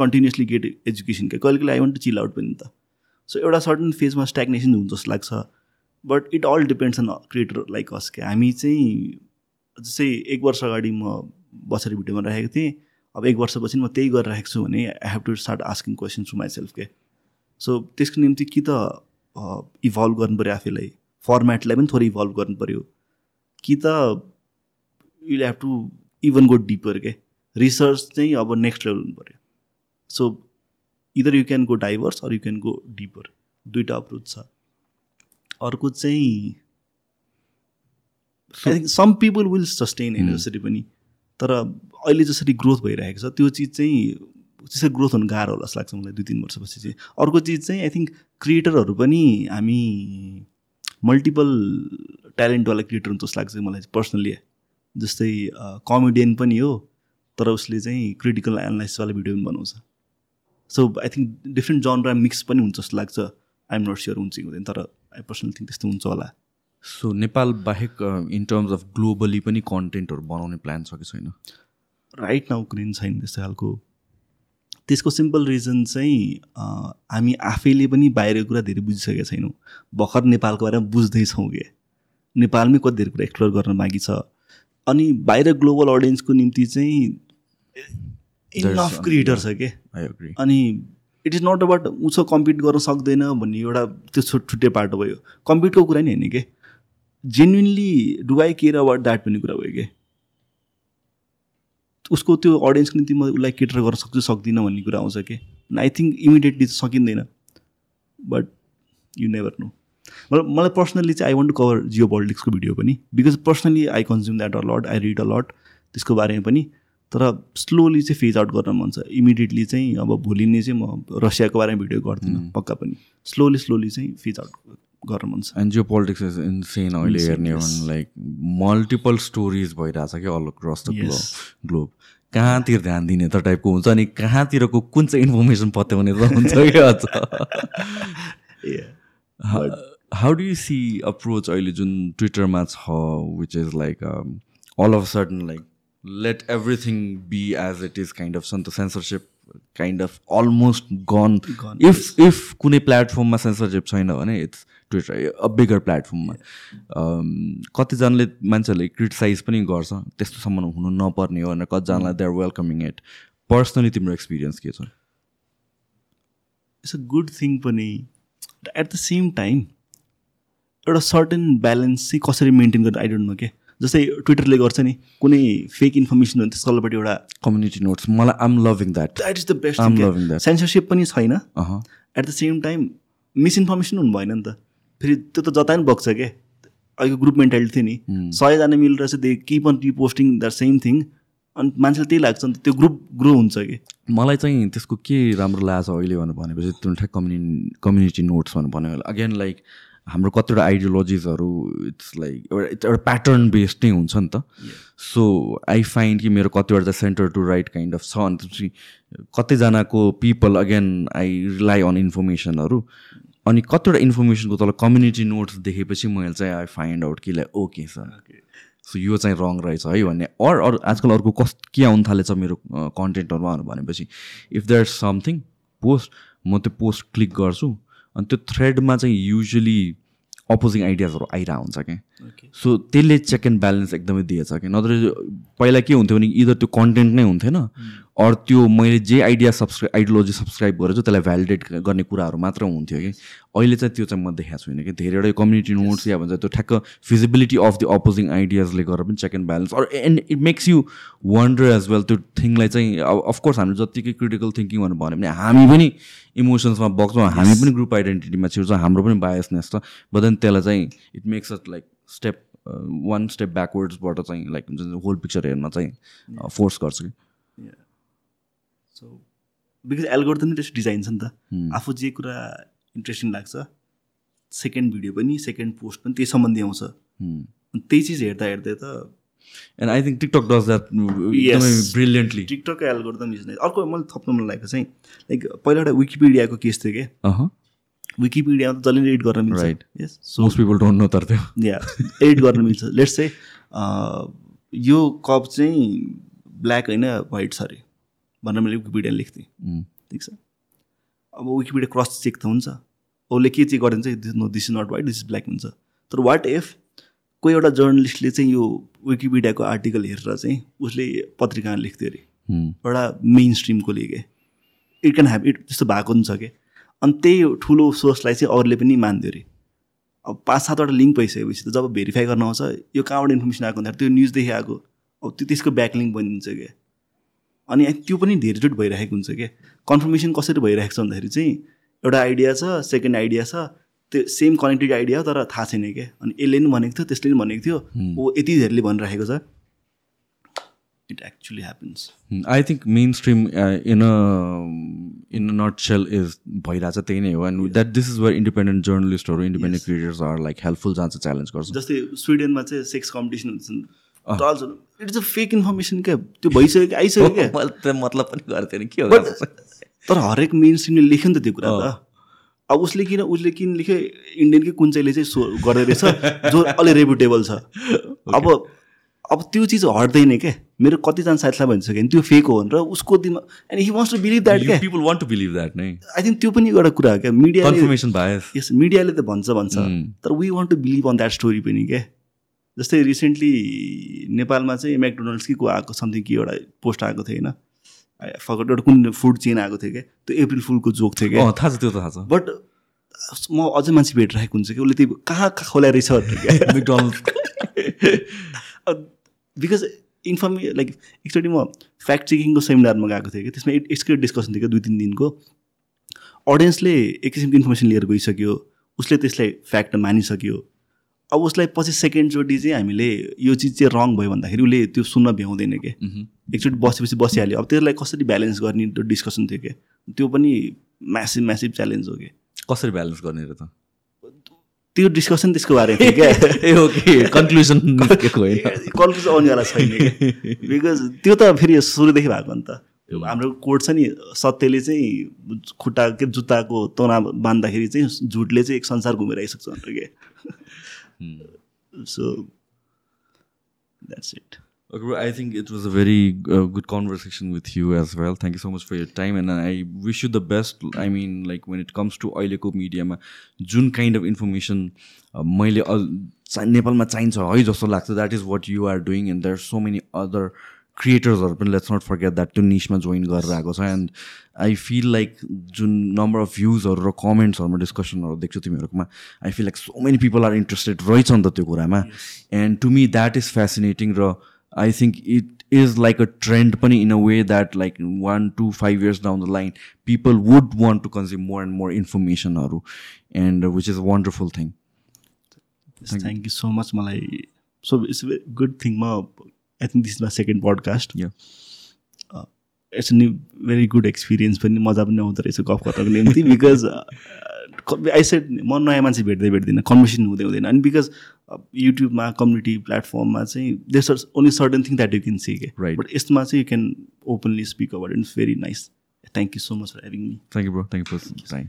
[0.00, 2.70] continuously get education क्या कहिले कहिले I want to chill out पनि त।
[3.28, 5.32] सो एउटा सर्टन फेजमा स्ट्याग्नेसन हुन्छ जस्तो लाग्छ।
[6.04, 9.18] But it all depends on creator like us क्या हामी चाहिँ
[9.78, 11.16] जस्तै एक वर्ष अगाडि म
[11.68, 12.72] बसेर भिडियोमा राखेको थिएँ।
[13.14, 16.36] अब एक वर्षपछि म त्यही गरिरहेको छु भने I have to start asking questions to
[16.38, 16.86] myself के
[17.60, 18.70] सो त्यसको निम्ति कि त
[19.84, 20.92] इभल्भ गर्नु पऱ्यो आफैलाई।
[21.24, 22.80] फर्मेटलाई पनि थोरै इभल्भ गर्नु पऱ्यो
[23.64, 23.86] कि त
[25.22, 25.70] you have to
[26.22, 27.14] even go deeper के।
[27.56, 29.37] रिसर्च चाहिँ अब नेक्स्ट लेभल हुनु पऱ्यो
[30.10, 30.30] so
[31.16, 33.28] either you can go diverse or you can go deeper
[33.66, 34.38] दुइटा अप्रोच छ।
[35.62, 36.54] अर्को चाहिँ
[38.54, 40.84] I think some people will sustain होइन जसरी पनि
[41.40, 43.98] तर अहिले जसरी ग्रोथ भइरहेको छ त्यो चिज चाहिँ
[44.68, 46.94] त्यसरी ग्रोथ हुनु गाह्रो होला जस्तो लाग्छ मलाई दुई तिन वर्षपछि चाहिँ।
[47.24, 48.10] अर्को चिज चाहिँ आई थिङ्क
[48.40, 49.80] क्रिएटरहरू पनि हामी
[51.10, 51.48] मल्टिपल
[52.36, 54.34] ट्यालेन्टवाला क्रिएटर हुन्छ जस्तो लाग्छ मलाई पर्सनली
[54.96, 55.30] जस्तै
[55.90, 56.72] कमेडियन पनि हो
[57.38, 59.74] तर उसले चाहिँ क्रिटिकल एनालाइसिसवाला भिडियो पनि बनाउँछ।
[60.70, 64.42] So I think different genre mix पनि हुन्छ जस्तो लाग्छ। आइएम नट स्योर हुन्छ कि
[64.42, 66.30] हुँदैन तर आई पर्सनली थिङ्क त्यस्तो हुन्छ होला।
[66.84, 71.32] सो नेपाल बाहेक इन टर्म्स अफ ग्लोबली पनि कन्टेन्टहरू बनाउने प्लान छ कि छैन?
[72.14, 73.70] राइट नाउ कुनै छैन त्यस्तो खालको।
[74.88, 79.50] त्यसको सिम्पल रिजन चाहिँ हामी आफैले पनि बाहिरको कुरा धेरै बुझिसकेका छैनौँ।
[79.94, 81.64] भर्खर नेपालको बारेमा बुझ्दैछौँ कि?
[82.36, 84.10] नेपालमै कति धेरै कुरा एक्सप्लोर गर्न बाँकी छ।
[84.86, 86.96] अनि बाहिर ग्लोबल अडियन्सको निम्ति चाहिँ
[88.52, 89.66] इनफ क्रिएटर छ कि
[90.40, 90.58] अनि
[91.26, 93.84] इट इज नट अबाउट उसो कम्पिट गर्न सक्दैन भन्ने एउटा
[94.14, 95.16] त्यो छुट छुट्टै पाटो भयो।
[95.46, 96.44] कम्पिटको कुरा नि होइन कि?
[97.24, 99.88] Genuinely do I care about that भन्ने कुरा भयो कि?
[102.10, 105.38] उसको त्यो अडियन्सको निम्ति म उसलाई केटर गर्न सक्छु सक्दिनँ भन्ने कुरा आउँछ कि?
[105.78, 107.26] आई थिङ्क इमिडिएटली त सकिँदैन।
[108.18, 108.46] बट
[109.14, 109.70] यु नेभर नो
[110.32, 114.02] मलाई मलाई पर्सनली चाहिँ I want to cover geo पोलिटिक्सको video पनि। Because personally I
[114.10, 115.52] consume that a lot I read a lot
[115.94, 116.66] त्यसको बारेमा पनि
[117.12, 117.20] तर
[117.56, 121.58] स्लोली चाहिँ फेज आउट गर्न मन छ। इमिडिएटली चाहिँ अब भोलि नै चाहिँ म रसियाको
[121.58, 124.52] बारेमा भिडियो गर्दिनँ पक्का पनि। स्लोली स्लोली चाहिँ फेज आउट
[125.06, 127.58] गर्न मन छ। And geo politics is insane अहिले Insane, हेर्ने हो.
[127.58, 128.06] भने लाइक
[128.62, 130.90] मल्टिपल स्टोरिज भइरहेछ क्या अल अक्रस द
[131.66, 131.88] ग्लोब
[132.32, 136.88] कहाँतिर ध्यान दिने त टाइपको हुन्छ अनि कहाँतिरको कुन चाहिँ इन्फर्मेसन पत्याउने त हुन्छ क्या.
[140.12, 142.98] How do you see approach अहिले जुन ट्विटरमा छ
[143.40, 145.60] which is like all of sudden like
[146.04, 149.28] let everything be as it is kind of सन त censorship
[149.76, 151.38] kind of almost gone
[151.88, 156.34] if if कुनै प्लेटफर्ममा सेन्सरसिप छैन भने इट्स ट्विटर अ बिगर प्लेटफर्ममा
[157.76, 163.00] कतिजनाले मान्छेहरूले क्रिटिसाइज पनि गर्छ त्यस्तोसम्म हुनु नपर्ने हो भनेर कतिजनालाई they are welcoming it
[163.50, 164.82] personally तिम्रो एक्सपिरियन्स के छ?
[166.84, 167.88] इट्स अ गुड थिङ पनि
[168.76, 169.58] एट द सेम टाइम
[170.86, 173.50] एउटा सर्टेन ब्यालेन्स चाहिँ कसरी मेन्टेन गर्नु आई डोन्ट नो के
[173.80, 174.92] जस्तै ट्विटरले गर्छ नि
[175.22, 175.42] कुनै
[175.74, 177.14] फेक इन्फर्मेसन हुन्छ त्यसको तल्लोपट्टि एउटा
[177.44, 180.40] कम्युनिटी नोट्स मलाई I'm loving that that is the best loving that.
[180.44, 181.70] Censorship पनि छैन। अह
[182.18, 182.88] at the same time
[183.36, 184.56] misinformation हुनु भएन नि त।
[185.00, 186.28] फेरि त्यो त जता पनि बग्छ क्या
[186.98, 187.94] अहिलेको ग्रुप मेन्टालिटी थियो नि।
[188.38, 190.96] सयजना मिलेर चाहिँ they keep on reposting that same thing
[191.56, 193.76] अनि मान्छेलाई त्यही लाग्छ नि त त्यो ग्रुप ग्रो हुन्छ कि?
[194.18, 198.56] मलाई चाहिँ त्यसको के राम्रो लागेको छ अहिले भनेर भनेपछि त्यो ठ्याक कम्युनि कम्युनिटी नोट्स
[198.56, 199.56] भनेर भन्यो अगेन लाइक
[200.08, 201.50] हाम्रो कतिवटा आइडियोलोजिजहरू
[201.86, 204.42] इट्स लाइक एउटा एउटा प्याटर्न बेस्ड नै हुन्छ नि त।
[205.04, 205.22] सो
[205.68, 208.70] आई फाइन्ड कि मेरो कतिवटा चाहिँ centre to right kind of छ। अनि त्यसपछि
[209.38, 210.86] कतिजनाको people again
[211.16, 212.82] I rely on इन्फर्मेसनहरू
[213.46, 217.86] अनि कतिवटा इन्फर्मेसनको तल कम्युनिटी नोट्स देखेपछि मैले चाहिँ आई फाइन्ड आउट कि लाइक ओके
[217.86, 218.10] सर
[218.88, 222.30] सो यो चाहिँ रङ रहेछ है भन्ने। अर अरू आजकल अर्को कस के आउनु थालेछ
[222.42, 222.56] मेरो
[222.96, 224.06] कन्टेन्टहरूमा भनेपछि
[224.52, 225.40] इफ देयर समथिङ
[225.82, 226.12] पोस्ट
[226.46, 227.68] म त्यो पोस्ट क्लिक गर्छु।
[228.16, 229.78] अनि त्यो थ्रेडमा चाहिँ युजली
[230.50, 231.98] अपोजिङ आइडियाजहरू आइरहेको हुन्छ क्या।
[232.54, 234.68] सो त्यसले चेक एन्ड ब्यालेन्स एकदमै दिएछ कि?
[234.68, 235.14] नत्र
[235.58, 237.56] पहिला के हुन्थ्यो भने इदर त्यो कन्टेन्ट नै हुन्थेन
[238.18, 242.98] अरू त्यो मैले जे आइडिया सब्सक्राइब आइडियोलोजी सब्सक्राइब गरेछु त्यसलाई भ्यालिडेट गर्ने कुराहरू मात्र हुन्थ्यो
[242.98, 243.10] कि?
[243.58, 244.92] अहिले चाहिँ त्यो चाहिँ म देखाएको छुइनँ कि?
[244.92, 246.72] धेरैवटा कम्युनिटी नोट्स या भन्छ त्यो ठ्याक्क
[247.08, 250.82] फिजिबिलिटी अफ द अपोजिङ आइडियाजले गरेर पनि चेक एन्ड ब्यालेन्स अरू and it makes you
[251.36, 255.36] wonder as well त्यो थिङलाई चाहिँ अब अफकोर्स हामीले जत्तिकै क्रिटिकल थिङ्किङ भनेर भन्यो भने
[255.42, 255.86] हामी पनि
[256.42, 259.82] इमोसन्समा बग्छौँ हामी पनि ग्रुप आइडेन्टिटीमा छिर्छौँ हाम्रो पनि बायसनेस छ
[260.14, 262.44] बट देन त्यसलाई चाहिँ it makes at like step
[263.08, 265.90] one step ब्याकवर्ड्सबाट चाहिँ लाइक हुन्छ नि होल पिक्चर हेर्न चाहिँ
[266.56, 267.10] फोर्स गर्छ कि?
[268.96, 269.04] सो
[269.84, 272.38] बिकज एल्गोरिदम त्यस्तो डिजाइन छ नि त। आफू जे कुरा
[272.96, 273.66] इन्ट्रेस्टिङ लाग्छ
[274.52, 278.84] सेकेन्ड भिडियो पनि सेकेन्ड पोस्ट पनि त्यही सम्बन्धी आउँछ। अनि त्यही चिज हेर्दा हेर्दै त
[279.80, 280.84] and I think TikTok does that
[281.94, 284.84] brilliantly टिकटकको algorithm is अर्को मैले थप्नु मन लागेको चाहिँ
[285.30, 287.38] लाइक पहिला एउटा विकिपिडियाको केस थियो क्या अह
[288.20, 289.84] विकिपिडियामा त जसले एडिट गर्न मिल्छ.
[290.00, 291.78] Yes so most people don't know तर त्यो या
[292.22, 293.30] एडिट गर्न मिल्छ। लेट्स चाहिँ
[294.72, 295.84] यो कप चाहिँ
[296.62, 297.82] ब्ल्याक होइन वाइट छ अरे
[298.42, 299.84] भनेर मैले विकिपिडिया लेख्थेँ। Mm.
[300.10, 300.28] ठिक छ?
[301.34, 302.68] अब विकिपिडिया क्रस चेक त हुन्छ।
[303.30, 305.64] उसले के चेक गरिदिन्छ no this is not white this is black हुन्छ।
[306.12, 306.74] तर वाट इफ
[307.42, 308.64] कोही एउटा जर्नलिस्टले चाहिँ यो
[309.06, 311.06] विकिपिडियाको आर्टिकल हेरेर चाहिँ उसले
[311.40, 312.68] पत्रिकामा लेख्थ्यो अरे। Hmm.
[312.86, 314.24] एउटा मेन स्ट्रिमको लिए
[315.04, 316.48] इट क्यान ह्याभ इट त्यस्तो भएको पनि छ कि?
[317.02, 319.42] अनि त्यही ठुलो सोर्सलाई चाहिँ अरूले पनि मान्थ्यो अरे।
[320.26, 322.60] अब पाँच सातवटा लिङ्क भइसकेपछि त जब भेरिफाई गर्न आउँछ
[322.96, 324.74] यो कहाँबाट इन्फर्मेसन आएको भन्दाखेरि त्यो न्युजदेखि आएको
[325.22, 326.70] अब त्यो त्यसको ब्याकलिङ्क बनिन्छ क्या।
[327.68, 329.48] अनि त्यो पनि धेरैचोटि भइरहेको हुन्छ क्या।
[329.88, 331.52] कन्फर्मेसन कसरी भइरहेको छ भन्दाखेरि चाहिँ
[332.04, 333.54] एउटा आइडिया छ सेकेन्ड आइडिया छ।
[334.12, 337.30] त्यो सेम कनेक्टेड आइडिया हो तर थाहा छैन क्या। अनि यसले पनि भनेको थियो त्यसले
[337.30, 337.78] पनि भनेको थियो।
[338.18, 339.40] ओ यति धेरैले भनिरहेको छ।
[341.10, 342.10] It actually happens
[342.56, 343.46] I think main stream
[343.92, 344.10] in a
[345.36, 346.36] in a nutshell is
[346.66, 347.46] भइरहेछ त्यही नै हो.
[347.46, 351.78] And that this is where independent जर्नलिस्टहरू independent creators are like helpful चाहिँ च्यालेन्ज गर्छ
[351.78, 354.62] जस्तै स्विडेनमा चाहिँ सेक्स कम्पिटिसन हुन्छ tells
[355.02, 356.16] it's a fake information क्या?
[356.16, 357.50] त्यो भइसक्यो क्या आइसक्यो क्या?
[357.56, 359.08] मैले त मतलब पनि गर्थेन के हो
[360.08, 362.04] तर हरेक मेन स्ट्रिमले लेख्यो नि त त्यो कुरा त।
[362.70, 363.96] अब उसले किन उसले किन लेख्यो?
[364.44, 367.50] इन्डियनकै कुन चाहिँले चाहिँ सो गर्दै रहेछ जो अलि रेपुटेबल छ।
[368.38, 368.48] अब
[369.32, 370.52] अब त्यो चिज हट्दैन क्या?
[370.80, 373.42] मेरो कतिजना साथीलाई भनिसक्यो भने त्यो फेक हो भनेर उसको दिमाग
[373.72, 374.78] and he wants to believe that क्या?
[374.80, 377.32] People want to believe that नै आई थिङ्क त्यो पनि एउटा कुरा हो क्या?
[377.32, 379.74] मिडियाले कन्फर्मेसन बायस यस मिडियाले त भन्छ भन्छ।
[380.24, 382.02] तर we want to believe on that story पनि क्या?
[382.76, 383.52] जस्तै रिसेन्टली
[384.40, 387.52] नेपालमा चाहिँ म्याकडोनल्ड्स कि को आएको समथिङ कि एउटा पोस्ट आएको थियो होइन?
[388.46, 390.02] फकट एउटा कुन फुड चेन आएको थियो क्या?
[390.26, 391.50] त्यो अप्रिल फुलको जोक थियो क्या?
[391.58, 392.44] थाहा छ त्यो त थाहा छ। बट
[393.50, 396.10] म अझै मान्छे भेटिरहेको हुन्छ कि उसले त्यो कहाँ कहाँ खोला रहेछ
[399.58, 399.82] बिकज
[400.26, 400.88] इन्फर्मे लाइक
[401.26, 401.64] एकचोटि म
[402.06, 405.26] फ्याक्ट चेकिङको सेमिनारमा गएको थिएँ कि। त्यसमा यसकै डिस्कसन थियो क्या दुई तिन दिनको।
[406.46, 408.52] अडियन्सले एक किसिमको इन्फर्मेसन लिएर गइसक्यो।
[408.98, 410.56] उसले त्यसलाई फ्याक्ट मानिसक्यो।
[411.32, 413.08] अब उसलाई पछि सेकेन्डचोटि चाहिँ हामीले
[413.40, 415.92] यो चिज चाहिँ रङ भयो भन्दाखेरि उसले त्यो सुन्न भ्याउँदैन क्या
[416.54, 419.74] एकचोटि बसेपछि बसिहाल्यो। अब त्यसलाई कसरी ब्यालेन्स गर्ने त्यो डिस्कसन थियो क्या
[420.16, 420.52] त्यो पनि
[421.04, 422.28] म्यासिभ म्यासिभ च्यालेन्ज हो कि।
[422.70, 423.68] कसरी ब्यालेन्स गर्ने र त?
[424.96, 426.30] त्यो डिस्कसन त्यसको बारेमा थियो क्या।
[426.84, 429.88] ओके कन्क्लुजन कन्फ्युज आउनेवाला छैन
[430.68, 432.70] बिकज त्यो त फेरि सुरुदेखि भएको नि त।
[433.08, 434.04] हाम्रो कोड छ नि
[434.36, 435.06] सत्यले चाहिँ
[435.80, 440.06] खुट्टा के जुत्ताको तोना बाँध्दाखेरि चाहिँ झुटले चाहिँ एक संसार घुमेर आइसक्छ भनेर के।
[442.04, 442.22] So
[444.02, 444.56] that's it
[444.90, 448.34] I think it was a very uh, good conversation with you as well.
[448.34, 450.82] Thank you so much for your time, and I wish you the best.
[450.96, 453.18] I mean, like when it comes to अहिलेको मिडियामा
[453.72, 454.90] जुन kind of information
[455.60, 455.84] मैले
[456.72, 460.00] नेपालमा चाहिन्छ है जस्तो लाग्छ that is what you are doing and there so many
[460.24, 460.50] other
[460.96, 464.10] क्रिएटर्सहरू पनि लेट्स नट फर्गेट द्याट त्यो निसमा जोइन गरेर आएको छ एन्ड
[464.64, 465.36] आई फिल लाइक
[465.78, 469.06] जुन नम्बर अफ भ्युजहरू र कमेन्ट्सहरूमा डिस्कसनहरू देख्छु तिमीहरूकोमा
[469.44, 472.04] I feel like so many people are interested रहेछ नि त त्यो कुरामा
[472.60, 474.36] and to me that is fascinating र
[474.76, 478.70] I think it is like a trend पनि in a way that like one two
[478.70, 479.72] five years down the line
[480.06, 482.82] people would want to consume more and more इन्फर्मेसनहरू
[483.36, 484.70] and which is a wonderful thing
[486.04, 487.42] thank you so much मलाई
[487.84, 489.04] so it's very good thing म
[489.80, 491.16] I think this my second podcast.
[492.92, 493.26] It's नि
[493.66, 496.84] very good experience पनि मजा पनि आउँदो रहेछ गफ गर्नको निम्ति बिकज
[498.12, 501.10] आई सेड म नयाँ मान्छे भेट्दै भेट्दिनँ कन्भर्सेसन हुँदै हुँदैन अनि बिकज
[501.82, 505.98] युट्युबमा कम्युनिटी प्लेटफर्ममा चाहिँ these are only certain thing that you can see के Right.
[505.98, 506.94] बट यसमा चाहिँ you can
[507.34, 508.88] openly speak about it's very nice
[509.34, 511.66] thank you so much for having me thank you bro thank you for time